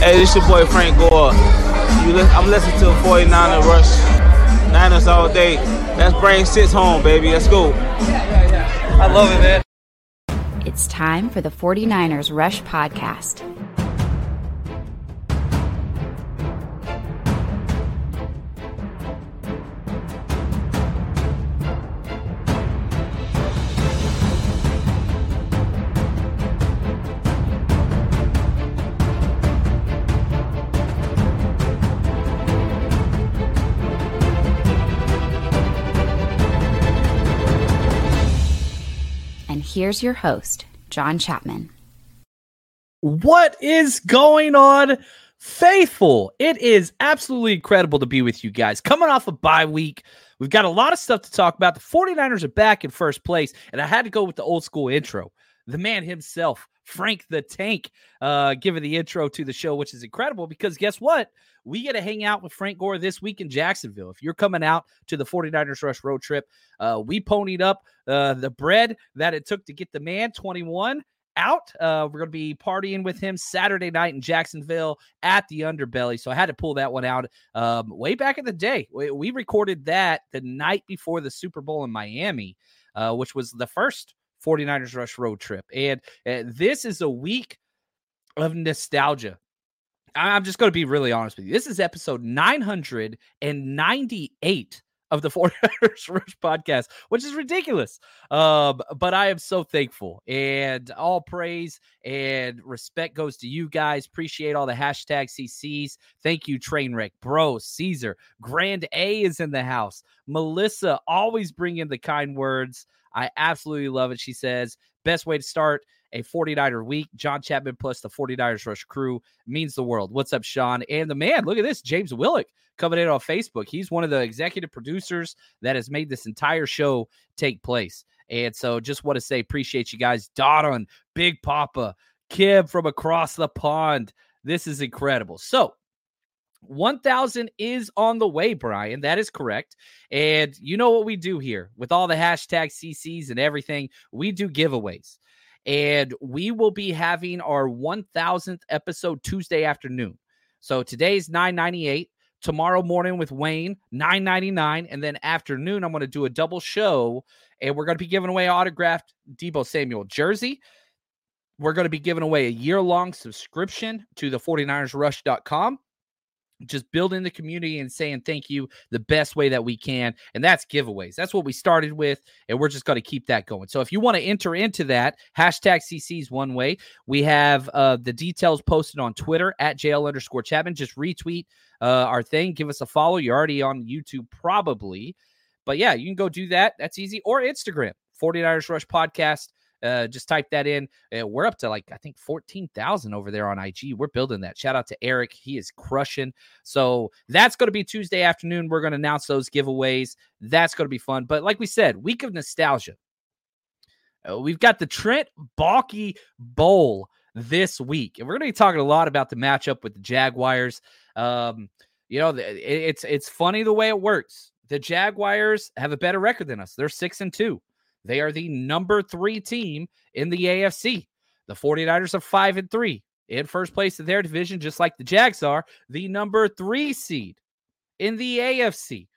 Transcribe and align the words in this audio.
Hey, 0.00 0.18
this 0.18 0.34
your 0.34 0.46
boy 0.46 0.64
Frank 0.66 0.96
Gore. 0.96 1.32
Li- 1.32 2.22
I'm 2.32 2.48
listening 2.48 2.78
to 2.80 2.86
49er 3.02 3.62
Rush. 3.64 4.72
Niners 4.72 5.06
all 5.06 5.32
day. 5.32 5.56
Let's 5.96 6.18
bring 6.20 6.44
six 6.44 6.72
home, 6.72 7.02
baby. 7.02 7.32
Let's 7.32 7.48
go. 7.48 7.70
Yeah, 7.70 8.06
yeah, 8.06 8.50
yeah. 8.50 9.04
I 9.04 9.12
love 9.12 9.30
it, 9.32 9.40
man. 9.40 9.62
It's 10.66 10.86
time 10.86 11.28
for 11.28 11.40
the 11.40 11.50
49ers 11.50 12.34
Rush 12.34 12.62
Podcast. 12.62 13.42
Here's 39.78 40.02
your 40.02 40.14
host, 40.14 40.64
John 40.90 41.20
Chapman. 41.20 41.70
What 43.00 43.56
is 43.62 44.00
going 44.00 44.56
on, 44.56 44.98
faithful? 45.38 46.32
It 46.40 46.58
is 46.60 46.92
absolutely 46.98 47.52
incredible 47.52 48.00
to 48.00 48.06
be 48.06 48.20
with 48.20 48.42
you 48.42 48.50
guys. 48.50 48.80
Coming 48.80 49.08
off 49.08 49.28
a 49.28 49.32
bye 49.32 49.66
week, 49.66 50.02
we've 50.40 50.50
got 50.50 50.64
a 50.64 50.68
lot 50.68 50.92
of 50.92 50.98
stuff 50.98 51.22
to 51.22 51.30
talk 51.30 51.54
about. 51.54 51.76
The 51.76 51.80
49ers 51.80 52.42
are 52.42 52.48
back 52.48 52.84
in 52.84 52.90
first 52.90 53.22
place, 53.22 53.52
and 53.70 53.80
I 53.80 53.86
had 53.86 54.02
to 54.02 54.10
go 54.10 54.24
with 54.24 54.34
the 54.34 54.42
old 54.42 54.64
school 54.64 54.88
intro. 54.88 55.30
The 55.68 55.78
man 55.78 56.02
himself, 56.02 56.66
Frank 56.82 57.26
the 57.30 57.40
Tank, 57.40 57.92
uh, 58.20 58.54
giving 58.54 58.82
the 58.82 58.96
intro 58.96 59.28
to 59.28 59.44
the 59.44 59.52
show, 59.52 59.76
which 59.76 59.94
is 59.94 60.02
incredible 60.02 60.48
because 60.48 60.76
guess 60.76 61.00
what? 61.00 61.30
We 61.68 61.82
get 61.82 61.92
to 61.92 62.00
hang 62.00 62.24
out 62.24 62.42
with 62.42 62.52
Frank 62.52 62.78
Gore 62.78 62.98
this 62.98 63.20
week 63.22 63.40
in 63.40 63.50
Jacksonville. 63.50 64.10
If 64.10 64.22
you're 64.22 64.34
coming 64.34 64.64
out 64.64 64.84
to 65.08 65.16
the 65.16 65.26
49ers 65.26 65.82
Rush 65.82 66.02
road 66.02 66.22
trip, 66.22 66.46
uh, 66.80 67.02
we 67.04 67.20
ponied 67.20 67.60
up 67.60 67.82
uh, 68.06 68.34
the 68.34 68.50
bread 68.50 68.96
that 69.14 69.34
it 69.34 69.46
took 69.46 69.64
to 69.66 69.72
get 69.72 69.92
the 69.92 70.00
man 70.00 70.32
21 70.32 71.02
out. 71.36 71.72
Uh, 71.80 72.08
we're 72.12 72.18
going 72.18 72.28
to 72.28 72.32
be 72.32 72.54
partying 72.54 73.02
with 73.02 73.18
him 73.18 73.36
Saturday 73.36 73.90
night 73.90 74.14
in 74.14 74.20
Jacksonville 74.20 74.98
at 75.22 75.46
the 75.48 75.60
Underbelly. 75.60 76.20
So 76.20 76.30
I 76.30 76.34
had 76.34 76.46
to 76.46 76.54
pull 76.54 76.74
that 76.74 76.92
one 76.92 77.04
out 77.04 77.26
um, 77.54 77.88
way 77.88 78.14
back 78.14 78.36
in 78.36 78.44
the 78.44 78.52
day. 78.52 78.88
We, 78.92 79.10
we 79.10 79.30
recorded 79.30 79.84
that 79.86 80.22
the 80.32 80.40
night 80.42 80.84
before 80.86 81.20
the 81.20 81.30
Super 81.30 81.60
Bowl 81.60 81.84
in 81.84 81.90
Miami, 81.90 82.56
uh, 82.94 83.14
which 83.14 83.34
was 83.34 83.52
the 83.52 83.66
first 83.66 84.14
49ers 84.44 84.94
Rush 84.94 85.16
road 85.16 85.40
trip. 85.40 85.64
And 85.72 86.00
uh, 86.26 86.42
this 86.46 86.84
is 86.84 87.00
a 87.00 87.08
week 87.08 87.58
of 88.36 88.54
nostalgia. 88.54 89.38
I'm 90.14 90.44
just 90.44 90.58
going 90.58 90.68
to 90.68 90.72
be 90.72 90.84
really 90.84 91.10
honest 91.12 91.36
with 91.36 91.46
you. 91.46 91.52
This 91.52 91.66
is 91.66 91.80
episode 91.80 92.22
998 92.22 94.82
of 95.10 95.22
the 95.22 95.30
49ers 95.30 96.08
Rush 96.08 96.38
podcast, 96.42 96.88
which 97.08 97.24
is 97.24 97.34
ridiculous. 97.34 97.98
Um, 98.30 98.80
but 98.96 99.14
I 99.14 99.30
am 99.30 99.38
so 99.38 99.64
thankful 99.64 100.22
and 100.26 100.90
all 100.92 101.20
praise 101.20 101.80
and 102.04 102.60
respect 102.64 103.14
goes 103.14 103.36
to 103.38 103.48
you 103.48 103.68
guys. 103.68 104.06
Appreciate 104.06 104.54
all 104.54 104.66
the 104.66 104.74
hashtag 104.74 105.28
CCs. 105.30 105.96
Thank 106.22 106.46
you, 106.48 106.58
Trainwreck, 106.58 107.12
Bro, 107.20 107.58
Caesar, 107.58 108.16
Grand 108.40 108.86
A 108.92 109.22
is 109.22 109.40
in 109.40 109.50
the 109.50 109.64
house. 109.64 110.02
Melissa 110.26 111.00
always 111.06 111.52
bring 111.52 111.76
in 111.78 111.88
the 111.88 111.98
kind 111.98 112.36
words. 112.36 112.86
I 113.14 113.30
absolutely 113.36 113.88
love 113.88 114.12
it. 114.12 114.20
She 114.20 114.34
says, 114.34 114.76
best 115.04 115.26
way 115.26 115.38
to 115.38 115.42
start 115.42 115.82
a 116.12 116.22
49er 116.22 116.84
week. 116.84 117.08
John 117.14 117.42
Chapman 117.42 117.76
plus 117.76 118.00
the 118.00 118.10
49ers 118.10 118.66
Rush 118.66 118.84
crew 118.84 119.22
means 119.46 119.74
the 119.74 119.82
world. 119.82 120.12
What's 120.12 120.32
up, 120.32 120.44
Sean? 120.44 120.82
And 120.88 121.10
the 121.10 121.14
man, 121.14 121.44
look 121.44 121.58
at 121.58 121.64
this, 121.64 121.82
James 121.82 122.12
Willick 122.12 122.46
coming 122.76 122.98
in 122.98 123.08
on 123.08 123.20
Facebook. 123.20 123.68
He's 123.68 123.90
one 123.90 124.04
of 124.04 124.10
the 124.10 124.20
executive 124.20 124.72
producers 124.72 125.36
that 125.62 125.76
has 125.76 125.90
made 125.90 126.08
this 126.08 126.26
entire 126.26 126.66
show 126.66 127.08
take 127.36 127.62
place. 127.62 128.04
And 128.30 128.54
so 128.54 128.80
just 128.80 129.04
want 129.04 129.16
to 129.16 129.20
say, 129.20 129.40
appreciate 129.40 129.92
you 129.92 129.98
guys. 129.98 130.28
Don, 130.28 130.86
Big 131.14 131.42
Papa, 131.42 131.94
Kim 132.30 132.66
from 132.66 132.86
across 132.86 133.36
the 133.36 133.48
pond. 133.48 134.12
This 134.44 134.66
is 134.66 134.80
incredible. 134.80 135.38
So 135.38 135.74
1000 136.62 137.50
is 137.58 137.90
on 137.96 138.18
the 138.18 138.28
way, 138.28 138.54
Brian. 138.54 139.00
That 139.00 139.18
is 139.18 139.30
correct. 139.30 139.76
And 140.10 140.54
you 140.60 140.76
know 140.76 140.90
what 140.90 141.04
we 141.04 141.16
do 141.16 141.38
here 141.38 141.70
with 141.76 141.92
all 141.92 142.06
the 142.06 142.14
hashtag 142.14 142.70
CCs 142.72 143.30
and 143.30 143.38
everything? 143.38 143.88
We 144.12 144.32
do 144.32 144.48
giveaways. 144.48 145.18
And 145.68 146.14
we 146.22 146.50
will 146.50 146.70
be 146.70 146.92
having 146.92 147.42
our 147.42 147.68
1000th 147.68 148.62
episode 148.70 149.22
Tuesday 149.22 149.64
afternoon. 149.64 150.18
So 150.60 150.82
today's 150.82 151.28
998. 151.28 152.10
Tomorrow 152.40 152.82
morning 152.82 153.18
with 153.18 153.32
Wayne, 153.32 153.76
999. 153.92 154.86
And 154.86 155.04
then 155.04 155.18
afternoon, 155.22 155.84
I'm 155.84 155.92
going 155.92 156.00
to 156.00 156.06
do 156.06 156.24
a 156.24 156.30
double 156.30 156.58
show. 156.58 157.22
And 157.60 157.76
we're 157.76 157.84
going 157.84 157.98
to 157.98 158.02
be 158.02 158.08
giving 158.08 158.30
away 158.30 158.48
autographed 158.48 159.12
Deebo 159.36 159.66
Samuel 159.66 160.04
jersey. 160.04 160.60
We're 161.58 161.74
going 161.74 161.84
to 161.84 161.90
be 161.90 161.98
giving 161.98 162.22
away 162.22 162.46
a 162.46 162.50
year 162.50 162.80
long 162.80 163.12
subscription 163.12 164.06
to 164.16 164.30
the 164.30 164.38
49ersrush.com 164.38 165.78
just 166.66 166.90
building 166.90 167.22
the 167.22 167.30
community 167.30 167.78
and 167.78 167.90
saying 167.90 168.22
thank 168.22 168.50
you 168.50 168.68
the 168.90 168.98
best 168.98 169.36
way 169.36 169.48
that 169.48 169.64
we 169.64 169.76
can. 169.76 170.14
And 170.34 170.42
that's 170.42 170.64
giveaways. 170.64 171.14
That's 171.14 171.34
what 171.34 171.44
we 171.44 171.52
started 171.52 171.92
with. 171.92 172.20
And 172.48 172.58
we're 172.58 172.68
just 172.68 172.84
going 172.84 172.96
to 172.96 173.02
keep 173.02 173.26
that 173.26 173.46
going. 173.46 173.68
So 173.68 173.80
if 173.80 173.92
you 173.92 174.00
want 174.00 174.16
to 174.16 174.22
enter 174.22 174.54
into 174.54 174.84
that, 174.84 175.16
hashtag 175.36 175.80
CC's 175.80 176.30
one 176.30 176.54
way. 176.54 176.78
We 177.06 177.22
have 177.22 177.68
uh, 177.70 177.98
the 178.00 178.12
details 178.12 178.62
posted 178.62 179.00
on 179.00 179.14
Twitter 179.14 179.54
at 179.58 179.78
JL 179.78 180.06
underscore 180.06 180.42
Chapman. 180.42 180.74
Just 180.74 180.96
retweet 180.96 181.46
uh, 181.80 182.04
our 182.04 182.22
thing. 182.22 182.52
Give 182.54 182.68
us 182.68 182.80
a 182.80 182.86
follow. 182.86 183.18
You're 183.18 183.36
already 183.36 183.62
on 183.62 183.84
YouTube, 183.84 184.28
probably. 184.30 185.16
But 185.64 185.78
yeah, 185.78 185.94
you 185.94 186.06
can 186.06 186.14
go 186.14 186.28
do 186.28 186.48
that. 186.48 186.74
That's 186.78 186.98
easy. 186.98 187.20
Or 187.24 187.42
Instagram, 187.42 187.92
49ers 188.22 188.68
Rush 188.68 188.86
Podcast. 188.86 189.48
Uh, 189.82 190.06
just 190.06 190.28
type 190.28 190.50
that 190.50 190.66
in. 190.66 190.88
Uh, 191.16 191.26
we're 191.26 191.46
up 191.46 191.58
to 191.58 191.68
like 191.68 191.84
I 191.92 191.96
think 191.96 192.18
fourteen 192.18 192.68
thousand 192.74 193.14
over 193.14 193.30
there 193.30 193.48
on 193.48 193.58
IG. 193.58 193.94
We're 193.94 194.08
building 194.08 194.40
that. 194.40 194.58
Shout 194.58 194.76
out 194.76 194.86
to 194.88 195.04
Eric. 195.04 195.32
He 195.32 195.56
is 195.56 195.70
crushing. 195.70 196.32
So 196.62 197.10
that's 197.28 197.56
going 197.56 197.68
to 197.68 197.72
be 197.72 197.84
Tuesday 197.84 198.22
afternoon. 198.22 198.68
We're 198.68 198.80
going 198.80 198.92
to 198.92 198.96
announce 198.96 199.26
those 199.26 199.48
giveaways. 199.48 200.16
That's 200.40 200.74
going 200.74 200.86
to 200.86 200.90
be 200.90 200.98
fun. 200.98 201.24
But 201.24 201.42
like 201.42 201.60
we 201.60 201.66
said, 201.66 201.96
week 201.96 202.22
of 202.22 202.34
nostalgia. 202.34 202.94
Uh, 204.28 204.38
we've 204.38 204.58
got 204.58 204.78
the 204.78 204.86
Trent 204.86 205.28
Baalke 205.56 206.16
Bowl 206.38 207.08
this 207.34 207.80
week, 207.80 208.18
and 208.18 208.26
we're 208.26 208.34
going 208.34 208.50
to 208.50 208.54
be 208.54 208.56
talking 208.56 208.80
a 208.80 208.84
lot 208.84 209.08
about 209.08 209.30
the 209.30 209.36
matchup 209.36 209.82
with 209.82 209.94
the 209.94 210.00
Jaguars. 210.00 210.80
Um, 211.14 211.68
you 212.08 212.18
know, 212.18 212.34
it's 212.36 213.04
it's 213.04 213.28
funny 213.28 213.62
the 213.62 213.72
way 213.72 213.88
it 213.88 214.00
works. 214.00 214.52
The 214.68 214.78
Jaguars 214.78 215.70
have 215.76 215.92
a 215.92 215.96
better 215.96 216.18
record 216.18 216.48
than 216.48 216.60
us. 216.60 216.74
They're 216.74 216.88
six 216.88 217.20
and 217.20 217.32
two. 217.32 217.60
They 218.04 218.20
are 218.20 218.32
the 218.32 218.48
number 218.48 219.02
three 219.02 219.40
team 219.40 219.88
in 220.14 220.30
the 220.30 220.38
AFC. 220.38 221.06
The 221.46 221.54
49ers 221.54 222.14
are 222.14 222.20
five 222.20 222.56
and 222.56 222.70
three 222.70 223.02
in 223.28 223.46
first 223.46 223.74
place 223.74 224.00
in 224.00 224.06
their 224.06 224.22
division, 224.22 224.60
just 224.60 224.80
like 224.80 224.96
the 224.96 225.04
Jags 225.04 225.42
are, 225.42 225.64
the 225.88 226.08
number 226.08 226.48
three 226.48 226.92
seed 226.92 227.36
in 227.98 228.16
the 228.16 228.38
AFC. 228.38 229.08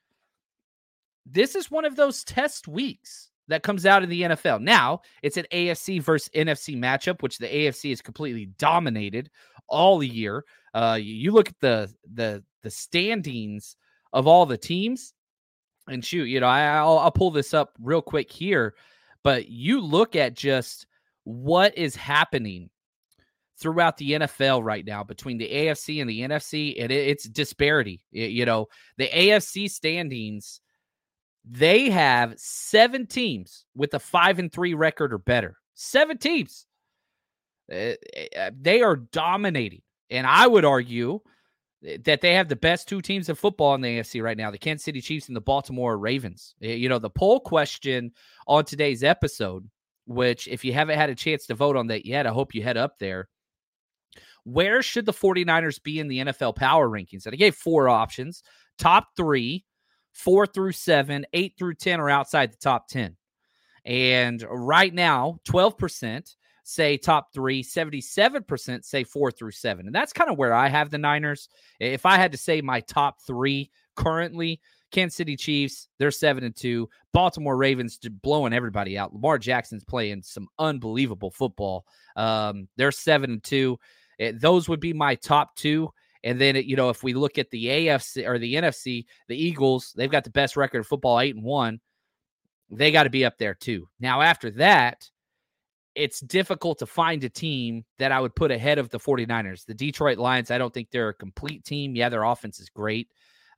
This 1.25 1.55
is 1.55 1.71
one 1.71 1.85
of 1.85 1.95
those 1.95 2.23
test 2.23 2.67
weeks 2.67 3.29
that 3.47 3.63
comes 3.63 3.85
out 3.85 4.03
in 4.03 4.09
the 4.09 4.23
NFL. 4.23 4.61
Now, 4.61 5.01
it's 5.21 5.37
an 5.37 5.45
AFC 5.51 6.01
versus 6.01 6.29
NFC 6.35 6.77
matchup, 6.77 7.21
which 7.21 7.37
the 7.37 7.47
AFC 7.47 7.89
has 7.89 8.01
completely 8.01 8.47
dominated 8.57 9.29
all 9.67 10.01
year. 10.01 10.45
Uh, 10.73 10.97
you 11.01 11.31
look 11.31 11.49
at 11.49 11.59
the 11.59 11.93
the 12.13 12.43
the 12.63 12.71
standings 12.71 13.75
of 14.13 14.27
all 14.27 14.45
the 14.45 14.57
teams, 14.57 15.13
and 15.87 16.03
shoot, 16.03 16.25
you 16.25 16.39
know, 16.39 16.47
I, 16.47 16.83
will 16.83 16.99
I'll 16.99 17.11
pull 17.11 17.31
this 17.31 17.53
up 17.53 17.73
real 17.79 18.01
quick 18.01 18.31
here, 18.31 18.75
but 19.23 19.49
you 19.49 19.81
look 19.81 20.15
at 20.15 20.35
just 20.35 20.85
what 21.23 21.77
is 21.77 21.95
happening 21.95 22.69
throughout 23.59 23.97
the 23.97 24.11
NFL 24.13 24.63
right 24.63 24.85
now 24.85 25.03
between 25.03 25.37
the 25.37 25.49
AFC 25.49 26.01
and 26.01 26.09
the 26.09 26.21
NFC, 26.21 26.81
and 26.81 26.91
it, 26.91 27.07
it's 27.07 27.25
disparity. 27.25 28.01
It, 28.11 28.31
you 28.31 28.45
know, 28.45 28.67
the 28.97 29.07
AFC 29.07 29.69
standings 29.69 30.61
they 31.43 31.89
have 31.89 32.35
seven 32.37 33.07
teams 33.07 33.65
with 33.75 33.93
a 33.93 33.99
five 33.99 34.39
and 34.39 34.51
three 34.51 34.73
record 34.73 35.13
or 35.13 35.17
better. 35.17 35.57
Seven 35.73 36.17
teams. 36.17 36.65
Uh, 37.71 37.93
they 38.59 38.81
are 38.81 38.97
dominating. 38.97 39.81
And 40.09 40.27
I 40.27 40.45
would 40.45 40.65
argue 40.65 41.21
that 41.81 42.21
they 42.21 42.33
have 42.35 42.47
the 42.47 42.55
best 42.55 42.87
two 42.87 43.01
teams 43.01 43.27
of 43.29 43.39
football 43.39 43.73
in 43.73 43.81
the 43.81 43.99
AFC 43.99 44.21
right 44.21 44.37
now 44.37 44.51
the 44.51 44.57
Kansas 44.57 44.85
City 44.85 45.01
Chiefs 45.01 45.27
and 45.27 45.35
the 45.35 45.41
Baltimore 45.41 45.97
Ravens. 45.97 46.55
You 46.59 46.89
know, 46.89 46.99
the 46.99 47.09
poll 47.09 47.39
question 47.39 48.11
on 48.47 48.65
today's 48.65 49.03
episode, 49.03 49.69
which 50.05 50.47
if 50.47 50.63
you 50.63 50.73
haven't 50.73 50.97
had 50.97 51.09
a 51.09 51.15
chance 51.15 51.47
to 51.47 51.55
vote 51.55 51.75
on 51.75 51.87
that 51.87 52.05
yet, 52.05 52.27
I 52.27 52.31
hope 52.31 52.53
you 52.53 52.63
head 52.63 52.77
up 52.77 52.99
there. 52.99 53.29
Where 54.43 54.81
should 54.81 55.05
the 55.05 55.13
49ers 55.13 55.81
be 55.81 55.99
in 55.99 56.07
the 56.07 56.19
NFL 56.19 56.55
power 56.55 56.89
rankings? 56.89 57.25
And 57.25 57.33
I 57.33 57.37
gave 57.37 57.55
four 57.55 57.89
options 57.89 58.43
top 58.77 59.09
three, 59.15 59.65
four 60.13 60.45
through 60.47 60.71
seven, 60.73 61.25
eight 61.33 61.53
through 61.57 61.75
10 61.75 61.99
are 61.99 62.09
outside 62.09 62.51
the 62.51 62.57
top 62.57 62.87
10. 62.87 63.15
And 63.85 64.43
right 64.49 64.93
now, 64.93 65.39
12% 65.47 66.35
say 66.71 66.97
top 66.97 67.33
three, 67.33 67.63
77% 67.63 68.85
say 68.85 69.03
four 69.03 69.31
through 69.31 69.51
seven. 69.51 69.85
And 69.85 69.95
that's 69.95 70.13
kind 70.13 70.29
of 70.29 70.37
where 70.37 70.53
I 70.53 70.67
have 70.67 70.89
the 70.89 70.97
Niners. 70.97 71.49
If 71.79 72.05
I 72.05 72.17
had 72.17 72.31
to 72.31 72.37
say 72.37 72.61
my 72.61 72.81
top 72.81 73.21
three 73.25 73.69
currently, 73.95 74.61
Kansas 74.91 75.15
City 75.15 75.35
Chiefs, 75.35 75.87
they're 75.97 76.11
seven 76.11 76.43
and 76.43 76.55
two. 76.55 76.89
Baltimore 77.13 77.57
Ravens 77.57 77.97
blowing 77.97 78.53
everybody 78.53 78.97
out. 78.97 79.13
Lamar 79.13 79.37
Jackson's 79.37 79.83
playing 79.83 80.21
some 80.21 80.47
unbelievable 80.59 81.31
football. 81.31 81.85
Um, 82.15 82.67
they're 82.77 82.91
seven 82.91 83.31
and 83.31 83.43
two. 83.43 83.77
It, 84.17 84.39
those 84.39 84.69
would 84.69 84.79
be 84.79 84.93
my 84.93 85.15
top 85.15 85.55
two. 85.55 85.91
And 86.23 86.39
then, 86.39 86.55
you 86.55 86.75
know, 86.75 86.89
if 86.89 87.03
we 87.03 87.13
look 87.13 87.37
at 87.37 87.49
the 87.49 87.65
AFC 87.65 88.27
or 88.27 88.37
the 88.37 88.55
NFC, 88.55 89.05
the 89.27 89.35
Eagles, 89.35 89.93
they've 89.95 90.11
got 90.11 90.23
the 90.23 90.29
best 90.29 90.55
record 90.55 90.79
of 90.79 90.87
football, 90.87 91.19
eight 91.19 91.35
and 91.35 91.43
one. 91.43 91.79
They 92.69 92.91
got 92.91 93.03
to 93.03 93.09
be 93.09 93.25
up 93.25 93.37
there 93.37 93.55
too. 93.55 93.89
Now, 93.99 94.21
after 94.21 94.51
that, 94.51 95.09
it's 95.95 96.19
difficult 96.21 96.79
to 96.79 96.85
find 96.85 97.23
a 97.23 97.29
team 97.29 97.83
that 97.99 98.11
I 98.11 98.19
would 98.19 98.35
put 98.35 98.51
ahead 98.51 98.77
of 98.77 98.89
the 98.89 98.99
49ers. 98.99 99.65
The 99.65 99.73
Detroit 99.73 100.17
Lions, 100.17 100.51
I 100.51 100.57
don't 100.57 100.73
think 100.73 100.89
they're 100.89 101.09
a 101.09 101.13
complete 101.13 101.65
team. 101.65 101.95
Yeah, 101.95 102.09
their 102.09 102.23
offense 102.23 102.59
is 102.59 102.69
great. 102.69 103.09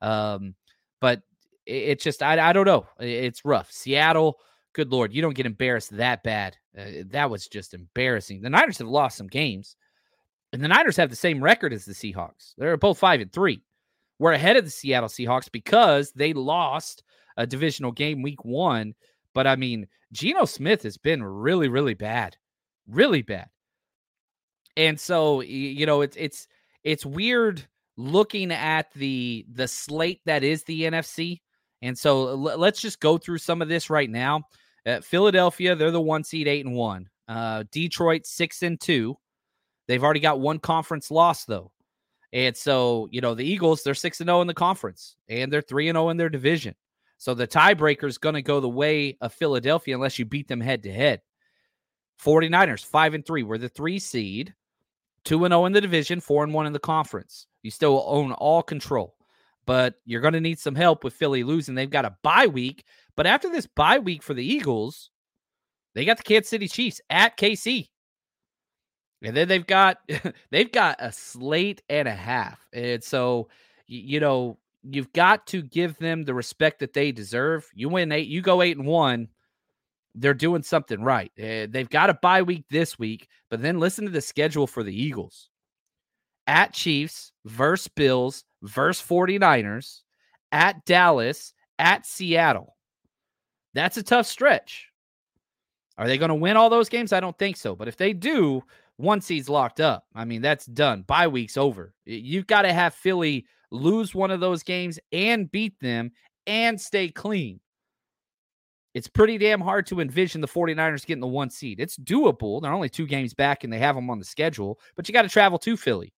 Um, 0.02 0.54
but 1.00 1.22
it's 1.66 2.02
just, 2.02 2.22
I, 2.22 2.50
I 2.50 2.52
don't 2.52 2.66
know. 2.66 2.86
It's 2.98 3.44
rough. 3.44 3.70
Seattle, 3.70 4.38
good 4.72 4.90
Lord, 4.90 5.12
you 5.12 5.22
don't 5.22 5.34
get 5.34 5.46
embarrassed 5.46 5.96
that 5.96 6.22
bad. 6.22 6.56
Uh, 6.76 7.04
that 7.06 7.30
was 7.30 7.46
just 7.46 7.72
embarrassing. 7.72 8.42
The 8.42 8.50
Niners 8.50 8.78
have 8.78 8.88
lost 8.88 9.16
some 9.16 9.28
games. 9.28 9.76
And 10.52 10.62
the 10.62 10.68
Niners 10.68 10.96
have 10.96 11.10
the 11.10 11.16
same 11.16 11.42
record 11.42 11.72
as 11.72 11.84
the 11.84 11.94
Seahawks. 11.94 12.54
They're 12.56 12.76
both 12.76 12.98
five 12.98 13.20
and 13.20 13.32
three. 13.32 13.62
We're 14.18 14.32
ahead 14.32 14.56
of 14.56 14.64
the 14.64 14.70
Seattle 14.70 15.08
Seahawks 15.08 15.50
because 15.50 16.12
they 16.12 16.32
lost 16.32 17.02
a 17.36 17.46
divisional 17.46 17.90
game 17.92 18.22
week 18.22 18.44
one. 18.44 18.94
But 19.34 19.46
I 19.46 19.56
mean, 19.56 19.86
Geno 20.12 20.44
Smith 20.44 20.82
has 20.84 20.96
been 20.96 21.22
really, 21.22 21.68
really 21.68 21.94
bad, 21.94 22.36
really 22.88 23.22
bad. 23.22 23.48
And 24.76 24.98
so 24.98 25.40
you 25.40 25.86
know, 25.86 26.00
it's 26.00 26.16
it's 26.16 26.46
it's 26.82 27.06
weird 27.06 27.64
looking 27.96 28.50
at 28.52 28.92
the 28.94 29.46
the 29.52 29.68
slate 29.68 30.20
that 30.26 30.42
is 30.44 30.64
the 30.64 30.82
NFC. 30.82 31.40
And 31.82 31.98
so 31.98 32.28
l- 32.28 32.58
let's 32.58 32.80
just 32.80 33.00
go 33.00 33.18
through 33.18 33.38
some 33.38 33.60
of 33.60 33.68
this 33.68 33.90
right 33.90 34.10
now. 34.10 34.42
Uh, 34.86 35.00
Philadelphia, 35.00 35.74
they're 35.74 35.90
the 35.90 36.00
one 36.00 36.24
seed, 36.24 36.48
eight 36.48 36.64
and 36.64 36.74
one. 36.74 37.08
Uh, 37.28 37.64
Detroit, 37.70 38.26
six 38.26 38.62
and 38.62 38.80
two. 38.80 39.16
They've 39.86 40.02
already 40.02 40.20
got 40.20 40.40
one 40.40 40.58
conference 40.58 41.10
loss 41.10 41.44
though. 41.44 41.70
And 42.34 42.56
so, 42.56 43.08
you 43.12 43.20
know, 43.20 43.34
the 43.34 43.44
Eagles, 43.44 43.84
they're 43.84 43.94
6 43.94 44.20
and 44.20 44.26
0 44.26 44.40
in 44.40 44.48
the 44.48 44.54
conference 44.54 45.16
and 45.28 45.52
they're 45.52 45.62
3 45.62 45.88
and 45.88 45.96
0 45.96 46.08
in 46.08 46.16
their 46.16 46.28
division. 46.28 46.74
So 47.24 47.32
the 47.32 47.48
tiebreaker 47.48 48.04
is 48.04 48.18
going 48.18 48.34
to 48.34 48.42
go 48.42 48.60
the 48.60 48.68
way 48.68 49.16
of 49.22 49.32
Philadelphia 49.32 49.94
unless 49.94 50.18
you 50.18 50.26
beat 50.26 50.46
them 50.46 50.60
head 50.60 50.82
to 50.82 50.92
head. 50.92 51.22
49ers 52.22 52.84
5 52.84 53.14
and 53.14 53.24
3, 53.24 53.42
we're 53.42 53.56
the 53.56 53.70
3 53.70 53.98
seed, 53.98 54.54
2 55.24 55.46
and 55.46 55.52
0 55.52 55.64
in 55.64 55.72
the 55.72 55.80
division, 55.80 56.20
4 56.20 56.44
and 56.44 56.52
1 56.52 56.66
in 56.66 56.74
the 56.74 56.78
conference. 56.78 57.46
You 57.62 57.70
still 57.70 58.04
own 58.06 58.32
all 58.32 58.62
control. 58.62 59.16
But 59.64 59.94
you're 60.04 60.20
going 60.20 60.34
to 60.34 60.40
need 60.42 60.58
some 60.58 60.74
help 60.74 61.02
with 61.02 61.14
Philly 61.14 61.44
losing. 61.44 61.74
They've 61.74 61.88
got 61.88 62.04
a 62.04 62.14
bye 62.22 62.46
week, 62.46 62.84
but 63.16 63.26
after 63.26 63.48
this 63.48 63.66
bye 63.66 64.00
week 64.00 64.22
for 64.22 64.34
the 64.34 64.44
Eagles, 64.44 65.08
they 65.94 66.04
got 66.04 66.18
the 66.18 66.24
Kansas 66.24 66.50
City 66.50 66.68
Chiefs 66.68 67.00
at 67.08 67.38
KC. 67.38 67.88
And 69.22 69.34
then 69.34 69.48
they've 69.48 69.66
got 69.66 69.96
they've 70.50 70.70
got 70.70 70.96
a 70.98 71.10
slate 71.10 71.80
and 71.88 72.06
a 72.06 72.14
half. 72.14 72.60
And 72.74 73.02
so 73.02 73.48
you 73.86 74.20
know, 74.20 74.58
you've 74.88 75.12
got 75.12 75.46
to 75.48 75.62
give 75.62 75.98
them 75.98 76.24
the 76.24 76.34
respect 76.34 76.80
that 76.80 76.92
they 76.92 77.12
deserve. 77.12 77.68
You 77.74 77.88
win 77.88 78.12
eight, 78.12 78.28
you 78.28 78.42
go 78.42 78.62
eight 78.62 78.76
and 78.76 78.86
one. 78.86 79.28
They're 80.14 80.34
doing 80.34 80.62
something 80.62 81.02
right. 81.02 81.32
Uh, 81.38 81.66
they've 81.68 81.88
got 81.88 82.10
a 82.10 82.14
bye 82.14 82.42
week 82.42 82.64
this 82.70 82.98
week, 82.98 83.28
but 83.50 83.60
then 83.60 83.80
listen 83.80 84.04
to 84.04 84.10
the 84.10 84.20
schedule 84.20 84.66
for 84.66 84.84
the 84.84 84.94
Eagles 84.94 85.50
at 86.46 86.72
Chiefs 86.72 87.32
versus 87.44 87.88
Bills 87.88 88.44
versus 88.62 89.04
49ers, 89.06 90.00
at 90.52 90.84
Dallas, 90.84 91.52
at 91.78 92.06
Seattle. 92.06 92.76
That's 93.72 93.96
a 93.96 94.02
tough 94.02 94.26
stretch. 94.26 94.88
Are 95.98 96.06
they 96.06 96.18
going 96.18 96.28
to 96.28 96.34
win 96.34 96.56
all 96.56 96.70
those 96.70 96.88
games? 96.88 97.12
I 97.12 97.20
don't 97.20 97.38
think 97.38 97.56
so. 97.56 97.74
But 97.74 97.88
if 97.88 97.96
they 97.96 98.12
do, 98.12 98.62
one 98.96 99.20
seed's 99.20 99.48
locked 99.48 99.80
up. 99.80 100.04
I 100.14 100.24
mean, 100.24 100.42
that's 100.42 100.66
done. 100.66 101.02
Bye 101.02 101.28
week's 101.28 101.56
over. 101.56 101.94
You've 102.04 102.46
got 102.46 102.62
to 102.62 102.72
have 102.72 102.94
Philly 102.94 103.46
lose 103.74 104.14
one 104.14 104.30
of 104.30 104.40
those 104.40 104.62
games 104.62 104.98
and 105.12 105.50
beat 105.50 105.78
them 105.80 106.12
and 106.46 106.80
stay 106.80 107.08
clean. 107.08 107.60
It's 108.94 109.08
pretty 109.08 109.38
damn 109.38 109.60
hard 109.60 109.86
to 109.86 110.00
envision 110.00 110.40
the 110.40 110.46
49ers 110.46 111.04
getting 111.04 111.20
the 111.20 111.26
one 111.26 111.50
seed. 111.50 111.80
It's 111.80 111.96
doable. 111.96 112.62
They're 112.62 112.72
only 112.72 112.88
two 112.88 113.06
games 113.06 113.34
back 113.34 113.64
and 113.64 113.72
they 113.72 113.78
have 113.78 113.96
them 113.96 114.08
on 114.08 114.20
the 114.20 114.24
schedule, 114.24 114.78
but 114.94 115.08
you 115.08 115.12
got 115.12 115.22
to 115.22 115.28
travel 115.28 115.58
to 115.58 115.76
Philly. 115.76 116.12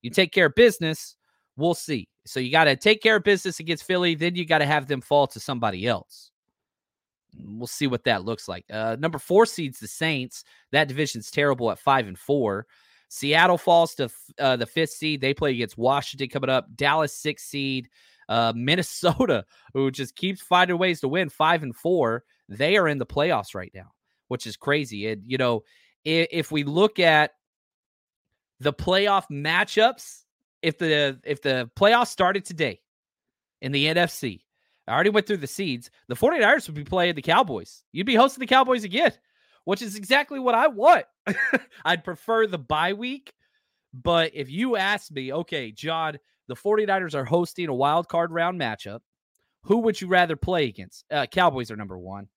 You 0.00 0.10
take 0.10 0.32
care 0.32 0.46
of 0.46 0.54
business, 0.54 1.16
we'll 1.56 1.74
see. 1.74 2.08
So 2.24 2.40
you 2.40 2.50
got 2.50 2.64
to 2.64 2.76
take 2.76 3.02
care 3.02 3.16
of 3.16 3.24
business 3.24 3.60
against 3.60 3.84
Philly, 3.84 4.14
then 4.14 4.36
you 4.36 4.46
got 4.46 4.58
to 4.58 4.66
have 4.66 4.86
them 4.86 5.02
fall 5.02 5.26
to 5.28 5.40
somebody 5.40 5.86
else. 5.86 6.30
We'll 7.36 7.66
see 7.66 7.86
what 7.86 8.04
that 8.04 8.24
looks 8.24 8.48
like. 8.48 8.64
Uh, 8.70 8.96
number 8.98 9.18
four 9.18 9.44
seeds 9.44 9.78
the 9.78 9.88
Saints. 9.88 10.44
That 10.72 10.88
division's 10.88 11.30
terrible 11.30 11.70
at 11.70 11.78
five 11.78 12.06
and 12.06 12.18
four. 12.18 12.66
Seattle 13.08 13.58
falls 13.58 13.94
to 13.96 14.10
uh, 14.38 14.56
the 14.56 14.66
fifth 14.66 14.90
seed. 14.90 15.20
They 15.20 15.34
play 15.34 15.52
against 15.52 15.78
Washington 15.78 16.28
coming 16.28 16.50
up. 16.50 16.74
Dallas 16.74 17.14
six 17.14 17.44
seed. 17.44 17.88
Uh, 18.28 18.52
Minnesota, 18.56 19.44
who 19.72 19.90
just 19.90 20.14
keeps 20.16 20.42
finding 20.42 20.78
ways 20.78 21.00
to 21.00 21.08
win, 21.08 21.28
five 21.28 21.62
and 21.62 21.74
four. 21.74 22.24
They 22.48 22.76
are 22.76 22.88
in 22.88 22.98
the 22.98 23.06
playoffs 23.06 23.54
right 23.54 23.72
now, 23.74 23.92
which 24.28 24.46
is 24.46 24.56
crazy. 24.56 25.08
And 25.08 25.22
you 25.26 25.38
know, 25.38 25.62
if, 26.04 26.28
if 26.30 26.52
we 26.52 26.64
look 26.64 26.98
at 26.98 27.32
the 28.60 28.72
playoff 28.72 29.24
matchups, 29.30 30.24
if 30.62 30.78
the 30.78 31.18
if 31.24 31.42
the 31.42 31.70
playoffs 31.76 32.08
started 32.08 32.44
today 32.44 32.80
in 33.62 33.72
the 33.72 33.86
NFC, 33.86 34.42
I 34.86 34.92
already 34.92 35.10
went 35.10 35.26
through 35.26 35.38
the 35.38 35.46
seeds. 35.46 35.90
The 36.08 36.16
49ers 36.16 36.66
would 36.66 36.74
be 36.74 36.84
playing 36.84 37.14
the 37.14 37.22
Cowboys. 37.22 37.82
You'd 37.92 38.06
be 38.06 38.14
hosting 38.14 38.40
the 38.40 38.46
Cowboys 38.46 38.84
again, 38.84 39.12
which 39.64 39.82
is 39.82 39.96
exactly 39.96 40.38
what 40.38 40.54
I 40.54 40.66
want. 40.66 41.04
I'd 41.84 42.04
prefer 42.04 42.46
the 42.46 42.58
bye 42.58 42.92
week. 42.92 43.32
But 43.94 44.32
if 44.34 44.50
you 44.50 44.76
ask 44.76 45.10
me, 45.10 45.32
okay, 45.32 45.72
John, 45.72 46.18
the 46.46 46.56
49ers 46.56 47.14
are 47.14 47.24
hosting 47.24 47.68
a 47.68 47.74
wild 47.74 48.08
card 48.08 48.32
round 48.32 48.60
matchup. 48.60 49.00
Who 49.62 49.78
would 49.78 50.00
you 50.00 50.08
rather 50.08 50.36
play 50.36 50.66
against? 50.66 51.04
Uh, 51.10 51.26
Cowboys 51.26 51.70
are 51.70 51.76
number 51.76 51.98
one. 51.98 52.28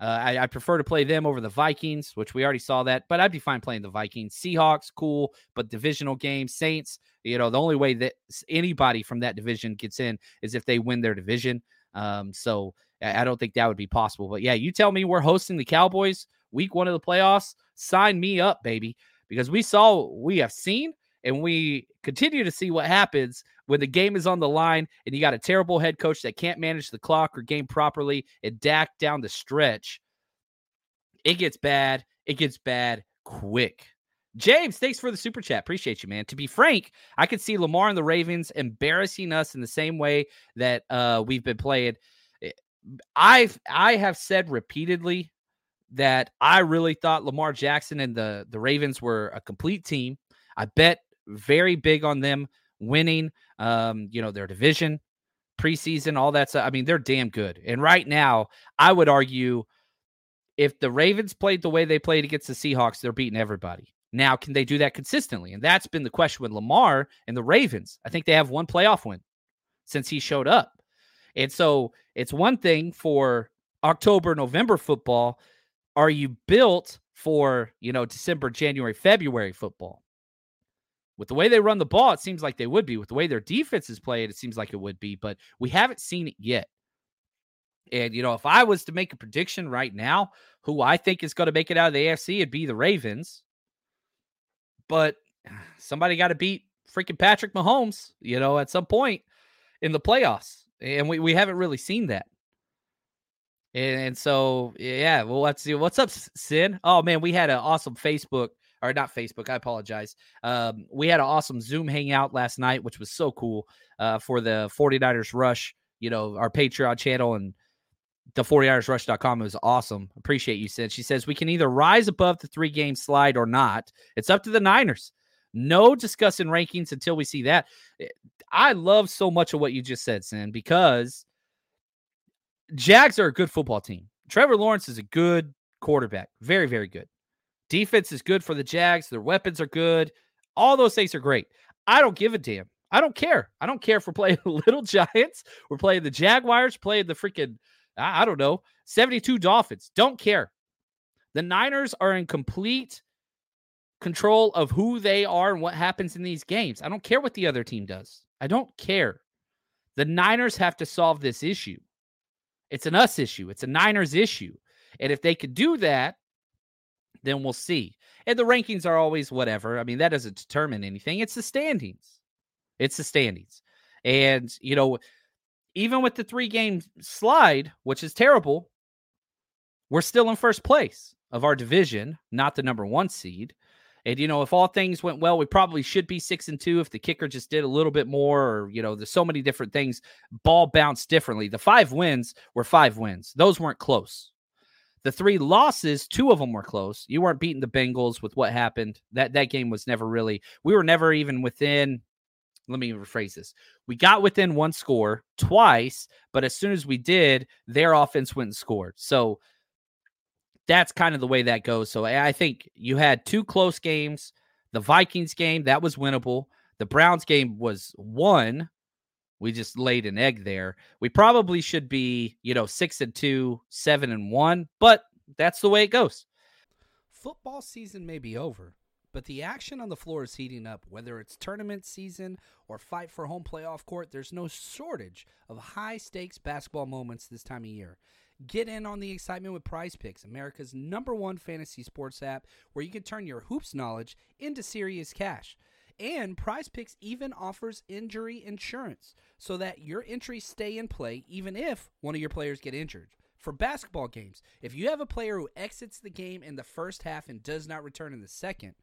Uh, 0.00 0.20
I, 0.20 0.38
I, 0.38 0.46
prefer 0.48 0.78
to 0.78 0.84
play 0.84 1.04
them 1.04 1.26
over 1.26 1.40
the 1.40 1.48
Vikings, 1.48 2.12
which 2.16 2.34
we 2.34 2.42
already 2.42 2.58
saw 2.58 2.82
that, 2.82 3.04
but 3.08 3.20
I'd 3.20 3.30
be 3.30 3.38
fine 3.38 3.60
playing 3.60 3.82
the 3.82 3.88
Vikings. 3.88 4.34
Seahawks, 4.34 4.90
cool, 4.92 5.32
but 5.54 5.68
divisional 5.68 6.16
game. 6.16 6.48
Saints, 6.48 6.98
you 7.22 7.38
know, 7.38 7.50
the 7.50 7.60
only 7.60 7.76
way 7.76 7.94
that 7.94 8.14
anybody 8.48 9.04
from 9.04 9.20
that 9.20 9.36
division 9.36 9.76
gets 9.76 10.00
in 10.00 10.18
is 10.42 10.56
if 10.56 10.64
they 10.64 10.80
win 10.80 11.02
their 11.02 11.14
division. 11.14 11.62
Um, 11.94 12.32
so 12.32 12.74
I 13.00 13.22
don't 13.22 13.38
think 13.38 13.54
that 13.54 13.68
would 13.68 13.76
be 13.76 13.86
possible. 13.86 14.28
But 14.28 14.42
yeah, 14.42 14.54
you 14.54 14.72
tell 14.72 14.90
me 14.90 15.04
we're 15.04 15.20
hosting 15.20 15.56
the 15.56 15.64
Cowboys 15.64 16.26
week 16.50 16.74
one 16.74 16.88
of 16.88 16.92
the 16.92 17.00
playoffs. 17.00 17.54
Sign 17.74 18.20
me 18.20 18.40
up, 18.40 18.62
baby, 18.62 18.96
because 19.28 19.50
we 19.50 19.62
saw, 19.62 20.10
we 20.12 20.38
have 20.38 20.52
seen, 20.52 20.92
and 21.24 21.40
we 21.42 21.86
continue 22.02 22.44
to 22.44 22.50
see 22.50 22.70
what 22.70 22.86
happens 22.86 23.44
when 23.66 23.80
the 23.80 23.86
game 23.86 24.16
is 24.16 24.26
on 24.26 24.40
the 24.40 24.48
line 24.48 24.88
and 25.06 25.14
you 25.14 25.20
got 25.20 25.34
a 25.34 25.38
terrible 25.38 25.78
head 25.78 25.98
coach 25.98 26.22
that 26.22 26.36
can't 26.36 26.58
manage 26.58 26.90
the 26.90 26.98
clock 26.98 27.36
or 27.36 27.42
game 27.42 27.66
properly 27.66 28.26
and 28.42 28.60
Dak 28.60 28.90
down 28.98 29.20
the 29.20 29.28
stretch, 29.28 30.00
it 31.24 31.34
gets 31.34 31.56
bad. 31.56 32.04
It 32.26 32.34
gets 32.34 32.58
bad 32.58 33.04
quick. 33.24 33.86
James, 34.36 34.78
thanks 34.78 34.98
for 34.98 35.10
the 35.10 35.16
super 35.16 35.40
chat. 35.40 35.60
Appreciate 35.60 36.02
you, 36.02 36.08
man. 36.08 36.24
To 36.26 36.36
be 36.36 36.46
frank, 36.46 36.92
I 37.18 37.26
could 37.26 37.40
see 37.40 37.58
Lamar 37.58 37.88
and 37.88 37.98
the 37.98 38.04
Ravens 38.04 38.50
embarrassing 38.52 39.32
us 39.32 39.54
in 39.54 39.60
the 39.60 39.66
same 39.66 39.98
way 39.98 40.26
that 40.56 40.84
uh, 40.88 41.22
we've 41.26 41.44
been 41.44 41.58
playing. 41.58 41.96
I've 43.14 43.60
I 43.70 43.96
have 43.96 44.16
said 44.16 44.50
repeatedly 44.50 45.30
that 45.92 46.30
I 46.40 46.60
really 46.60 46.94
thought 46.94 47.24
Lamar 47.24 47.52
Jackson 47.52 48.00
and 48.00 48.14
the 48.14 48.46
the 48.48 48.60
Ravens 48.60 49.02
were 49.02 49.28
a 49.34 49.40
complete 49.40 49.84
team. 49.84 50.18
I 50.56 50.66
bet 50.66 51.00
very 51.26 51.76
big 51.76 52.04
on 52.04 52.20
them 52.20 52.48
winning 52.80 53.30
um, 53.62 54.08
you 54.10 54.20
know, 54.20 54.32
their 54.32 54.48
division, 54.48 55.00
preseason, 55.58 56.18
all 56.18 56.32
that 56.32 56.50
stuff. 56.50 56.66
I 56.66 56.70
mean, 56.70 56.84
they're 56.84 56.98
damn 56.98 57.28
good. 57.28 57.60
And 57.64 57.80
right 57.80 58.06
now, 58.06 58.48
I 58.78 58.92
would 58.92 59.08
argue 59.08 59.62
if 60.56 60.78
the 60.80 60.90
Ravens 60.90 61.32
played 61.32 61.62
the 61.62 61.70
way 61.70 61.84
they 61.84 62.00
played 62.00 62.24
against 62.24 62.48
the 62.48 62.54
Seahawks, 62.54 63.00
they're 63.00 63.12
beating 63.12 63.38
everybody. 63.38 63.94
Now, 64.12 64.36
can 64.36 64.52
they 64.52 64.64
do 64.64 64.78
that 64.78 64.94
consistently? 64.94 65.52
And 65.52 65.62
that's 65.62 65.86
been 65.86 66.02
the 66.02 66.10
question 66.10 66.42
with 66.42 66.52
Lamar 66.52 67.08
and 67.26 67.36
the 67.36 67.42
Ravens. 67.42 67.98
I 68.04 68.10
think 68.10 68.26
they 68.26 68.32
have 68.32 68.50
one 68.50 68.66
playoff 68.66 69.06
win 69.06 69.20
since 69.86 70.08
he 70.08 70.18
showed 70.18 70.48
up. 70.48 70.72
And 71.36 71.50
so 71.50 71.92
it's 72.14 72.32
one 72.32 72.58
thing 72.58 72.92
for 72.92 73.48
October, 73.84 74.34
November 74.34 74.76
football. 74.76 75.38
Are 75.96 76.10
you 76.10 76.36
built 76.46 76.98
for, 77.14 77.72
you 77.80 77.92
know, 77.92 78.06
December, 78.06 78.50
January, 78.50 78.94
February 78.94 79.52
football? 79.52 80.02
With 81.18 81.28
the 81.28 81.34
way 81.34 81.48
they 81.48 81.60
run 81.60 81.78
the 81.78 81.86
ball, 81.86 82.12
it 82.12 82.20
seems 82.20 82.42
like 82.42 82.56
they 82.56 82.66
would 82.66 82.86
be. 82.86 82.96
With 82.96 83.08
the 83.08 83.14
way 83.14 83.26
their 83.26 83.40
defense 83.40 83.90
is 83.90 84.00
played, 84.00 84.30
it 84.30 84.36
seems 84.36 84.56
like 84.56 84.72
it 84.72 84.80
would 84.80 84.98
be, 84.98 85.14
but 85.14 85.36
we 85.58 85.68
haven't 85.68 86.00
seen 86.00 86.28
it 86.28 86.34
yet. 86.38 86.68
And, 87.92 88.14
you 88.14 88.22
know, 88.22 88.32
if 88.32 88.46
I 88.46 88.64
was 88.64 88.84
to 88.84 88.92
make 88.92 89.12
a 89.12 89.16
prediction 89.16 89.68
right 89.68 89.94
now, 89.94 90.30
who 90.62 90.80
I 90.80 90.96
think 90.96 91.22
is 91.22 91.34
going 91.34 91.46
to 91.46 91.52
make 91.52 91.70
it 91.70 91.76
out 91.76 91.88
of 91.88 91.92
the 91.92 92.06
AFC, 92.06 92.36
it'd 92.36 92.50
be 92.50 92.64
the 92.64 92.74
Ravens. 92.74 93.42
But 94.88 95.16
somebody 95.78 96.16
got 96.16 96.28
to 96.28 96.34
beat 96.34 96.64
freaking 96.92 97.18
Patrick 97.18 97.54
Mahomes, 97.54 98.12
you 98.20 98.40
know, 98.40 98.58
at 98.58 98.70
some 98.70 98.86
point 98.86 99.22
in 99.82 99.92
the 99.92 100.00
playoffs. 100.00 100.64
And 100.80 101.08
we, 101.08 101.18
we 101.18 101.34
haven't 101.34 101.56
really 101.56 101.76
seen 101.76 102.06
that. 102.06 102.26
And, 103.74 104.00
and 104.00 104.18
so, 104.18 104.74
yeah, 104.78 105.22
well, 105.22 105.40
let's 105.40 105.62
see. 105.62 105.74
What's 105.74 105.98
up, 105.98 106.10
Sin? 106.10 106.78
Oh, 106.84 107.02
man, 107.02 107.20
we 107.20 107.32
had 107.32 107.50
an 107.50 107.58
awesome 107.58 107.94
Facebook 107.94 108.48
or 108.82 108.92
not 108.92 109.14
Facebook. 109.14 109.48
I 109.48 109.54
apologize. 109.54 110.16
Um, 110.42 110.86
we 110.92 111.08
had 111.08 111.20
an 111.20 111.26
awesome 111.26 111.60
Zoom 111.60 111.88
hangout 111.88 112.34
last 112.34 112.58
night, 112.58 112.82
which 112.82 112.98
was 112.98 113.10
so 113.10 113.32
cool 113.32 113.66
uh, 113.98 114.18
for 114.18 114.40
the 114.40 114.70
49ers 114.76 115.32
Rush, 115.32 115.74
you 116.00 116.10
know, 116.10 116.36
our 116.36 116.50
Patreon 116.50 116.98
channel 116.98 117.34
and 117.34 117.54
the 118.34 118.42
49ersrush.com. 118.42 119.40
It 119.40 119.44
was 119.44 119.56
awesome. 119.62 120.10
Appreciate 120.16 120.56
you, 120.56 120.68
Sin. 120.68 120.88
She 120.90 121.02
says 121.02 121.26
we 121.26 121.34
can 121.34 121.48
either 121.48 121.70
rise 121.70 122.08
above 122.08 122.38
the 122.38 122.48
three 122.48 122.70
game 122.70 122.94
slide 122.94 123.36
or 123.36 123.46
not. 123.46 123.92
It's 124.16 124.30
up 124.30 124.42
to 124.44 124.50
the 124.50 124.60
Niners. 124.60 125.12
No 125.54 125.94
discussing 125.94 126.46
rankings 126.46 126.92
until 126.92 127.14
we 127.14 127.24
see 127.24 127.42
that. 127.42 127.66
Eh, 128.00 128.08
I 128.50 128.72
love 128.72 129.08
so 129.08 129.30
much 129.30 129.54
of 129.54 129.60
what 129.60 129.72
you 129.72 129.80
just 129.80 130.04
said, 130.04 130.24
Sin, 130.24 130.50
because 130.50 131.24
Jags 132.74 133.18
are 133.18 133.26
a 133.26 133.32
good 133.32 133.50
football 133.50 133.80
team. 133.80 134.08
Trevor 134.28 134.56
Lawrence 134.56 134.88
is 134.88 134.98
a 134.98 135.02
good 135.02 135.52
quarterback. 135.80 136.28
Very, 136.40 136.66
very 136.66 136.88
good. 136.88 137.08
Defense 137.68 138.12
is 138.12 138.22
good 138.22 138.42
for 138.42 138.54
the 138.54 138.64
Jags. 138.64 139.08
Their 139.08 139.20
weapons 139.20 139.60
are 139.60 139.66
good. 139.66 140.12
All 140.56 140.76
those 140.76 140.94
things 140.94 141.14
are 141.14 141.20
great. 141.20 141.46
I 141.86 142.00
don't 142.00 142.16
give 142.16 142.34
a 142.34 142.38
damn. 142.38 142.68
I 142.90 143.00
don't 143.00 143.14
care. 143.14 143.50
I 143.60 143.66
don't 143.66 143.80
care 143.80 143.96
if 143.96 144.06
we're 144.06 144.12
playing 144.12 144.38
Little 144.44 144.82
Giants. 144.82 145.44
We're 145.70 145.78
playing 145.78 146.02
the 146.02 146.10
Jaguars, 146.10 146.76
playing 146.76 147.06
the 147.06 147.14
freaking, 147.14 147.56
I 147.96 148.24
don't 148.24 148.38
know, 148.38 148.62
72 148.84 149.38
Dolphins. 149.38 149.90
Don't 149.96 150.18
care. 150.18 150.52
The 151.34 151.42
Niners 151.42 151.94
are 152.00 152.14
in 152.14 152.26
complete 152.26 153.02
control 154.02 154.50
of 154.50 154.70
who 154.70 155.00
they 155.00 155.24
are 155.24 155.52
and 155.52 155.62
what 155.62 155.74
happens 155.74 156.16
in 156.16 156.22
these 156.22 156.44
games. 156.44 156.82
I 156.82 156.90
don't 156.90 157.02
care 157.02 157.20
what 157.20 157.34
the 157.34 157.46
other 157.46 157.64
team 157.64 157.86
does. 157.86 158.22
I 158.40 158.46
don't 158.46 158.68
care. 158.76 159.20
The 159.96 160.04
Niners 160.04 160.56
have 160.56 160.76
to 160.78 160.86
solve 160.86 161.20
this 161.20 161.42
issue. 161.42 161.78
It's 162.72 162.86
an 162.86 162.94
us 162.94 163.18
issue, 163.18 163.50
it's 163.50 163.62
a 163.62 163.68
Niners 163.68 164.14
issue. 164.14 164.54
And 164.98 165.12
if 165.12 165.20
they 165.20 165.34
could 165.34 165.54
do 165.54 165.76
that, 165.76 166.16
then 167.22 167.42
we'll 167.42 167.52
see. 167.52 167.96
And 168.26 168.38
the 168.38 168.44
rankings 168.44 168.86
are 168.86 168.96
always 168.96 169.30
whatever. 169.30 169.78
I 169.78 169.84
mean, 169.84 169.98
that 169.98 170.08
doesn't 170.08 170.36
determine 170.36 170.82
anything. 170.82 171.18
It's 171.18 171.34
the 171.34 171.42
standings. 171.42 172.20
It's 172.78 172.96
the 172.96 173.04
standings. 173.04 173.62
And, 174.04 174.52
you 174.60 174.74
know, 174.74 174.98
even 175.74 176.02
with 176.02 176.14
the 176.14 176.24
three 176.24 176.48
game 176.48 176.82
slide, 177.00 177.72
which 177.82 178.02
is 178.02 178.14
terrible, 178.14 178.70
we're 179.90 180.00
still 180.00 180.30
in 180.30 180.36
first 180.36 180.62
place 180.62 181.14
of 181.30 181.44
our 181.44 181.54
division, 181.54 182.18
not 182.30 182.54
the 182.54 182.62
number 182.62 182.86
one 182.86 183.08
seed. 183.08 183.54
And 184.04 184.18
you 184.18 184.26
know, 184.26 184.42
if 184.42 184.52
all 184.52 184.66
things 184.66 185.02
went 185.02 185.20
well, 185.20 185.38
we 185.38 185.46
probably 185.46 185.82
should 185.82 186.06
be 186.06 186.18
six 186.18 186.48
and 186.48 186.60
two 186.60 186.80
if 186.80 186.90
the 186.90 186.98
kicker 186.98 187.28
just 187.28 187.50
did 187.50 187.64
a 187.64 187.68
little 187.68 187.92
bit 187.92 188.08
more, 188.08 188.42
or 188.42 188.68
you 188.70 188.82
know, 188.82 188.94
there's 188.94 189.10
so 189.10 189.24
many 189.24 189.42
different 189.42 189.72
things. 189.72 190.02
Ball 190.42 190.66
bounced 190.66 191.08
differently. 191.08 191.48
The 191.48 191.58
five 191.58 191.92
wins 191.92 192.34
were 192.54 192.64
five 192.64 192.98
wins; 192.98 193.32
those 193.36 193.60
weren't 193.60 193.78
close. 193.78 194.32
The 195.04 195.12
three 195.12 195.38
losses, 195.38 196.06
two 196.06 196.30
of 196.30 196.38
them 196.38 196.52
were 196.52 196.62
close. 196.62 197.04
You 197.08 197.20
weren't 197.20 197.40
beating 197.40 197.60
the 197.60 197.66
Bengals 197.66 198.22
with 198.22 198.36
what 198.36 198.52
happened. 198.52 199.00
That 199.12 199.32
that 199.34 199.50
game 199.50 199.70
was 199.70 199.86
never 199.86 200.08
really. 200.08 200.42
We 200.64 200.74
were 200.74 200.84
never 200.84 201.12
even 201.12 201.42
within. 201.42 202.02
Let 202.68 202.78
me 202.78 202.92
rephrase 202.92 203.34
this. 203.34 203.54
We 203.86 203.96
got 203.96 204.22
within 204.22 204.54
one 204.54 204.72
score 204.72 205.24
twice, 205.36 206.08
but 206.32 206.44
as 206.44 206.54
soon 206.56 206.72
as 206.72 206.86
we 206.86 206.96
did, 206.96 207.46
their 207.66 207.92
offense 207.92 208.36
went 208.36 208.48
and 208.48 208.56
scored. 208.56 208.94
So 208.96 209.40
that's 210.66 210.92
kind 210.92 211.14
of 211.14 211.20
the 211.20 211.26
way 211.26 211.42
that 211.42 211.64
goes. 211.64 211.90
So 211.90 212.04
I 212.04 212.32
think 212.32 212.68
you 212.74 212.96
had 212.96 213.26
two 213.26 213.44
close 213.44 213.78
games. 213.78 214.32
The 214.72 214.80
Vikings 214.80 215.34
game 215.34 215.64
that 215.64 215.82
was 215.82 215.96
winnable. 215.96 216.46
The 216.78 216.86
Browns 216.86 217.24
game 217.24 217.58
was 217.58 217.92
one 217.96 218.68
we 219.42 219.50
just 219.50 219.76
laid 219.76 220.06
an 220.06 220.18
egg 220.18 220.44
there. 220.44 220.76
We 221.00 221.08
probably 221.08 221.60
should 221.60 221.88
be, 221.88 222.38
you 222.42 222.54
know, 222.54 222.64
six 222.64 223.00
and 223.00 223.12
two, 223.12 223.60
seven 223.70 224.12
and 224.12 224.30
one, 224.30 224.68
but 224.78 225.02
that's 225.36 225.60
the 225.60 225.68
way 225.68 225.82
it 225.82 225.88
goes. 225.88 226.26
Football 227.10 227.60
season 227.60 228.06
may 228.06 228.20
be 228.20 228.36
over, 228.36 228.72
but 229.12 229.24
the 229.24 229.42
action 229.42 229.80
on 229.80 229.88
the 229.88 229.96
floor 229.96 230.22
is 230.22 230.36
heating 230.36 230.64
up. 230.64 230.86
Whether 230.88 231.18
it's 231.18 231.36
tournament 231.36 231.84
season 231.84 232.38
or 232.68 232.78
fight 232.78 233.10
for 233.10 233.26
home 233.26 233.42
playoff 233.42 233.84
court, 233.84 234.12
there's 234.12 234.32
no 234.32 234.46
shortage 234.46 235.26
of 235.48 235.58
high 235.58 235.96
stakes 235.96 236.38
basketball 236.38 236.86
moments 236.86 237.26
this 237.26 237.42
time 237.42 237.64
of 237.64 237.70
year. 237.70 237.98
Get 238.46 238.68
in 238.68 238.86
on 238.86 239.00
the 239.00 239.10
excitement 239.10 239.52
with 239.54 239.64
Prize 239.64 239.94
Picks, 239.94 240.24
America's 240.24 240.74
number 240.74 241.14
one 241.14 241.36
fantasy 241.36 241.82
sports 241.82 242.22
app, 242.22 242.46
where 242.72 242.84
you 242.84 242.90
can 242.90 243.02
turn 243.02 243.26
your 243.26 243.40
hoops 243.40 243.74
knowledge 243.74 244.16
into 244.38 244.62
serious 244.62 245.12
cash. 245.12 245.56
And 246.00 246.36
Prize 246.36 246.68
Picks 246.68 246.96
even 247.00 247.32
offers 247.32 247.82
injury 247.88 248.42
insurance 248.44 249.14
so 249.38 249.56
that 249.58 249.80
your 249.80 250.04
entries 250.08 250.44
stay 250.44 250.78
in 250.78 250.88
play 250.88 251.24
even 251.28 251.54
if 251.56 251.90
one 252.00 252.14
of 252.14 252.20
your 252.20 252.30
players 252.30 252.60
get 252.60 252.74
injured. 252.74 253.08
For 253.36 253.52
basketball 253.52 254.08
games, 254.08 254.42
if 254.62 254.74
you 254.74 254.88
have 254.88 255.00
a 255.00 255.06
player 255.06 255.36
who 255.38 255.48
exits 255.56 255.98
the 255.98 256.10
game 256.10 256.42
in 256.42 256.56
the 256.56 256.62
first 256.62 257.02
half 257.02 257.28
and 257.28 257.42
does 257.42 257.68
not 257.68 257.84
return 257.84 258.12
in 258.12 258.20
the 258.22 258.28
second, 258.28 258.74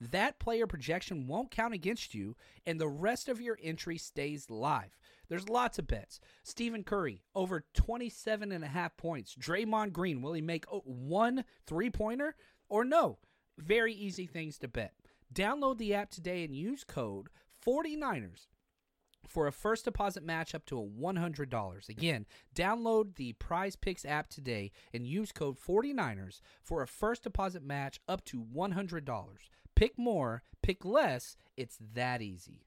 that 0.00 0.38
player 0.38 0.66
projection 0.66 1.26
won't 1.26 1.50
count 1.50 1.74
against 1.74 2.14
you 2.14 2.36
and 2.66 2.80
the 2.80 2.88
rest 2.88 3.28
of 3.28 3.40
your 3.40 3.58
entry 3.62 3.98
stays 3.98 4.50
live. 4.50 4.98
There's 5.32 5.48
lots 5.48 5.78
of 5.78 5.86
bets. 5.86 6.20
Stephen 6.42 6.84
Curry, 6.84 7.22
over 7.34 7.64
27 7.72 8.52
and 8.52 8.62
a 8.62 8.66
half 8.66 8.98
points. 8.98 9.34
Draymond 9.34 9.94
Green, 9.94 10.20
will 10.20 10.34
he 10.34 10.42
make 10.42 10.66
oh, 10.70 10.82
one 10.84 11.44
three 11.66 11.88
pointer 11.88 12.36
or 12.68 12.84
no? 12.84 13.16
Very 13.56 13.94
easy 13.94 14.26
things 14.26 14.58
to 14.58 14.68
bet. 14.68 14.92
Download 15.32 15.78
the 15.78 15.94
app 15.94 16.10
today 16.10 16.44
and 16.44 16.54
use 16.54 16.84
code 16.84 17.28
49ers 17.66 18.48
for 19.26 19.46
a 19.46 19.52
first 19.52 19.86
deposit 19.86 20.22
match 20.22 20.54
up 20.54 20.66
to 20.66 20.78
a 20.78 20.86
$100. 20.86 21.88
Again, 21.88 22.26
download 22.54 23.14
the 23.14 23.32
Prize 23.32 23.74
Picks 23.74 24.04
app 24.04 24.28
today 24.28 24.70
and 24.92 25.06
use 25.06 25.32
code 25.32 25.56
49ers 25.58 26.42
for 26.62 26.82
a 26.82 26.86
first 26.86 27.22
deposit 27.22 27.62
match 27.62 28.00
up 28.06 28.22
to 28.26 28.44
$100. 28.54 29.26
Pick 29.74 29.98
more, 29.98 30.42
pick 30.62 30.84
less, 30.84 31.38
it's 31.56 31.78
that 31.94 32.20
easy. 32.20 32.66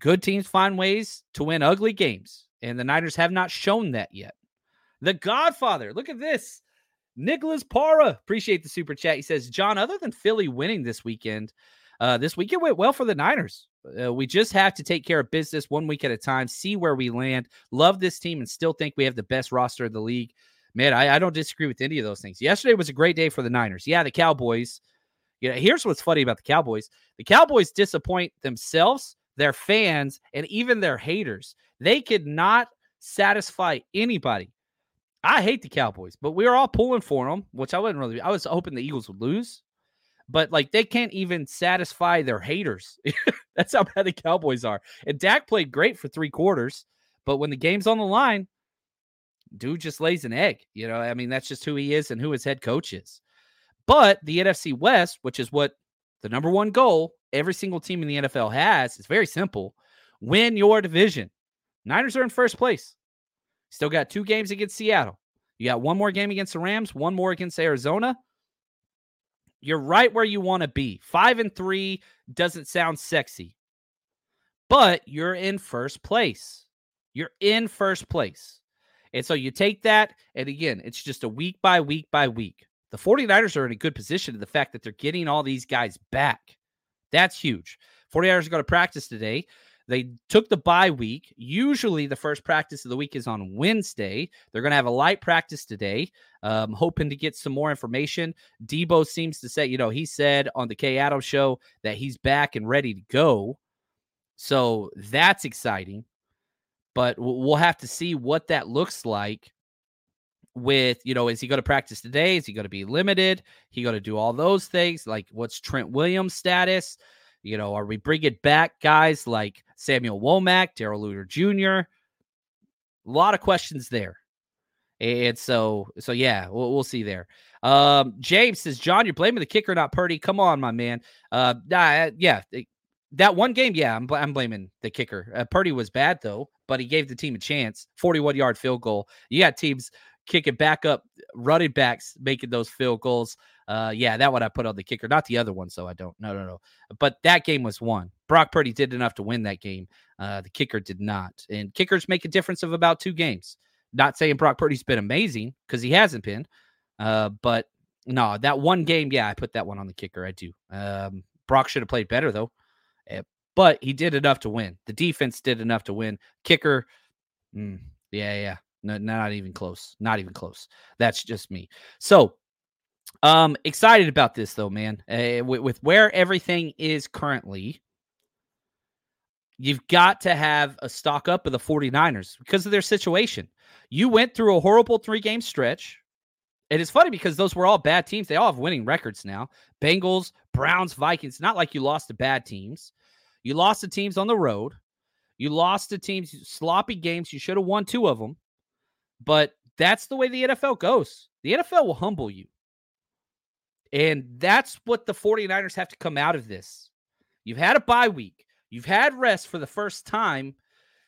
Good 0.00 0.22
teams 0.22 0.46
find 0.46 0.78
ways 0.78 1.22
to 1.34 1.44
win 1.44 1.62
ugly 1.62 1.92
games, 1.92 2.46
and 2.62 2.78
the 2.78 2.84
Niners 2.84 3.16
have 3.16 3.32
not 3.32 3.50
shown 3.50 3.92
that 3.92 4.10
yet. 4.12 4.34
The 5.00 5.14
Godfather, 5.14 5.92
look 5.92 6.08
at 6.08 6.20
this. 6.20 6.62
Nicholas 7.16 7.64
Para, 7.64 8.08
appreciate 8.08 8.62
the 8.62 8.68
super 8.68 8.94
chat. 8.94 9.16
He 9.16 9.22
says, 9.22 9.50
John, 9.50 9.76
other 9.76 9.98
than 10.00 10.12
Philly 10.12 10.46
winning 10.46 10.82
this 10.82 11.04
weekend, 11.04 11.52
uh, 12.00 12.16
this 12.18 12.36
weekend 12.36 12.62
went 12.62 12.76
well 12.76 12.92
for 12.92 13.04
the 13.04 13.14
Niners. 13.14 13.66
Uh, 14.00 14.12
we 14.12 14.26
just 14.26 14.52
have 14.52 14.74
to 14.74 14.84
take 14.84 15.04
care 15.04 15.20
of 15.20 15.30
business 15.30 15.70
one 15.70 15.86
week 15.86 16.04
at 16.04 16.10
a 16.10 16.16
time, 16.16 16.46
see 16.46 16.76
where 16.76 16.94
we 16.94 17.10
land. 17.10 17.48
Love 17.72 17.98
this 17.98 18.20
team 18.20 18.38
and 18.38 18.48
still 18.48 18.72
think 18.72 18.94
we 18.96 19.04
have 19.04 19.16
the 19.16 19.22
best 19.22 19.50
roster 19.50 19.84
of 19.84 19.92
the 19.92 20.00
league. 20.00 20.32
Man, 20.74 20.92
I, 20.92 21.16
I 21.16 21.18
don't 21.18 21.34
disagree 21.34 21.66
with 21.66 21.80
any 21.80 21.98
of 21.98 22.04
those 22.04 22.20
things. 22.20 22.40
Yesterday 22.40 22.74
was 22.74 22.88
a 22.88 22.92
great 22.92 23.16
day 23.16 23.30
for 23.30 23.42
the 23.42 23.50
Niners. 23.50 23.86
Yeah, 23.86 24.02
the 24.02 24.10
Cowboys. 24.10 24.80
You 25.40 25.50
know, 25.50 25.56
here's 25.56 25.84
what's 25.84 26.02
funny 26.02 26.22
about 26.22 26.36
the 26.36 26.42
Cowboys. 26.42 26.88
The 27.16 27.24
Cowboys 27.24 27.72
disappoint 27.72 28.32
themselves, 28.42 29.16
their 29.38 29.52
fans, 29.52 30.20
and 30.34 30.44
even 30.46 30.80
their 30.80 30.98
haters. 30.98 31.54
They 31.80 32.02
could 32.02 32.26
not 32.26 32.68
satisfy 32.98 33.78
anybody. 33.94 34.52
I 35.24 35.42
hate 35.42 35.62
the 35.62 35.68
Cowboys, 35.68 36.16
but 36.20 36.32
we 36.32 36.44
were 36.44 36.54
all 36.54 36.68
pulling 36.68 37.00
for 37.00 37.28
them, 37.28 37.44
which 37.52 37.72
I 37.72 37.78
wasn't 37.78 38.00
really. 38.00 38.20
I 38.20 38.30
was 38.30 38.44
hoping 38.44 38.74
the 38.74 38.82
Eagles 38.82 39.08
would 39.08 39.20
lose, 39.20 39.62
but 40.28 40.50
like 40.52 40.70
they 40.70 40.84
can't 40.84 41.12
even 41.12 41.46
satisfy 41.46 42.22
their 42.22 42.40
haters. 42.40 42.98
That's 43.56 43.72
how 43.72 43.84
bad 43.84 44.06
the 44.06 44.12
Cowboys 44.12 44.64
are. 44.64 44.80
And 45.06 45.18
Dak 45.18 45.48
played 45.48 45.72
great 45.72 45.98
for 45.98 46.08
three 46.08 46.30
quarters, 46.30 46.84
but 47.24 47.38
when 47.38 47.50
the 47.50 47.56
game's 47.56 47.86
on 47.86 47.98
the 47.98 48.04
line, 48.04 48.46
dude 49.56 49.80
just 49.80 50.00
lays 50.00 50.24
an 50.24 50.32
egg. 50.32 50.60
You 50.74 50.88
know, 50.88 51.00
I 51.00 51.14
mean, 51.14 51.28
that's 51.30 51.48
just 51.48 51.64
who 51.64 51.74
he 51.74 51.94
is 51.94 52.10
and 52.10 52.20
who 52.20 52.30
his 52.30 52.44
head 52.44 52.60
coach 52.60 52.92
is. 52.92 53.20
But 53.86 54.18
the 54.22 54.38
NFC 54.38 54.76
West, 54.76 55.18
which 55.22 55.40
is 55.40 55.50
what 55.50 55.72
the 56.22 56.28
number 56.28 56.50
one 56.50 56.70
goal 56.70 57.12
every 57.32 57.54
single 57.54 57.80
team 57.80 58.02
in 58.02 58.08
the 58.08 58.28
NFL 58.28 58.52
has, 58.52 58.98
is 58.98 59.06
very 59.06 59.26
simple 59.26 59.74
win 60.20 60.56
your 60.56 60.80
division. 60.80 61.30
Niners 61.84 62.16
are 62.16 62.22
in 62.22 62.28
first 62.28 62.56
place. 62.56 62.94
Still 63.70 63.88
got 63.88 64.10
two 64.10 64.24
games 64.24 64.50
against 64.50 64.76
Seattle. 64.76 65.18
You 65.58 65.68
got 65.68 65.80
one 65.80 65.96
more 65.96 66.10
game 66.10 66.30
against 66.30 66.52
the 66.52 66.58
Rams, 66.58 66.94
one 66.94 67.14
more 67.14 67.32
against 67.32 67.58
Arizona. 67.58 68.16
You're 69.60 69.80
right 69.80 70.12
where 70.12 70.24
you 70.24 70.40
want 70.40 70.62
to 70.62 70.68
be. 70.68 71.00
Five 71.02 71.38
and 71.40 71.54
three 71.54 72.02
doesn't 72.32 72.68
sound 72.68 72.98
sexy, 72.98 73.56
but 74.68 75.02
you're 75.06 75.34
in 75.34 75.58
first 75.58 76.02
place. 76.02 76.64
You're 77.12 77.30
in 77.40 77.66
first 77.66 78.08
place. 78.08 78.60
And 79.12 79.24
so 79.24 79.34
you 79.34 79.50
take 79.50 79.82
that, 79.82 80.12
and 80.34 80.48
again, 80.48 80.82
it's 80.84 81.02
just 81.02 81.24
a 81.24 81.28
week 81.28 81.56
by 81.62 81.80
week 81.80 82.06
by 82.12 82.28
week. 82.28 82.67
The 82.90 82.98
49ers 82.98 83.56
are 83.56 83.66
in 83.66 83.72
a 83.72 83.76
good 83.76 83.94
position 83.94 84.34
to 84.34 84.40
the 84.40 84.46
fact 84.46 84.72
that 84.72 84.82
they're 84.82 84.92
getting 84.92 85.28
all 85.28 85.42
these 85.42 85.66
guys 85.66 85.98
back. 86.10 86.56
That's 87.12 87.38
huge. 87.38 87.78
49ers 88.14 88.46
are 88.46 88.50
going 88.50 88.60
to 88.60 88.64
practice 88.64 89.08
today. 89.08 89.46
They 89.88 90.10
took 90.28 90.48
the 90.50 90.56
bye 90.58 90.90
week. 90.90 91.34
Usually, 91.36 92.06
the 92.06 92.16
first 92.16 92.44
practice 92.44 92.84
of 92.84 92.90
the 92.90 92.96
week 92.96 93.16
is 93.16 93.26
on 93.26 93.54
Wednesday. 93.54 94.28
They're 94.52 94.62
going 94.62 94.70
to 94.70 94.76
have 94.76 94.86
a 94.86 94.90
light 94.90 95.22
practice 95.22 95.64
today, 95.64 96.10
um, 96.42 96.74
hoping 96.74 97.08
to 97.08 97.16
get 97.16 97.34
some 97.34 97.54
more 97.54 97.70
information. 97.70 98.34
Deebo 98.66 99.06
seems 99.06 99.40
to 99.40 99.48
say, 99.48 99.64
you 99.64 99.78
know, 99.78 99.88
he 99.88 100.04
said 100.04 100.50
on 100.54 100.68
the 100.68 100.74
Kay 100.74 100.98
Adams 100.98 101.24
show 101.24 101.58
that 101.82 101.96
he's 101.96 102.18
back 102.18 102.54
and 102.54 102.68
ready 102.68 102.92
to 102.94 103.00
go. 103.10 103.58
So 104.36 104.90
that's 104.94 105.46
exciting. 105.46 106.04
But 106.94 107.16
we'll 107.18 107.56
have 107.56 107.78
to 107.78 107.88
see 107.88 108.14
what 108.14 108.48
that 108.48 108.68
looks 108.68 109.06
like 109.06 109.52
with 110.62 110.98
you 111.04 111.14
know 111.14 111.28
is 111.28 111.40
he 111.40 111.48
going 111.48 111.58
to 111.58 111.62
practice 111.62 112.00
today? 112.00 112.36
Is 112.36 112.46
he 112.46 112.52
going 112.52 112.64
to 112.64 112.70
be 112.70 112.84
limited? 112.84 113.42
He 113.70 113.82
going 113.82 113.94
to 113.94 114.00
do 114.00 114.16
all 114.16 114.32
those 114.32 114.66
things? 114.66 115.06
Like 115.06 115.28
what's 115.30 115.60
trent 115.60 115.90
williams 115.90 116.34
status? 116.34 116.96
You 117.42 117.58
know 117.58 117.74
are 117.74 117.86
we 117.86 117.96
bringing 117.96 118.36
back 118.42 118.80
guys 118.80 119.26
like 119.26 119.64
samuel 119.76 120.20
womack 120.20 120.74
Darrell 120.76 121.02
luter 121.02 121.26
jr 121.26 121.88
a 123.06 123.10
lot 123.10 123.34
of 123.34 123.40
questions 123.40 123.88
there. 123.88 124.16
And 125.00 125.38
so 125.38 125.88
so 125.98 126.12
yeah 126.12 126.48
we'll, 126.48 126.74
we'll 126.74 126.84
see 126.84 127.02
there. 127.02 127.26
Um 127.62 128.14
james 128.20 128.60
says 128.60 128.78
john 128.78 129.06
you're 129.06 129.14
blaming 129.14 129.40
the 129.40 129.46
kicker 129.46 129.74
not 129.74 129.92
purdy? 129.92 130.18
Come 130.18 130.40
on 130.40 130.60
my 130.60 130.72
man. 130.72 131.00
Uh 131.32 131.54
nah, 131.68 132.10
yeah 132.16 132.42
that 133.12 133.34
one 133.34 133.54
game 133.54 133.74
yeah 133.74 133.96
i'm, 133.96 134.06
I'm 134.12 134.32
blaming 134.32 134.70
the 134.82 134.90
kicker. 134.90 135.32
Uh, 135.34 135.44
purdy 135.44 135.72
was 135.72 135.90
bad 135.90 136.18
though 136.22 136.50
but 136.68 136.78
he 136.78 136.86
gave 136.86 137.08
the 137.08 137.16
team 137.16 137.34
a 137.34 137.38
chance. 137.38 137.88
41 137.96 138.36
yard 138.36 138.56
field 138.56 138.82
goal. 138.82 139.08
You 139.30 139.40
got 139.40 139.56
teams 139.56 139.90
kicking 140.28 140.54
back 140.54 140.84
up, 140.84 141.04
running 141.34 141.72
backs 141.72 142.16
making 142.20 142.50
those 142.50 142.68
field 142.68 143.00
goals. 143.00 143.36
Uh, 143.66 143.92
yeah, 143.94 144.16
that 144.16 144.32
one 144.32 144.42
I 144.42 144.48
put 144.48 144.66
on 144.66 144.76
the 144.76 144.84
kicker, 144.84 145.08
not 145.08 145.26
the 145.26 145.38
other 145.38 145.52
one. 145.52 145.68
So 145.68 145.88
I 145.88 145.94
don't. 145.94 146.14
No, 146.20 146.32
no, 146.32 146.46
no. 146.46 146.60
But 146.98 147.16
that 147.24 147.44
game 147.44 147.62
was 147.62 147.80
won. 147.80 148.10
Brock 148.28 148.52
Purdy 148.52 148.72
did 148.72 148.94
enough 148.94 149.14
to 149.14 149.22
win 149.22 149.42
that 149.42 149.60
game. 149.60 149.88
Uh, 150.18 150.42
the 150.42 150.50
kicker 150.50 150.80
did 150.80 151.00
not. 151.00 151.32
And 151.50 151.74
kickers 151.74 152.08
make 152.08 152.24
a 152.24 152.28
difference 152.28 152.62
of 152.62 152.72
about 152.72 153.00
two 153.00 153.12
games. 153.12 153.56
Not 153.92 154.16
saying 154.16 154.36
Brock 154.36 154.58
Purdy's 154.58 154.82
been 154.82 154.98
amazing 154.98 155.54
because 155.66 155.82
he 155.82 155.90
hasn't 155.90 156.24
been. 156.24 156.46
Uh, 156.98 157.30
but 157.30 157.66
no, 158.06 158.36
that 158.38 158.58
one 158.58 158.84
game, 158.84 159.10
yeah, 159.12 159.28
I 159.28 159.34
put 159.34 159.52
that 159.54 159.66
one 159.66 159.78
on 159.78 159.86
the 159.86 159.94
kicker. 159.94 160.24
I 160.24 160.32
do. 160.32 160.52
Um, 160.70 161.24
Brock 161.46 161.68
should 161.68 161.82
have 161.82 161.88
played 161.88 162.08
better 162.08 162.30
though, 162.30 162.50
uh, 163.10 163.22
but 163.54 163.78
he 163.82 163.92
did 163.92 164.14
enough 164.14 164.40
to 164.40 164.50
win. 164.50 164.76
The 164.86 164.92
defense 164.92 165.40
did 165.40 165.60
enough 165.60 165.84
to 165.84 165.94
win. 165.94 166.18
Kicker, 166.44 166.86
mm, 167.54 167.78
yeah, 168.10 168.34
yeah. 168.34 168.56
No, 168.82 168.98
not 168.98 169.32
even 169.32 169.52
close. 169.52 169.96
Not 170.00 170.18
even 170.18 170.32
close. 170.32 170.68
That's 170.98 171.22
just 171.24 171.50
me. 171.50 171.68
So, 171.98 172.34
um, 173.22 173.56
excited 173.64 174.08
about 174.08 174.34
this 174.34 174.54
though, 174.54 174.70
man. 174.70 175.02
Uh, 175.08 175.44
with, 175.44 175.60
with 175.60 175.82
where 175.82 176.14
everything 176.14 176.72
is 176.78 177.08
currently, 177.08 177.82
you've 179.58 179.86
got 179.88 180.20
to 180.22 180.34
have 180.34 180.78
a 180.80 180.88
stock 180.88 181.28
up 181.28 181.46
of 181.46 181.52
the 181.52 181.58
49ers 181.58 182.38
because 182.38 182.64
of 182.64 182.72
their 182.72 182.82
situation. 182.82 183.48
You 183.90 184.08
went 184.08 184.34
through 184.34 184.56
a 184.56 184.60
horrible 184.60 184.98
three 184.98 185.20
game 185.20 185.40
stretch. 185.40 185.98
It's 186.70 186.90
funny 186.90 187.10
because 187.10 187.34
those 187.34 187.56
were 187.56 187.64
all 187.64 187.78
bad 187.78 188.06
teams. 188.06 188.28
They 188.28 188.36
all 188.36 188.52
have 188.52 188.58
winning 188.58 188.84
records 188.84 189.24
now. 189.24 189.48
Bengals, 189.80 190.32
Browns, 190.52 190.92
Vikings. 190.92 191.40
Not 191.40 191.56
like 191.56 191.74
you 191.74 191.80
lost 191.80 192.08
to 192.08 192.14
bad 192.14 192.44
teams. 192.44 192.92
You 193.42 193.54
lost 193.54 193.80
to 193.80 193.88
teams 193.88 194.18
on 194.18 194.26
the 194.26 194.36
road. 194.36 194.74
You 195.38 195.48
lost 195.50 195.90
to 195.90 195.98
teams, 195.98 196.34
sloppy 196.46 196.94
games. 196.94 197.32
You 197.32 197.38
should 197.38 197.56
have 197.56 197.64
won 197.64 197.86
two 197.86 198.06
of 198.06 198.18
them. 198.18 198.36
But 199.24 199.52
that's 199.76 200.06
the 200.06 200.16
way 200.16 200.28
the 200.28 200.44
NFL 200.44 200.78
goes. 200.78 201.28
The 201.42 201.54
NFL 201.54 201.86
will 201.86 201.94
humble 201.94 202.30
you. 202.30 202.46
And 203.92 204.24
that's 204.38 204.78
what 204.84 205.06
the 205.06 205.14
49ers 205.14 205.74
have 205.74 205.88
to 205.88 205.96
come 205.96 206.18
out 206.18 206.36
of 206.36 206.48
this. 206.48 206.90
You've 207.44 207.58
had 207.58 207.76
a 207.76 207.80
bye 207.80 208.08
week, 208.08 208.44
you've 208.70 208.84
had 208.84 209.14
rest 209.14 209.48
for 209.48 209.58
the 209.58 209.66
first 209.66 210.06
time, 210.06 210.54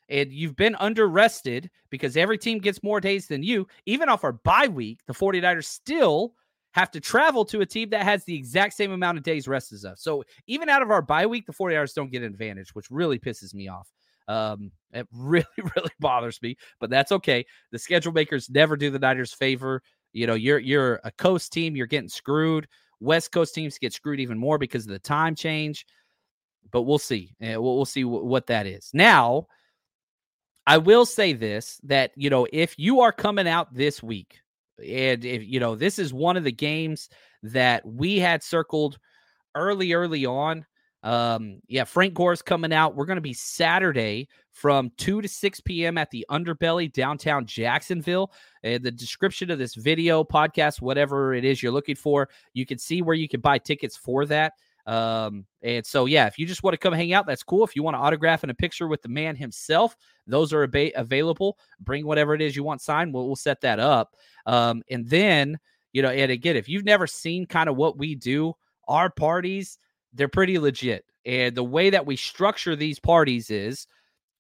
and 0.08 0.32
you've 0.32 0.56
been 0.56 0.74
under 0.76 1.06
rested 1.06 1.70
because 1.90 2.16
every 2.16 2.38
team 2.38 2.58
gets 2.58 2.82
more 2.82 3.00
days 3.00 3.26
than 3.26 3.42
you. 3.42 3.66
Even 3.86 4.08
off 4.08 4.24
our 4.24 4.32
bye 4.32 4.68
week, 4.68 5.00
the 5.06 5.12
49ers 5.12 5.64
still 5.64 6.34
have 6.72 6.90
to 6.92 7.00
travel 7.00 7.44
to 7.44 7.60
a 7.60 7.66
team 7.66 7.90
that 7.90 8.04
has 8.04 8.24
the 8.24 8.34
exact 8.34 8.74
same 8.74 8.92
amount 8.92 9.18
of 9.18 9.24
days 9.24 9.48
rest 9.48 9.72
as 9.72 9.84
us. 9.84 10.00
So 10.02 10.24
even 10.46 10.68
out 10.68 10.82
of 10.82 10.90
our 10.90 11.02
bye 11.02 11.26
week, 11.26 11.46
the 11.46 11.52
49ers 11.52 11.94
don't 11.94 12.10
get 12.10 12.22
an 12.22 12.32
advantage, 12.32 12.74
which 12.74 12.90
really 12.90 13.18
pisses 13.18 13.54
me 13.54 13.68
off. 13.68 13.88
Um, 14.30 14.72
it 14.92 15.06
really, 15.12 15.46
really 15.76 15.90
bothers 16.00 16.40
me, 16.42 16.56
but 16.80 16.90
that's 16.90 17.12
okay. 17.12 17.44
The 17.72 17.78
schedule 17.78 18.12
makers 18.12 18.48
never 18.50 18.76
do 18.76 18.90
the 18.90 18.98
Niners 18.98 19.32
favor. 19.32 19.82
You 20.12 20.26
know, 20.26 20.34
you're 20.34 20.58
you're 20.58 21.00
a 21.04 21.10
coast 21.12 21.52
team, 21.52 21.76
you're 21.76 21.86
getting 21.86 22.08
screwed. 22.08 22.66
West 23.00 23.32
Coast 23.32 23.54
teams 23.54 23.78
get 23.78 23.92
screwed 23.94 24.20
even 24.20 24.38
more 24.38 24.58
because 24.58 24.84
of 24.84 24.90
the 24.92 24.98
time 24.98 25.34
change. 25.34 25.86
but 26.72 26.82
we'll 26.82 26.98
see. 26.98 27.34
Uh, 27.42 27.60
we'll, 27.60 27.76
we'll 27.76 27.84
see 27.84 28.04
what 28.04 28.46
that 28.46 28.66
is. 28.66 28.90
Now, 28.92 29.46
I 30.66 30.78
will 30.78 31.06
say 31.06 31.32
this 31.32 31.80
that, 31.84 32.12
you 32.16 32.30
know, 32.30 32.46
if 32.52 32.78
you 32.78 33.00
are 33.00 33.12
coming 33.12 33.48
out 33.48 33.74
this 33.74 34.02
week, 34.02 34.40
and 34.78 35.24
if, 35.24 35.42
you 35.44 35.60
know, 35.60 35.74
this 35.74 35.98
is 35.98 36.12
one 36.12 36.36
of 36.36 36.44
the 36.44 36.52
games 36.52 37.08
that 37.42 37.84
we 37.86 38.18
had 38.18 38.42
circled 38.42 38.98
early, 39.54 39.92
early 39.92 40.26
on. 40.26 40.64
Um, 41.02 41.60
yeah, 41.66 41.84
Frank 41.84 42.14
Gore's 42.14 42.42
coming 42.42 42.72
out. 42.72 42.94
We're 42.94 43.06
going 43.06 43.16
to 43.16 43.22
be 43.22 43.32
Saturday 43.32 44.28
from 44.52 44.90
2 44.98 45.22
to 45.22 45.28
6 45.28 45.60
p.m. 45.60 45.96
at 45.96 46.10
the 46.10 46.26
Underbelly 46.30 46.92
downtown 46.92 47.46
Jacksonville. 47.46 48.32
And 48.62 48.82
the 48.82 48.90
description 48.90 49.50
of 49.50 49.58
this 49.58 49.74
video, 49.74 50.22
podcast, 50.24 50.82
whatever 50.82 51.34
it 51.34 51.44
is 51.44 51.62
you're 51.62 51.72
looking 51.72 51.96
for, 51.96 52.28
you 52.52 52.66
can 52.66 52.78
see 52.78 53.02
where 53.02 53.16
you 53.16 53.28
can 53.28 53.40
buy 53.40 53.58
tickets 53.58 53.96
for 53.96 54.26
that. 54.26 54.52
Um, 54.86 55.46
and 55.62 55.84
so, 55.84 56.06
yeah, 56.06 56.26
if 56.26 56.38
you 56.38 56.46
just 56.46 56.62
want 56.62 56.74
to 56.74 56.78
come 56.78 56.92
hang 56.92 57.12
out, 57.12 57.26
that's 57.26 57.42
cool. 57.42 57.64
If 57.64 57.76
you 57.76 57.82
want 57.82 57.94
to 57.94 58.00
autograph 58.00 58.42
and 58.42 58.50
a 58.50 58.54
picture 58.54 58.88
with 58.88 59.02
the 59.02 59.08
man 59.08 59.36
himself, 59.36 59.96
those 60.26 60.52
are 60.52 60.64
ab- 60.64 60.92
available. 60.96 61.58
Bring 61.80 62.06
whatever 62.06 62.34
it 62.34 62.42
is 62.42 62.56
you 62.56 62.64
want 62.64 62.80
signed. 62.80 63.14
We'll, 63.14 63.26
we'll 63.26 63.36
set 63.36 63.60
that 63.62 63.78
up. 63.78 64.16
Um, 64.46 64.82
and 64.90 65.08
then, 65.08 65.58
you 65.92 66.02
know, 66.02 66.10
and 66.10 66.32
again, 66.32 66.56
if 66.56 66.68
you've 66.68 66.84
never 66.84 67.06
seen 67.06 67.46
kind 67.46 67.68
of 67.68 67.76
what 67.76 67.98
we 67.98 68.14
do, 68.14 68.54
our 68.88 69.10
parties, 69.10 69.78
they're 70.12 70.28
pretty 70.28 70.58
legit. 70.58 71.04
And 71.26 71.54
the 71.54 71.64
way 71.64 71.90
that 71.90 72.06
we 72.06 72.16
structure 72.16 72.76
these 72.76 72.98
parties 72.98 73.50
is 73.50 73.86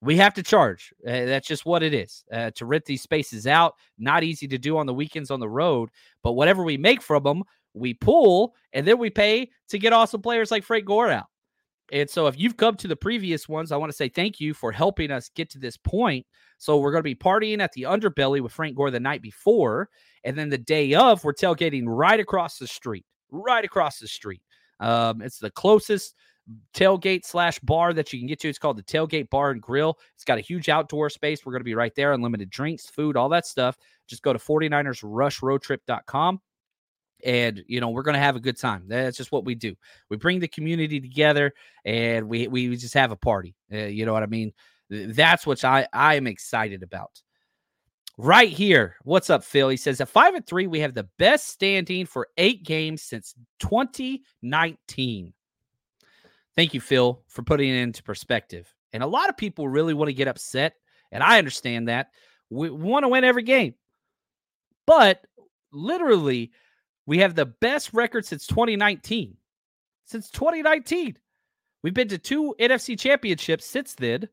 we 0.00 0.16
have 0.16 0.34
to 0.34 0.42
charge. 0.42 0.92
Uh, 1.06 1.26
that's 1.26 1.46
just 1.46 1.66
what 1.66 1.82
it 1.82 1.92
is. 1.92 2.24
Uh, 2.32 2.50
to 2.52 2.64
rent 2.64 2.84
these 2.86 3.02
spaces 3.02 3.46
out, 3.46 3.74
not 3.98 4.24
easy 4.24 4.48
to 4.48 4.58
do 4.58 4.78
on 4.78 4.86
the 4.86 4.94
weekends 4.94 5.30
on 5.30 5.40
the 5.40 5.48
road, 5.48 5.90
but 6.22 6.32
whatever 6.32 6.64
we 6.64 6.78
make 6.78 7.02
from 7.02 7.22
them, 7.22 7.42
we 7.74 7.94
pull 7.94 8.54
and 8.72 8.86
then 8.86 8.98
we 8.98 9.10
pay 9.10 9.50
to 9.68 9.78
get 9.78 9.92
awesome 9.92 10.22
players 10.22 10.50
like 10.50 10.64
Frank 10.64 10.86
Gore 10.86 11.10
out. 11.10 11.26
And 11.92 12.08
so 12.08 12.28
if 12.28 12.38
you've 12.38 12.56
come 12.56 12.76
to 12.76 12.88
the 12.88 12.96
previous 12.96 13.48
ones, 13.48 13.72
I 13.72 13.76
want 13.76 13.90
to 13.90 13.96
say 13.96 14.08
thank 14.08 14.40
you 14.40 14.54
for 14.54 14.70
helping 14.70 15.10
us 15.10 15.28
get 15.34 15.50
to 15.50 15.58
this 15.58 15.76
point. 15.76 16.24
So 16.58 16.78
we're 16.78 16.92
going 16.92 17.00
to 17.00 17.04
be 17.04 17.14
partying 17.14 17.60
at 17.60 17.72
the 17.72 17.82
underbelly 17.82 18.40
with 18.40 18.52
Frank 18.52 18.76
Gore 18.76 18.90
the 18.90 19.00
night 19.00 19.22
before. 19.22 19.88
And 20.24 20.38
then 20.38 20.50
the 20.50 20.58
day 20.58 20.94
of, 20.94 21.24
we're 21.24 21.32
tailgating 21.32 21.84
right 21.86 22.20
across 22.20 22.58
the 22.58 22.66
street, 22.66 23.04
right 23.30 23.64
across 23.64 23.98
the 23.98 24.06
street. 24.06 24.42
Um, 24.80 25.22
it's 25.22 25.38
the 25.38 25.50
closest 25.50 26.16
tailgate 26.74 27.24
slash 27.24 27.60
bar 27.60 27.92
that 27.92 28.12
you 28.12 28.18
can 28.18 28.26
get 28.26 28.40
to. 28.40 28.48
It's 28.48 28.58
called 28.58 28.76
the 28.76 28.82
Tailgate 28.82 29.30
Bar 29.30 29.52
and 29.52 29.62
Grill. 29.62 29.96
It's 30.14 30.24
got 30.24 30.38
a 30.38 30.42
huge 30.42 30.68
outdoor 30.68 31.08
space. 31.10 31.46
We're 31.46 31.52
going 31.52 31.60
to 31.60 31.64
be 31.64 31.74
right 31.74 31.94
there, 31.94 32.12
unlimited 32.12 32.50
drinks, 32.50 32.86
food, 32.86 33.16
all 33.16 33.28
that 33.28 33.46
stuff. 33.46 33.76
Just 34.08 34.22
go 34.22 34.32
to 34.32 34.38
49ersrushroadtrip.com 34.38 36.40
and 37.24 37.62
you 37.66 37.80
know 37.80 37.90
we're 37.90 38.02
going 38.02 38.14
to 38.14 38.20
have 38.20 38.36
a 38.36 38.40
good 38.40 38.58
time 38.58 38.84
that's 38.86 39.16
just 39.16 39.30
what 39.30 39.44
we 39.44 39.54
do 39.54 39.74
we 40.08 40.16
bring 40.16 40.40
the 40.40 40.48
community 40.48 41.00
together 41.00 41.52
and 41.84 42.28
we 42.28 42.48
we 42.48 42.74
just 42.76 42.94
have 42.94 43.12
a 43.12 43.16
party 43.16 43.54
uh, 43.72 43.76
you 43.76 44.06
know 44.06 44.14
what 44.14 44.22
i 44.22 44.26
mean 44.26 44.52
that's 44.88 45.46
what 45.46 45.62
i 45.64 45.86
i 45.92 46.14
am 46.14 46.26
excited 46.26 46.82
about 46.82 47.20
right 48.20 48.50
here. 48.50 48.96
What's 49.04 49.30
up 49.30 49.42
phil 49.42 49.70
he 49.70 49.76
says 49.76 50.00
at 50.00 50.08
five 50.08 50.34
and 50.34 50.46
three 50.46 50.66
we 50.66 50.80
have 50.80 50.94
the 50.94 51.08
best 51.18 51.48
standing 51.48 52.04
for 52.04 52.28
eight 52.36 52.64
games 52.64 53.02
since 53.02 53.34
2019 53.60 55.32
thank 56.54 56.74
you 56.74 56.80
phil 56.80 57.22
for 57.28 57.42
putting 57.42 57.70
it 57.70 57.80
into 57.80 58.02
perspective. 58.02 58.72
And 58.92 59.02
a 59.02 59.06
lot 59.06 59.28
of 59.30 59.36
people 59.36 59.68
really 59.68 59.94
want 59.94 60.08
to 60.08 60.14
get 60.14 60.28
upset 60.28 60.74
and 61.10 61.22
i 61.22 61.38
understand 61.38 61.88
that 61.88 62.10
we 62.50 62.68
want 62.68 63.04
to 63.04 63.08
win 63.08 63.24
every 63.24 63.44
game. 63.44 63.74
But 64.86 65.24
literally 65.72 66.52
we 67.06 67.18
have 67.18 67.34
the 67.34 67.46
best 67.46 67.94
record 67.94 68.26
since 68.26 68.46
2019. 68.46 69.36
Since 70.04 70.30
2019. 70.30 71.16
We've 71.82 71.94
been 71.94 72.08
to 72.08 72.18
two 72.18 72.54
NFC 72.60 72.98
championships 72.98 73.64
since 73.64 73.94
then, 73.94 74.28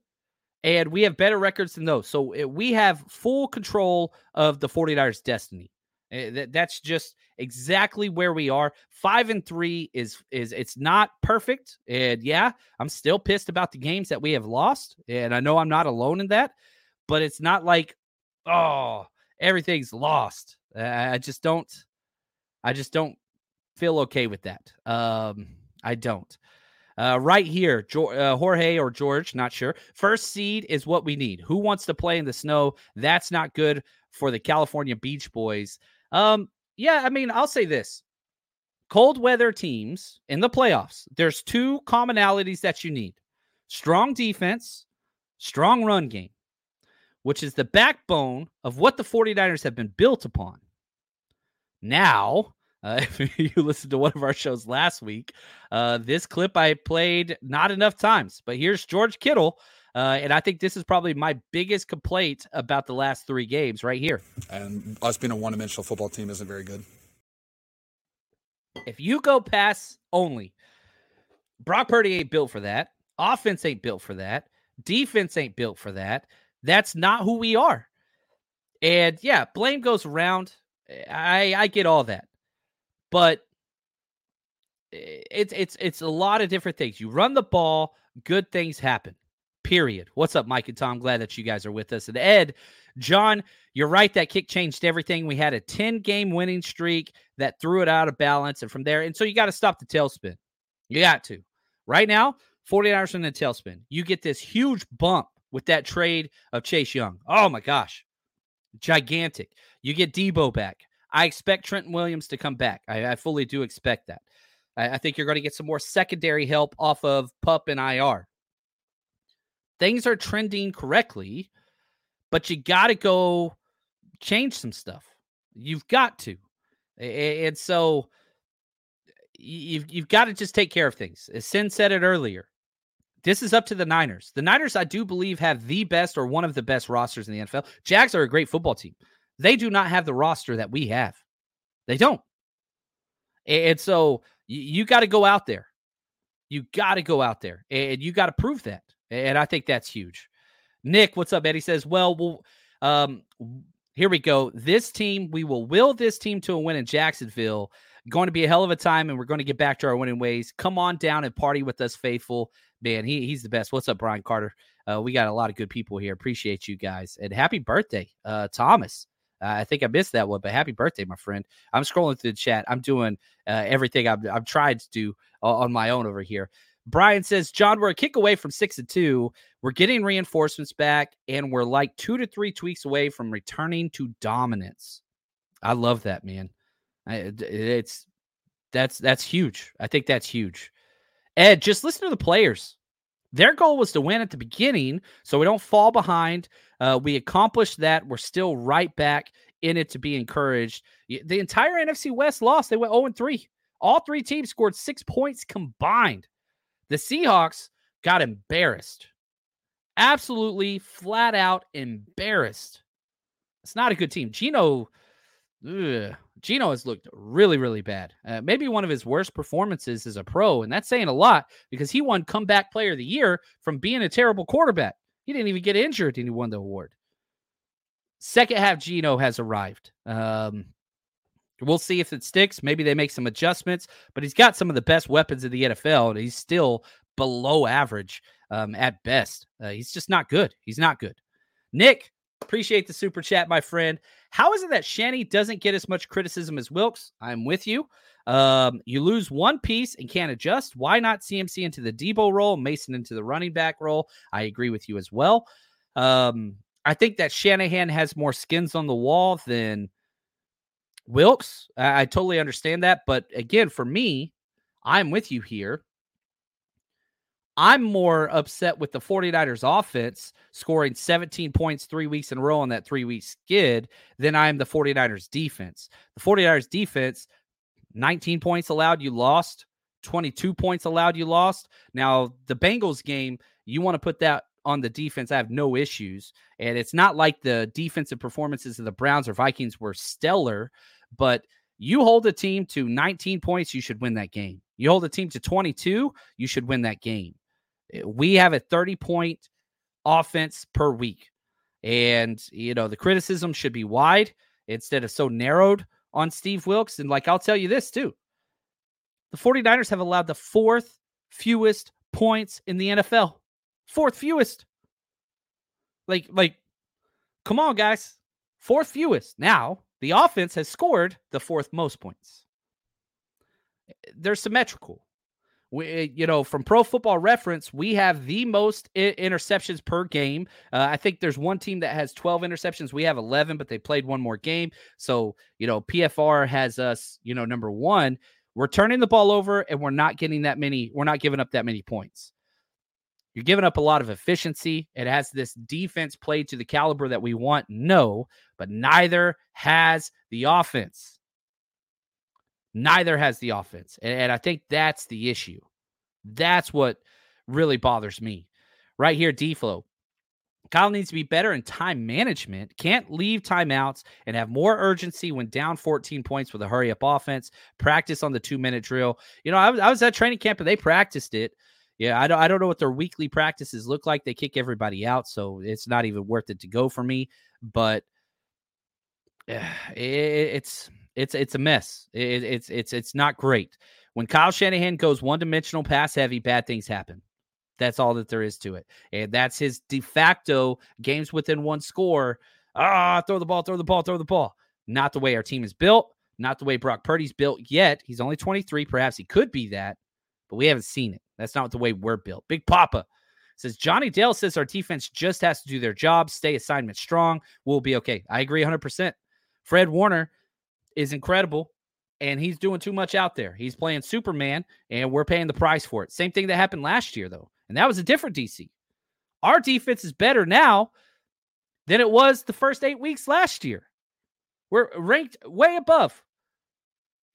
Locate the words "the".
4.60-4.68, 13.72-13.78, 32.26-32.34, 34.32-34.40, 40.40-40.50, 47.54-47.66, 48.98-49.04, 62.86-62.94, 87.34-87.44, 99.80-99.86, 103.22-103.32, 133.76-133.86, 134.36-134.42, 135.68-135.84, 136.54-136.64, 137.34-137.46, 140.06-140.14, 163.44-163.50, 172.32-172.38, 192.10-192.18, 194.30-194.38, 201.08-201.40, 206.90-206.96, 222.98-223.06, 226.50-226.58, 234.76-234.82, 235.52-235.64, 242.86-242.94, 251.82-251.94, 253.14-253.24, 258.88-258.96, 268.92-269.00, 274.60-274.66, 276.16-276.22, 282.46-282.56, 284.80-284.90, 287.42-287.72, 288.86-288.92, 302.88-302.96, 309.32-309.38, 310.28-310.36, 312.78-312.90, 320.02-320.12, 321.32-321.40, 328.26-328.46, 339.00-339.08, 346.56-346.66, 350.32-350.46, 353.40-353.52, 355.08-355.30, 368.34-368.40, 393.40-393.46, 393.78-393.84, 394.18-394.24, 395.12-395.20, 396.60-396.66, 401.72-401.80, 415.48-415.54, 422.44-422.54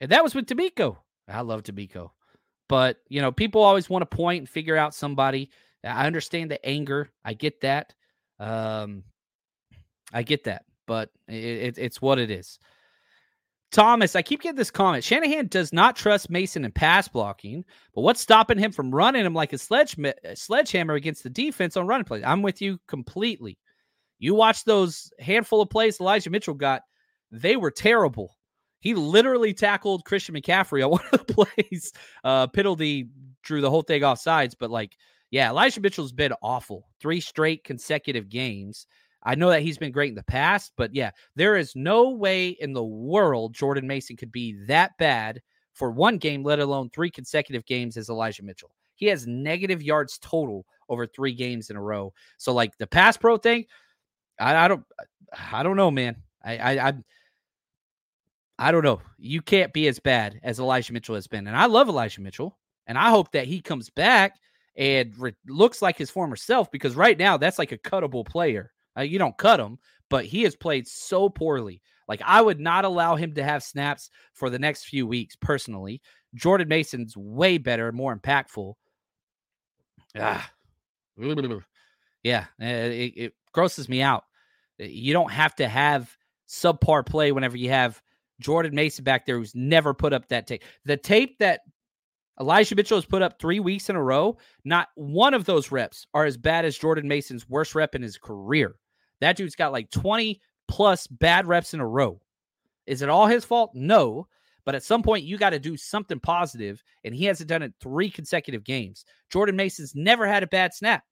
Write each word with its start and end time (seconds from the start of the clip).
And 0.00 0.10
that 0.10 0.24
was 0.24 0.34
with 0.34 0.46
DeMeco. 0.46 0.96
I 1.28 1.42
love 1.42 1.62
DeMeco. 1.62 2.10
But, 2.68 2.98
you 3.08 3.22
know, 3.22 3.30
people 3.30 3.62
always 3.62 3.88
want 3.88 4.02
to 4.02 4.16
point 4.16 4.40
and 4.40 4.48
figure 4.48 4.76
out 4.76 4.94
somebody. 4.94 5.50
I 5.84 6.06
understand 6.06 6.50
the 6.50 6.64
anger. 6.66 7.10
I 7.24 7.34
get 7.34 7.60
that. 7.60 7.94
Um, 8.40 9.04
I 10.12 10.22
get 10.22 10.44
that, 10.44 10.64
but 10.86 11.10
it, 11.28 11.34
it, 11.34 11.78
it's 11.78 12.02
what 12.02 12.18
it 12.18 12.30
is. 12.30 12.58
Thomas, 13.72 14.14
I 14.14 14.20
keep 14.20 14.42
getting 14.42 14.56
this 14.56 14.70
comment. 14.70 15.02
Shanahan 15.02 15.46
does 15.46 15.72
not 15.72 15.96
trust 15.96 16.28
Mason 16.28 16.64
in 16.64 16.72
pass 16.72 17.08
blocking, 17.08 17.64
but 17.94 18.02
what's 18.02 18.20
stopping 18.20 18.58
him 18.58 18.70
from 18.70 18.94
running 18.94 19.24
him 19.24 19.32
like 19.32 19.54
a 19.54 19.58
sledge, 19.58 19.96
sledgehammer 20.34 20.94
against 20.94 21.22
the 21.22 21.30
defense 21.30 21.76
on 21.76 21.86
running 21.86 22.04
plays? 22.04 22.22
I'm 22.24 22.42
with 22.42 22.60
you 22.60 22.78
completely. 22.86 23.58
You 24.18 24.34
watch 24.34 24.64
those 24.64 25.10
handful 25.18 25.62
of 25.62 25.70
plays 25.70 25.98
Elijah 26.00 26.28
Mitchell 26.28 26.54
got, 26.54 26.82
they 27.30 27.56
were 27.56 27.70
terrible. 27.70 28.36
He 28.80 28.94
literally 28.94 29.54
tackled 29.54 30.04
Christian 30.04 30.34
McCaffrey 30.34 30.84
on 30.84 30.90
one 30.92 31.02
of 31.12 31.26
the 31.26 31.32
plays. 31.32 31.92
Uh, 32.22 32.48
Piddledy 32.48 33.08
drew 33.42 33.62
the 33.62 33.70
whole 33.70 33.82
thing 33.82 34.04
off 34.04 34.20
sides, 34.20 34.54
but 34.54 34.70
like, 34.70 34.96
yeah, 35.30 35.48
Elijah 35.48 35.80
Mitchell's 35.80 36.12
been 36.12 36.34
awful. 36.42 36.90
Three 37.00 37.20
straight 37.20 37.64
consecutive 37.64 38.28
games. 38.28 38.86
I 39.24 39.34
know 39.34 39.50
that 39.50 39.62
he's 39.62 39.78
been 39.78 39.92
great 39.92 40.10
in 40.10 40.14
the 40.16 40.22
past, 40.24 40.72
but 40.76 40.94
yeah, 40.94 41.10
there 41.36 41.56
is 41.56 41.76
no 41.76 42.10
way 42.10 42.48
in 42.48 42.72
the 42.72 42.82
world 42.82 43.54
Jordan 43.54 43.86
Mason 43.86 44.16
could 44.16 44.32
be 44.32 44.54
that 44.66 44.92
bad 44.98 45.40
for 45.74 45.90
one 45.90 46.18
game, 46.18 46.42
let 46.42 46.58
alone 46.58 46.90
three 46.90 47.10
consecutive 47.10 47.64
games 47.64 47.96
as 47.96 48.08
Elijah 48.08 48.42
Mitchell. 48.42 48.74
He 48.94 49.06
has 49.06 49.26
negative 49.26 49.82
yards 49.82 50.18
total 50.18 50.66
over 50.88 51.06
three 51.06 51.34
games 51.34 51.70
in 51.70 51.76
a 51.76 51.82
row. 51.82 52.12
So 52.36 52.52
like 52.52 52.76
the 52.78 52.86
pass 52.86 53.16
pro 53.16 53.36
thing, 53.36 53.66
I, 54.38 54.64
I 54.64 54.68
don't 54.68 54.84
I 55.52 55.62
don't 55.62 55.76
know, 55.76 55.90
man. 55.90 56.16
I 56.44 56.56
I 56.58 56.88
I 56.88 56.92
I 58.58 58.70
don't 58.72 58.84
know. 58.84 59.00
You 59.18 59.42
can't 59.42 59.72
be 59.72 59.88
as 59.88 59.98
bad 59.98 60.38
as 60.42 60.60
Elijah 60.60 60.92
Mitchell 60.92 61.14
has 61.14 61.26
been. 61.26 61.46
And 61.46 61.56
I 61.56 61.66
love 61.66 61.88
Elijah 61.88 62.20
Mitchell. 62.20 62.58
And 62.86 62.98
I 62.98 63.10
hope 63.10 63.32
that 63.32 63.46
he 63.46 63.60
comes 63.60 63.90
back 63.90 64.38
and 64.76 65.16
re- 65.18 65.34
looks 65.46 65.82
like 65.82 65.96
his 65.96 66.10
former 66.10 66.36
self 66.36 66.70
because 66.70 66.94
right 66.94 67.18
now 67.18 67.36
that's 67.36 67.58
like 67.58 67.72
a 67.72 67.78
cuttable 67.78 68.26
player. 68.26 68.72
Uh, 68.96 69.02
you 69.02 69.18
don't 69.18 69.36
cut 69.36 69.60
him, 69.60 69.78
but 70.10 70.24
he 70.24 70.42
has 70.42 70.56
played 70.56 70.86
so 70.86 71.28
poorly. 71.28 71.80
Like 72.08 72.22
I 72.24 72.42
would 72.42 72.60
not 72.60 72.84
allow 72.84 73.16
him 73.16 73.34
to 73.34 73.44
have 73.44 73.62
snaps 73.62 74.10
for 74.34 74.50
the 74.50 74.58
next 74.58 74.84
few 74.84 75.06
weeks 75.06 75.36
personally. 75.36 76.02
Jordan 76.34 76.68
Mason's 76.68 77.16
way 77.16 77.58
better, 77.58 77.92
more 77.92 78.16
impactful. 78.16 78.74
Ah. 80.18 80.50
Yeah, 82.22 82.46
eh, 82.60 82.86
it, 82.86 83.12
it 83.16 83.34
grosses 83.52 83.88
me 83.88 84.02
out. 84.02 84.24
Eh, 84.80 84.86
you 84.86 85.12
don't 85.12 85.30
have 85.30 85.54
to 85.56 85.68
have 85.68 86.16
subpar 86.48 87.04
play 87.04 87.32
whenever 87.32 87.56
you 87.56 87.70
have 87.70 88.00
Jordan 88.40 88.74
Mason 88.74 89.04
back 89.04 89.26
there 89.26 89.38
who's 89.38 89.54
never 89.54 89.94
put 89.94 90.12
up 90.12 90.28
that 90.28 90.46
tape. 90.46 90.62
The 90.84 90.96
tape 90.96 91.38
that 91.38 91.60
Elijah 92.40 92.74
Mitchell 92.74 92.96
has 92.98 93.04
put 93.04 93.22
up 93.22 93.38
three 93.38 93.60
weeks 93.60 93.88
in 93.88 93.96
a 93.96 94.02
row, 94.02 94.36
not 94.64 94.88
one 94.94 95.34
of 95.34 95.44
those 95.44 95.70
reps 95.70 96.06
are 96.14 96.24
as 96.24 96.36
bad 96.36 96.64
as 96.64 96.76
Jordan 96.76 97.08
Mason's 97.08 97.48
worst 97.48 97.74
rep 97.74 97.94
in 97.94 98.02
his 98.02 98.18
career. 98.18 98.74
That 99.22 99.36
dude's 99.36 99.54
got 99.54 99.72
like 99.72 99.88
20 99.90 100.40
plus 100.66 101.06
bad 101.06 101.46
reps 101.46 101.74
in 101.74 101.80
a 101.80 101.86
row. 101.86 102.20
Is 102.86 103.02
it 103.02 103.08
all 103.08 103.26
his 103.26 103.44
fault? 103.44 103.70
No. 103.72 104.26
But 104.64 104.74
at 104.74 104.82
some 104.82 105.02
point, 105.02 105.24
you 105.24 105.38
got 105.38 105.50
to 105.50 105.60
do 105.60 105.76
something 105.76 106.18
positive, 106.18 106.82
and 107.04 107.14
he 107.14 107.24
hasn't 107.24 107.48
done 107.48 107.62
it 107.62 107.72
three 107.80 108.10
consecutive 108.10 108.64
games. 108.64 109.04
Jordan 109.30 109.56
Mason's 109.56 109.94
never 109.94 110.26
had 110.26 110.42
a 110.42 110.48
bad 110.48 110.74
snap. 110.74 111.04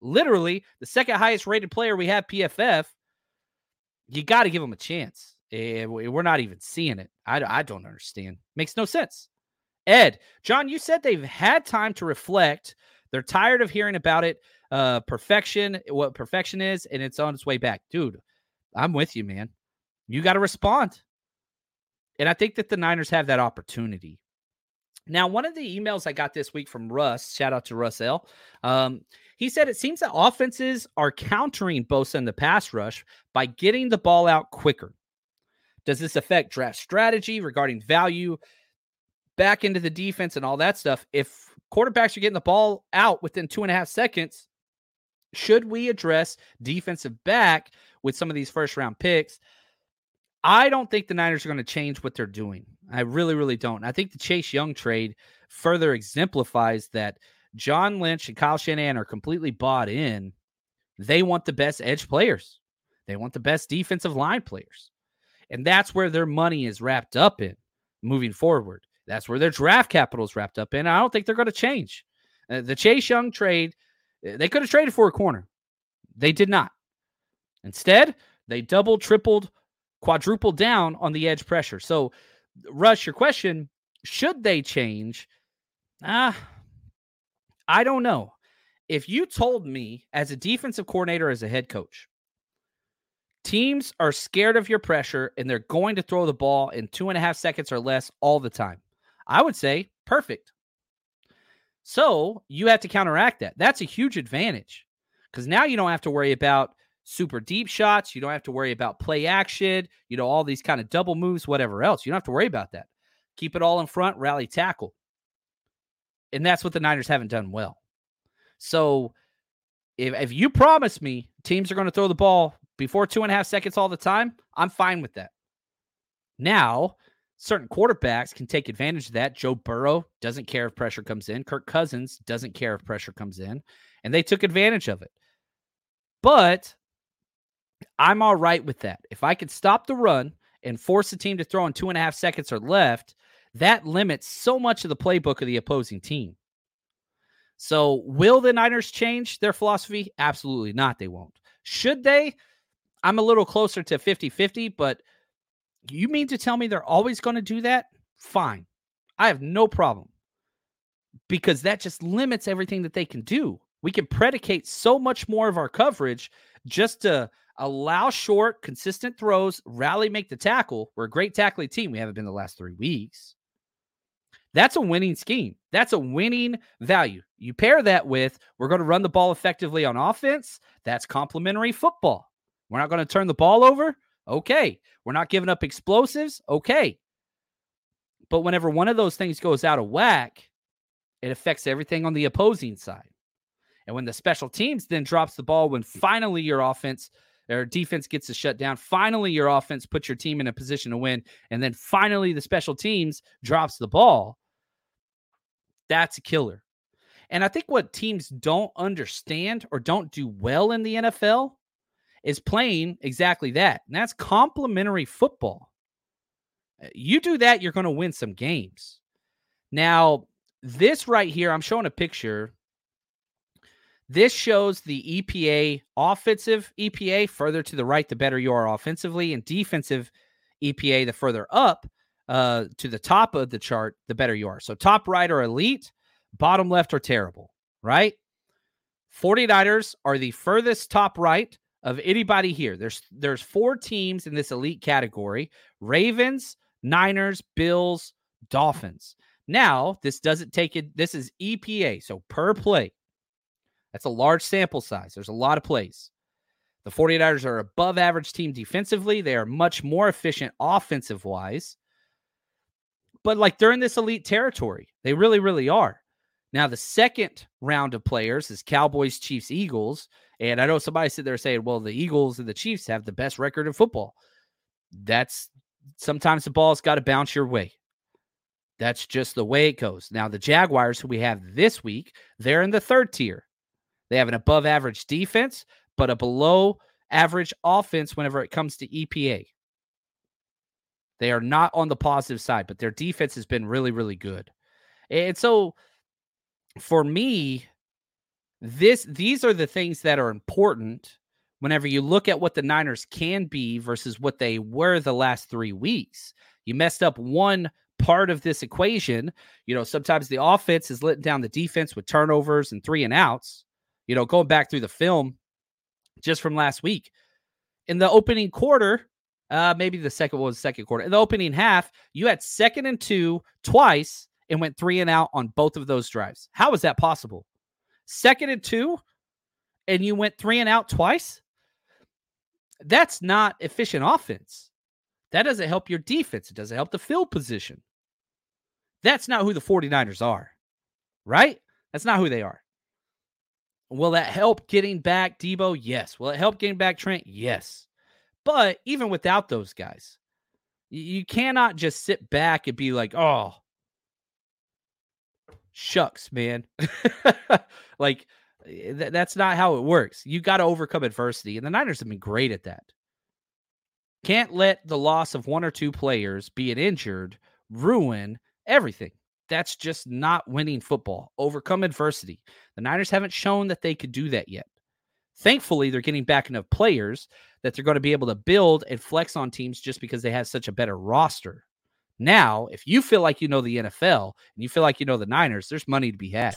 Literally, 0.00 0.64
the 0.80 0.86
second 0.86 1.16
highest 1.16 1.46
rated 1.46 1.70
player 1.70 1.94
we 1.94 2.06
have, 2.06 2.26
PFF, 2.26 2.86
you 4.08 4.22
got 4.22 4.44
to 4.44 4.50
give 4.50 4.62
him 4.62 4.72
a 4.72 4.76
chance. 4.76 5.36
And 5.50 5.90
we're 5.92 6.22
not 6.22 6.40
even 6.40 6.58
seeing 6.60 6.98
it. 6.98 7.10
I, 7.26 7.42
I 7.46 7.62
don't 7.62 7.84
understand. 7.84 8.38
Makes 8.56 8.76
no 8.78 8.86
sense. 8.86 9.28
Ed, 9.86 10.18
John, 10.42 10.70
you 10.70 10.78
said 10.78 11.02
they've 11.02 11.22
had 11.22 11.66
time 11.66 11.92
to 11.94 12.06
reflect. 12.06 12.76
They're 13.10 13.20
tired 13.20 13.60
of 13.60 13.70
hearing 13.70 13.94
about 13.94 14.24
it. 14.24 14.40
Uh, 14.72 15.00
perfection, 15.00 15.78
what 15.90 16.14
perfection 16.14 16.62
is, 16.62 16.86
and 16.86 17.02
it's 17.02 17.18
on 17.18 17.34
its 17.34 17.44
way 17.44 17.58
back. 17.58 17.82
Dude, 17.90 18.18
I'm 18.74 18.94
with 18.94 19.14
you, 19.14 19.22
man. 19.22 19.50
You 20.08 20.22
got 20.22 20.32
to 20.32 20.40
respond. 20.40 20.98
And 22.18 22.26
I 22.26 22.32
think 22.32 22.54
that 22.54 22.70
the 22.70 22.78
Niners 22.78 23.10
have 23.10 23.26
that 23.26 23.38
opportunity. 23.38 24.18
Now, 25.06 25.26
one 25.26 25.44
of 25.44 25.54
the 25.54 25.78
emails 25.78 26.06
I 26.06 26.12
got 26.12 26.32
this 26.32 26.54
week 26.54 26.70
from 26.70 26.90
Russ, 26.90 27.34
shout 27.34 27.52
out 27.52 27.66
to 27.66 27.76
Russ 27.76 28.00
L. 28.00 28.26
Um, 28.62 29.02
he 29.36 29.50
said 29.50 29.68
it 29.68 29.76
seems 29.76 30.00
that 30.00 30.12
offenses 30.14 30.86
are 30.96 31.12
countering 31.12 31.84
Bosa 31.84 32.14
in 32.14 32.24
the 32.24 32.32
pass 32.32 32.72
rush 32.72 33.04
by 33.34 33.44
getting 33.44 33.90
the 33.90 33.98
ball 33.98 34.26
out 34.26 34.52
quicker. 34.52 34.94
Does 35.84 35.98
this 35.98 36.16
affect 36.16 36.50
draft 36.50 36.76
strategy 36.78 37.42
regarding 37.42 37.82
value 37.82 38.38
back 39.36 39.64
into 39.64 39.80
the 39.80 39.90
defense 39.90 40.36
and 40.36 40.46
all 40.46 40.56
that 40.58 40.78
stuff? 40.78 41.04
If 41.12 41.52
quarterbacks 41.74 42.16
are 42.16 42.20
getting 42.20 42.32
the 42.32 42.40
ball 42.40 42.84
out 42.94 43.22
within 43.22 43.48
two 43.48 43.64
and 43.64 43.70
a 43.70 43.74
half 43.74 43.88
seconds, 43.88 44.48
should 45.32 45.64
we 45.64 45.88
address 45.88 46.36
defensive 46.62 47.22
back 47.24 47.70
with 48.02 48.16
some 48.16 48.30
of 48.30 48.34
these 48.34 48.50
first 48.50 48.76
round 48.76 48.98
picks? 48.98 49.38
I 50.44 50.68
don't 50.68 50.90
think 50.90 51.06
the 51.06 51.14
Niners 51.14 51.44
are 51.44 51.48
going 51.48 51.58
to 51.58 51.64
change 51.64 52.02
what 52.02 52.14
they're 52.14 52.26
doing. 52.26 52.66
I 52.92 53.00
really, 53.02 53.34
really 53.34 53.56
don't. 53.56 53.84
I 53.84 53.92
think 53.92 54.12
the 54.12 54.18
Chase 54.18 54.52
Young 54.52 54.74
trade 54.74 55.14
further 55.48 55.94
exemplifies 55.94 56.88
that 56.88 57.18
John 57.54 58.00
Lynch 58.00 58.28
and 58.28 58.36
Kyle 58.36 58.58
Shanahan 58.58 58.96
are 58.96 59.04
completely 59.04 59.50
bought 59.50 59.88
in. 59.88 60.32
They 60.98 61.22
want 61.22 61.44
the 61.44 61.52
best 61.52 61.80
edge 61.82 62.08
players, 62.08 62.58
they 63.06 63.16
want 63.16 63.32
the 63.32 63.40
best 63.40 63.68
defensive 63.68 64.16
line 64.16 64.42
players. 64.42 64.90
And 65.50 65.66
that's 65.66 65.94
where 65.94 66.08
their 66.08 66.26
money 66.26 66.64
is 66.64 66.80
wrapped 66.80 67.14
up 67.14 67.42
in 67.42 67.56
moving 68.02 68.32
forward. 68.32 68.86
That's 69.06 69.28
where 69.28 69.38
their 69.38 69.50
draft 69.50 69.90
capital 69.90 70.24
is 70.24 70.34
wrapped 70.34 70.58
up 70.58 70.72
in. 70.74 70.86
I 70.86 70.98
don't 70.98 71.12
think 71.12 71.26
they're 71.26 71.34
going 71.34 71.46
to 71.46 71.52
change. 71.52 72.04
Uh, 72.48 72.62
the 72.62 72.74
Chase 72.74 73.08
Young 73.08 73.30
trade, 73.30 73.74
they 74.22 74.48
could 74.48 74.62
have 74.62 74.70
traded 74.70 74.94
for 74.94 75.08
a 75.08 75.12
corner. 75.12 75.46
They 76.16 76.32
did 76.32 76.48
not. 76.48 76.72
Instead, 77.64 78.14
they 78.48 78.60
doubled, 78.60 79.00
tripled, 79.00 79.50
quadrupled 80.00 80.56
down 80.56 80.96
on 80.96 81.12
the 81.12 81.28
edge 81.28 81.46
pressure. 81.46 81.80
So, 81.80 82.12
Rush, 82.70 83.06
your 83.06 83.14
question 83.14 83.68
should 84.04 84.42
they 84.42 84.62
change? 84.62 85.28
Ah, 86.02 86.36
I 87.68 87.84
don't 87.84 88.02
know. 88.02 88.32
If 88.88 89.08
you 89.08 89.26
told 89.26 89.66
me 89.66 90.06
as 90.12 90.30
a 90.30 90.36
defensive 90.36 90.86
coordinator, 90.86 91.30
as 91.30 91.42
a 91.42 91.48
head 91.48 91.68
coach, 91.68 92.08
Teams 93.44 93.92
are 93.98 94.12
scared 94.12 94.56
of 94.56 94.68
your 94.68 94.78
pressure 94.78 95.32
and 95.36 95.50
they're 95.50 95.58
going 95.60 95.96
to 95.96 96.02
throw 96.02 96.26
the 96.26 96.32
ball 96.32 96.68
in 96.70 96.86
two 96.88 97.08
and 97.08 97.18
a 97.18 97.20
half 97.20 97.36
seconds 97.36 97.72
or 97.72 97.80
less 97.80 98.10
all 98.20 98.38
the 98.38 98.50
time. 98.50 98.80
I 99.26 99.42
would 99.42 99.56
say 99.56 99.90
perfect. 100.04 100.52
So 101.82 102.42
you 102.48 102.68
have 102.68 102.80
to 102.80 102.88
counteract 102.88 103.40
that. 103.40 103.54
That's 103.56 103.80
a 103.80 103.84
huge 103.84 104.16
advantage 104.16 104.86
because 105.30 105.46
now 105.46 105.64
you 105.64 105.76
don't 105.76 105.90
have 105.90 106.00
to 106.02 106.10
worry 106.10 106.32
about 106.32 106.70
super 107.04 107.40
deep 107.40 107.66
shots. 107.66 108.14
You 108.14 108.20
don't 108.20 108.30
have 108.30 108.44
to 108.44 108.52
worry 108.52 108.72
about 108.72 109.00
play 109.00 109.26
action, 109.26 109.88
you 110.08 110.16
know, 110.16 110.26
all 110.26 110.44
these 110.44 110.62
kind 110.62 110.80
of 110.80 110.90
double 110.90 111.14
moves, 111.14 111.48
whatever 111.48 111.82
else. 111.82 112.06
You 112.06 112.10
don't 112.10 112.16
have 112.16 112.24
to 112.24 112.30
worry 112.30 112.46
about 112.46 112.72
that. 112.72 112.86
Keep 113.36 113.56
it 113.56 113.62
all 113.62 113.80
in 113.80 113.86
front, 113.86 114.16
rally 114.16 114.46
tackle. 114.46 114.94
And 116.32 116.46
that's 116.46 116.64
what 116.64 116.72
the 116.72 116.80
Niners 116.80 117.08
haven't 117.08 117.28
done 117.28 117.50
well. 117.50 117.78
So 118.58 119.12
if, 119.98 120.14
if 120.14 120.32
you 120.32 120.50
promise 120.50 121.02
me 121.02 121.28
teams 121.42 121.70
are 121.70 121.74
going 121.74 121.86
to 121.86 121.90
throw 121.90 122.08
the 122.08 122.14
ball 122.14 122.54
before 122.78 123.06
two 123.06 123.22
and 123.22 123.32
a 123.32 123.34
half 123.34 123.46
seconds 123.46 123.76
all 123.76 123.88
the 123.88 123.96
time, 123.96 124.34
I'm 124.56 124.70
fine 124.70 125.02
with 125.02 125.14
that. 125.14 125.30
Now, 126.38 126.96
certain 127.42 127.66
quarterbacks 127.66 128.32
can 128.32 128.46
take 128.46 128.68
advantage 128.68 129.08
of 129.08 129.14
that. 129.14 129.34
Joe 129.34 129.56
Burrow 129.56 130.06
doesn't 130.20 130.46
care 130.46 130.66
if 130.66 130.76
pressure 130.76 131.02
comes 131.02 131.28
in. 131.28 131.42
Kirk 131.42 131.66
Cousins 131.66 132.18
doesn't 132.18 132.54
care 132.54 132.76
if 132.76 132.84
pressure 132.84 133.12
comes 133.12 133.40
in. 133.40 133.60
And 134.04 134.14
they 134.14 134.22
took 134.22 134.44
advantage 134.44 134.86
of 134.86 135.02
it. 135.02 135.10
But 136.22 136.72
I'm 137.98 138.22
all 138.22 138.36
right 138.36 138.64
with 138.64 138.78
that. 138.80 139.00
If 139.10 139.24
I 139.24 139.34
could 139.34 139.50
stop 139.50 139.88
the 139.88 139.96
run 139.96 140.34
and 140.62 140.80
force 140.80 141.10
the 141.10 141.16
team 141.16 141.36
to 141.38 141.44
throw 141.44 141.66
in 141.66 141.72
two 141.72 141.88
and 141.88 141.98
a 141.98 142.00
half 142.00 142.14
seconds 142.14 142.52
or 142.52 142.60
left, 142.60 143.16
that 143.54 143.84
limits 143.84 144.28
so 144.28 144.60
much 144.60 144.84
of 144.84 144.88
the 144.88 144.96
playbook 144.96 145.40
of 145.40 145.48
the 145.48 145.56
opposing 145.56 146.00
team. 146.00 146.36
So, 147.56 148.02
will 148.06 148.40
the 148.40 148.52
Niners 148.52 148.92
change 148.92 149.40
their 149.40 149.52
philosophy? 149.52 150.10
Absolutely 150.16 150.74
not. 150.74 151.00
They 151.00 151.08
won't. 151.08 151.34
Should 151.64 152.04
they? 152.04 152.36
I'm 153.02 153.18
a 153.18 153.22
little 153.22 153.44
closer 153.44 153.82
to 153.82 153.98
50 153.98 154.30
50, 154.30 154.68
but 154.68 155.02
you 155.90 156.08
mean 156.08 156.28
to 156.28 156.38
tell 156.38 156.56
me 156.56 156.66
they're 156.66 156.84
always 156.84 157.20
going 157.20 157.36
to 157.36 157.42
do 157.42 157.60
that? 157.62 157.86
Fine. 158.18 158.66
I 159.18 159.28
have 159.28 159.42
no 159.42 159.66
problem 159.68 160.08
because 161.28 161.62
that 161.62 161.80
just 161.80 162.02
limits 162.02 162.48
everything 162.48 162.82
that 162.82 162.92
they 162.92 163.04
can 163.04 163.22
do. 163.22 163.60
We 163.82 163.90
can 163.90 164.06
predicate 164.06 164.66
so 164.66 164.98
much 164.98 165.28
more 165.28 165.48
of 165.48 165.56
our 165.56 165.68
coverage 165.68 166.30
just 166.66 167.02
to 167.02 167.28
allow 167.58 168.10
short, 168.10 168.62
consistent 168.62 169.18
throws, 169.18 169.60
rally, 169.66 170.08
make 170.08 170.28
the 170.28 170.36
tackle. 170.36 170.90
We're 170.96 171.04
a 171.04 171.10
great 171.10 171.34
tackling 171.34 171.68
team. 171.68 171.90
We 171.90 171.98
haven't 171.98 172.14
been 172.14 172.24
the 172.24 172.32
last 172.32 172.56
three 172.56 172.74
weeks. 172.74 173.34
That's 174.54 174.76
a 174.76 174.80
winning 174.80 175.16
scheme. 175.16 175.56
That's 175.72 175.94
a 175.94 175.98
winning 175.98 176.58
value. 176.80 177.22
You 177.38 177.54
pair 177.54 177.82
that 177.82 178.06
with 178.06 178.38
we're 178.58 178.68
going 178.68 178.80
to 178.80 178.84
run 178.84 179.02
the 179.02 179.08
ball 179.08 179.32
effectively 179.32 179.84
on 179.84 179.96
offense. 179.96 180.60
That's 180.84 181.06
complementary 181.06 181.72
football. 181.72 182.30
We're 182.68 182.78
not 182.78 182.90
going 182.90 183.04
to 183.04 183.06
turn 183.06 183.26
the 183.26 183.34
ball 183.34 183.64
over. 183.64 183.96
Okay. 184.26 184.78
We're 185.04 185.12
not 185.12 185.28
giving 185.28 185.48
up 185.48 185.64
explosives. 185.64 186.40
Okay. 186.48 186.98
But 188.30 188.40
whenever 188.40 188.70
one 188.70 188.88
of 188.88 188.96
those 188.96 189.16
things 189.16 189.40
goes 189.40 189.64
out 189.64 189.78
of 189.78 189.88
whack, 189.88 190.48
it 191.20 191.30
affects 191.30 191.66
everything 191.66 192.06
on 192.06 192.14
the 192.14 192.24
opposing 192.24 192.76
side. 192.76 193.08
And 193.86 193.94
when 193.94 194.04
the 194.04 194.12
special 194.12 194.48
teams 194.48 194.86
then 194.86 195.04
drops 195.04 195.34
the 195.34 195.42
ball, 195.42 195.68
when 195.68 195.82
finally 195.82 196.42
your 196.42 196.60
offense 196.60 197.10
or 197.48 197.64
defense 197.64 198.06
gets 198.06 198.28
to 198.28 198.34
shut 198.34 198.56
down, 198.56 198.76
finally 198.76 199.32
your 199.32 199.48
offense 199.48 199.86
puts 199.86 200.08
your 200.08 200.16
team 200.16 200.40
in 200.40 200.46
a 200.46 200.52
position 200.52 200.92
to 200.92 200.96
win, 200.96 201.22
and 201.50 201.62
then 201.62 201.72
finally 201.72 202.32
the 202.32 202.40
special 202.40 202.74
teams 202.74 203.22
drops 203.42 203.76
the 203.76 203.88
ball, 203.88 204.38
that's 205.88 206.18
a 206.18 206.22
killer. 206.22 206.62
And 207.28 207.42
I 207.42 207.48
think 207.48 207.64
what 207.66 207.92
teams 207.92 208.28
don't 208.28 208.70
understand 208.76 209.66
or 209.72 209.80
don't 209.80 210.10
do 210.12 210.28
well 210.28 210.72
in 210.72 210.82
the 210.82 210.94
NFL 210.94 211.52
is 212.22 212.38
playing 212.38 212.98
exactly 213.00 213.52
that. 213.52 213.82
And 213.86 213.96
that's 213.96 214.12
complementary 214.12 215.04
football. 215.04 215.70
Uh, 216.82 216.88
you 216.94 217.20
do 217.20 217.38
that, 217.38 217.62
you're 217.62 217.72
going 217.72 217.84
to 217.84 217.90
win 217.90 218.12
some 218.12 218.34
games. 218.34 219.00
Now, 219.70 220.26
this 220.62 221.08
right 221.08 221.28
here, 221.28 221.50
I'm 221.50 221.60
showing 221.60 221.86
a 221.86 221.90
picture. 221.90 222.54
This 224.08 224.32
shows 224.32 224.80
the 224.80 225.22
EPA 225.22 225.82
offensive 225.96 226.72
EPA. 226.78 227.28
Further 227.30 227.62
to 227.62 227.76
the 227.76 227.84
right, 227.84 228.08
the 228.08 228.16
better 228.16 228.38
you 228.38 228.52
are 228.52 228.72
offensively, 228.72 229.32
and 229.32 229.44
defensive 229.44 230.10
EPA, 230.62 231.06
the 231.06 231.12
further 231.12 231.46
up 231.50 231.86
uh, 232.28 232.66
to 232.76 232.88
the 232.88 232.98
top 232.98 233.34
of 233.34 233.50
the 233.50 233.58
chart, 233.58 233.96
the 234.08 234.14
better 234.14 234.34
you 234.34 234.48
are. 234.48 234.60
So, 234.60 234.74
top 234.74 235.08
right 235.08 235.30
are 235.30 235.42
elite, 235.42 235.90
bottom 236.36 236.68
left 236.68 236.94
are 236.94 237.00
terrible, 237.00 237.54
right? 237.82 238.14
49ers 239.20 239.94
are 240.04 240.18
the 240.18 240.30
furthest 240.30 240.90
top 240.90 241.18
right 241.18 241.58
of 241.82 242.00
anybody 242.04 242.52
here. 242.52 242.76
There's 242.76 243.02
there's 243.10 243.42
four 243.42 243.76
teams 243.76 244.26
in 244.26 244.34
this 244.34 244.52
elite 244.52 244.80
category: 244.80 245.50
Ravens, 245.80 246.56
Niners, 246.82 247.42
Bills, 247.56 248.12
Dolphins. 248.50 249.16
Now, 249.48 249.98
this 250.02 250.20
doesn't 250.20 250.52
take 250.52 250.76
it 250.76 250.96
this 250.96 251.14
is 251.14 251.32
EPA, 251.40 252.02
so 252.02 252.22
per 252.28 252.54
play. 252.54 252.92
That's 253.92 254.04
a 254.04 254.10
large 254.10 254.42
sample 254.42 254.80
size. 254.80 255.12
There's 255.14 255.28
a 255.28 255.32
lot 255.32 255.58
of 255.58 255.64
plays. 255.64 256.10
The 256.84 256.90
49ers 256.90 257.44
are 257.44 257.58
above 257.58 257.98
average 257.98 258.32
team 258.32 258.52
defensively. 258.52 259.20
They 259.20 259.36
are 259.36 259.46
much 259.46 259.84
more 259.84 260.08
efficient 260.08 260.52
offensive 260.58 261.24
wise. 261.24 261.76
But 263.22 263.36
like 263.36 263.58
they're 263.58 263.72
in 263.72 263.80
this 263.80 263.96
elite 263.96 264.24
territory. 264.24 264.88
They 265.04 265.14
really, 265.14 265.38
really 265.38 265.68
are. 265.68 266.00
Now, 266.52 266.66
the 266.66 266.76
second 266.76 267.46
round 267.60 267.94
of 267.94 268.04
players 268.04 268.50
is 268.50 268.62
Cowboys, 268.62 269.18
Chiefs, 269.18 269.50
Eagles. 269.50 270.08
And 270.42 270.60
I 270.60 270.66
know 270.66 270.80
somebody 270.80 271.08
sit 271.08 271.24
there 271.24 271.38
saying, 271.38 271.62
well, 271.62 271.78
the 271.78 271.92
Eagles 271.92 272.40
and 272.40 272.48
the 272.48 272.52
Chiefs 272.52 272.88
have 272.88 273.04
the 273.04 273.12
best 273.12 273.38
record 273.38 273.68
in 273.68 273.72
football. 273.72 274.16
That's 274.90 275.48
sometimes 275.96 276.42
the 276.42 276.50
ball's 276.50 276.80
got 276.80 276.96
to 276.96 277.00
bounce 277.00 277.32
your 277.32 277.46
way. 277.46 277.72
That's 278.80 279.06
just 279.06 279.36
the 279.36 279.44
way 279.44 279.68
it 279.68 279.78
goes. 279.78 280.08
Now, 280.10 280.26
the 280.26 280.40
Jaguars, 280.40 280.98
who 280.98 281.06
we 281.06 281.20
have 281.20 281.40
this 281.54 281.84
week, 281.84 282.16
they're 282.40 282.62
in 282.62 282.72
the 282.72 282.80
third 282.80 283.12
tier. 283.12 283.46
They 284.10 284.16
have 284.16 284.26
an 284.26 284.34
above 284.34 284.66
average 284.66 285.06
defense, 285.06 285.64
but 285.96 286.10
a 286.10 286.16
below 286.16 286.78
average 287.12 287.54
offense 287.62 288.16
whenever 288.16 288.42
it 288.42 288.50
comes 288.50 288.76
to 288.78 288.88
EPA. 288.88 289.46
They 291.20 291.30
are 291.30 291.40
not 291.40 291.70
on 291.72 291.86
the 291.86 291.94
positive 291.94 292.40
side, 292.40 292.66
but 292.66 292.78
their 292.78 292.90
defense 292.90 293.36
has 293.36 293.46
been 293.46 293.64
really, 293.64 293.92
really 293.92 294.16
good. 294.16 294.50
And 295.08 295.36
so 295.36 295.76
for 296.80 297.04
me, 297.04 297.66
this 298.62 299.04
these 299.08 299.44
are 299.44 299.52
the 299.52 299.66
things 299.66 300.02
that 300.02 300.20
are 300.20 300.30
important 300.30 301.18
whenever 301.58 301.86
you 301.88 302.00
look 302.00 302.28
at 302.28 302.40
what 302.40 302.54
the 302.54 302.62
Niners 302.62 303.04
can 303.10 303.46
be 303.46 303.78
versus 303.78 304.20
what 304.20 304.38
they 304.38 304.60
were 304.60 305.00
the 305.00 305.12
last 305.12 305.50
three 305.50 305.72
weeks. 305.72 306.32
You 306.64 306.74
messed 306.74 307.02
up 307.02 307.18
one 307.18 307.70
part 307.98 308.30
of 308.30 308.42
this 308.42 308.62
equation. 308.62 309.32
You 309.66 309.74
know, 309.74 309.82
sometimes 309.82 310.28
the 310.28 310.42
offense 310.42 310.92
is 310.92 311.02
letting 311.02 311.22
down 311.22 311.40
the 311.40 311.48
defense 311.48 311.96
with 311.96 312.06
turnovers 312.06 312.70
and 312.70 312.82
three 312.82 313.02
and 313.02 313.12
outs. 313.12 313.64
You 314.06 314.14
know, 314.14 314.24
going 314.24 314.46
back 314.46 314.70
through 314.70 314.80
the 314.80 314.88
film 314.88 315.36
just 316.20 316.40
from 316.40 316.54
last 316.54 316.84
week. 316.84 317.10
In 317.88 317.98
the 317.98 318.08
opening 318.08 318.50
quarter, 318.50 319.08
uh, 319.50 319.74
maybe 319.76 319.98
the 319.98 320.10
second 320.10 320.38
was 320.38 320.56
second 320.56 320.86
quarter. 320.86 321.04
In 321.04 321.10
the 321.10 321.18
opening 321.18 321.52
half, 321.52 321.90
you 322.12 322.28
had 322.28 322.42
second 322.44 322.86
and 322.86 323.00
two 323.00 323.42
twice 323.64 324.28
and 324.48 324.60
went 324.60 324.76
three 324.76 325.00
and 325.00 325.10
out 325.10 325.30
on 325.34 325.48
both 325.48 325.76
of 325.76 325.88
those 325.88 326.08
drives. 326.08 326.48
How 326.52 326.72
is 326.74 326.82
that 326.82 326.96
possible? 326.96 327.44
Second 328.06 328.50
and 328.50 328.62
two, 328.62 328.98
and 329.88 330.04
you 330.04 330.14
went 330.14 330.38
three 330.38 330.60
and 330.60 330.68
out 330.68 330.88
twice? 330.88 331.40
That's 332.84 333.22
not 333.22 333.56
efficient 333.60 334.04
offense. 334.06 334.70
That 335.30 335.44
doesn't 335.44 335.68
help 335.68 335.88
your 335.88 336.00
defense. 336.00 336.50
It 336.50 336.56
doesn't 336.56 336.76
help 336.76 336.90
the 336.90 336.98
field 336.98 337.30
position. 337.30 337.82
That's 339.02 339.28
not 339.28 339.42
who 339.42 339.52
the 339.52 339.60
49ers 339.60 340.22
are, 340.22 340.50
right? 341.24 341.58
That's 341.92 342.04
not 342.04 342.18
who 342.18 342.28
they 342.28 342.42
are. 342.42 342.60
Will 343.90 344.12
that 344.12 344.26
help 344.26 344.68
getting 344.68 345.00
back 345.00 345.38
Deebo? 345.38 345.78
Yes. 345.80 346.18
Will 346.18 346.30
it 346.30 346.38
help 346.38 346.58
getting 346.58 346.78
back 346.78 346.98
Trent? 346.98 347.24
Yes. 347.26 347.86
But 348.44 348.78
even 348.84 349.10
without 349.10 349.48
those 349.48 349.72
guys, 349.74 350.18
you 350.90 351.24
cannot 351.24 351.76
just 351.76 352.04
sit 352.04 352.28
back 352.30 352.66
and 352.66 352.76
be 352.76 352.92
like, 352.92 353.14
oh, 353.14 353.54
shucks, 355.72 356.30
man. 356.32 356.64
like 357.98 358.26
eh, 358.66 358.92
th- 358.92 359.12
that's 359.12 359.36
not 359.36 359.56
how 359.56 359.76
it 359.76 359.82
works. 359.82 360.22
You 360.24 360.40
got 360.40 360.58
to 360.58 360.64
overcome 360.64 361.02
adversity, 361.02 361.56
and 361.56 361.66
the 361.66 361.70
Niners 361.70 362.00
have 362.00 362.08
been 362.08 362.18
great 362.18 362.52
at 362.52 362.64
that. 362.64 362.84
Can't 364.24 364.52
let 364.52 364.86
the 364.86 364.98
loss 364.98 365.34
of 365.34 365.46
one 365.46 365.64
or 365.64 365.70
two 365.70 365.90
players, 365.90 366.48
be 366.48 366.70
it 366.70 366.78
injured, 366.78 367.38
ruin 367.70 368.38
everything. 368.66 369.10
That's 369.48 369.76
just 369.76 370.06
not 370.06 370.48
winning 370.48 370.80
football. 370.80 371.32
Overcome 371.38 371.82
adversity. 371.82 372.40
The 372.76 372.82
Niners 372.82 373.10
haven't 373.10 373.32
shown 373.32 373.68
that 373.68 373.82
they 373.82 373.94
could 373.94 374.12
do 374.12 374.28
that 374.30 374.48
yet. 374.48 374.66
Thankfully, 375.38 375.90
they're 375.90 376.00
getting 376.00 376.24
back 376.24 376.48
enough 376.48 376.70
players 376.70 377.26
that 377.62 377.74
they're 377.74 377.84
going 377.84 377.96
to 377.96 378.00
be 378.00 378.12
able 378.12 378.28
to 378.28 378.34
build 378.34 378.84
and 378.88 379.00
flex 379.00 379.34
on 379.34 379.50
teams 379.50 379.80
just 379.80 380.00
because 380.00 380.22
they 380.22 380.30
have 380.30 380.46
such 380.46 380.68
a 380.68 380.72
better 380.72 380.96
roster. 380.96 381.64
Now, 382.22 382.68
if 382.70 382.86
you 382.86 383.02
feel 383.02 383.20
like 383.20 383.40
you 383.40 383.48
know 383.48 383.60
the 383.60 383.78
NFL 383.78 384.34
and 384.54 384.62
you 384.62 384.68
feel 384.68 384.84
like 384.84 385.00
you 385.00 385.06
know 385.06 385.16
the 385.16 385.26
Niners, 385.26 385.68
there's 385.68 385.88
money 385.88 386.12
to 386.12 386.16
be 386.16 386.30
had. 386.30 386.56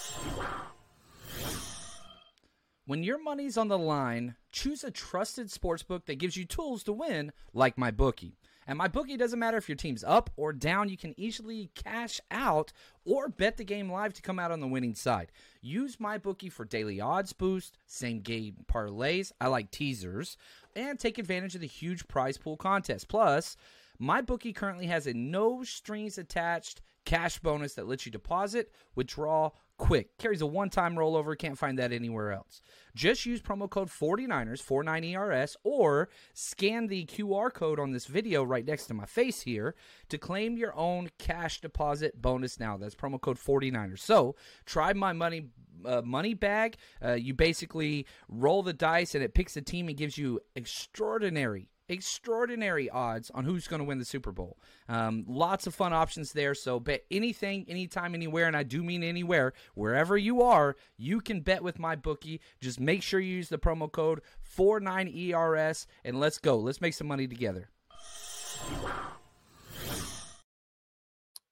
When 2.85 3.01
your 3.01 3.17
money's 3.17 3.57
on 3.57 3.67
the 3.67 3.77
line, 3.79 4.35
choose 4.51 4.83
a 4.83 4.91
trusted 4.91 5.47
sportsbook 5.47 6.05
that 6.05 6.19
gives 6.19 6.37
you 6.37 6.45
tools 6.45 6.83
to 6.83 6.93
win, 6.93 7.31
like 7.51 7.79
my 7.79 7.89
bookie. 7.89 8.37
And 8.67 8.77
my 8.77 8.87
bookie 8.87 9.17
doesn't 9.17 9.39
matter 9.39 9.57
if 9.57 9.67
your 9.67 9.75
team's 9.75 10.03
up 10.03 10.29
or 10.35 10.53
down, 10.53 10.89
you 10.89 10.97
can 10.97 11.19
easily 11.19 11.71
cash 11.73 12.21
out 12.29 12.71
or 13.03 13.27
bet 13.27 13.57
the 13.57 13.63
game 13.63 13.91
live 13.91 14.13
to 14.13 14.21
come 14.21 14.37
out 14.37 14.51
on 14.51 14.59
the 14.59 14.67
winning 14.67 14.93
side. 14.93 15.31
Use 15.61 15.99
my 15.99 16.19
bookie 16.19 16.49
for 16.49 16.65
daily 16.65 17.01
odds 17.01 17.33
boost, 17.33 17.79
same 17.87 18.21
game 18.21 18.57
parlays, 18.71 19.31
I 19.41 19.47
like 19.47 19.71
teasers, 19.71 20.37
and 20.75 20.99
take 20.99 21.17
advantage 21.17 21.55
of 21.55 21.61
the 21.61 21.67
huge 21.67 22.07
prize 22.07 22.37
pool 22.37 22.55
contest. 22.55 23.07
Plus, 23.07 23.57
MyBookie 24.01 24.55
currently 24.55 24.87
has 24.87 25.07
a 25.07 25.13
no 25.13 25.63
strings 25.63 26.17
attached 26.17 26.81
cash 27.05 27.39
bonus 27.39 27.75
that 27.75 27.87
lets 27.87 28.05
you 28.05 28.11
deposit, 28.11 28.71
withdraw 28.95 29.51
quick. 29.77 30.17
Carries 30.17 30.41
a 30.41 30.45
one 30.45 30.69
time 30.69 30.95
rollover. 30.95 31.37
Can't 31.37 31.57
find 31.57 31.77
that 31.79 31.91
anywhere 31.91 32.31
else. 32.31 32.61
Just 32.95 33.25
use 33.25 33.41
promo 33.41 33.69
code 33.69 33.89
49ers, 33.89 34.63
49ERS, 34.63 35.55
or 35.63 36.09
scan 36.33 36.87
the 36.87 37.05
QR 37.05 37.53
code 37.53 37.79
on 37.79 37.91
this 37.91 38.05
video 38.05 38.43
right 38.43 38.65
next 38.65 38.87
to 38.87 38.93
my 38.93 39.05
face 39.05 39.41
here 39.41 39.75
to 40.09 40.17
claim 40.17 40.57
your 40.57 40.75
own 40.75 41.09
cash 41.17 41.61
deposit 41.61 42.21
bonus 42.21 42.59
now. 42.59 42.77
That's 42.77 42.95
promo 42.95 43.19
code 43.19 43.37
49ers. 43.37 43.99
So 43.99 44.35
try 44.65 44.93
my 44.93 45.13
money. 45.13 45.49
Uh, 45.83 46.01
money 46.03 46.33
bag. 46.33 46.77
Uh, 47.03 47.11
you 47.11 47.33
basically 47.33 48.07
roll 48.27 48.63
the 48.63 48.73
dice 48.73 49.13
and 49.13 49.23
it 49.23 49.35
picks 49.35 49.55
a 49.55 49.61
team 49.61 49.87
and 49.87 49.95
gives 49.95 50.17
you 50.17 50.39
extraordinary 50.55 51.67
extraordinary 51.89 52.89
odds 52.89 53.29
on 53.31 53.45
who's 53.45 53.67
going 53.67 53.79
to 53.79 53.85
win 53.85 53.99
the 53.99 54.05
Super 54.05 54.31
Bowl. 54.31 54.57
Um, 54.89 55.25
lots 55.27 55.67
of 55.67 55.75
fun 55.75 55.93
options 55.93 56.33
there. 56.33 56.55
So 56.55 56.79
bet 56.79 57.05
anything, 57.11 57.65
anytime, 57.67 58.15
anywhere, 58.15 58.47
and 58.47 58.57
I 58.57 58.63
do 58.63 58.83
mean 58.83 59.03
anywhere, 59.03 59.53
wherever 59.75 60.17
you 60.17 60.41
are, 60.41 60.75
you 60.97 61.21
can 61.21 61.41
bet 61.41 61.63
with 61.63 61.79
my 61.79 61.95
bookie. 61.95 62.41
Just 62.61 62.79
make 62.79 63.03
sure 63.03 63.19
you 63.19 63.35
use 63.35 63.49
the 63.49 63.57
promo 63.57 63.91
code 63.91 64.21
49ERS 64.57 65.85
and 66.03 66.19
let's 66.19 66.37
go. 66.37 66.57
Let's 66.57 66.81
make 66.81 66.93
some 66.93 67.07
money 67.07 67.27
together. 67.27 67.69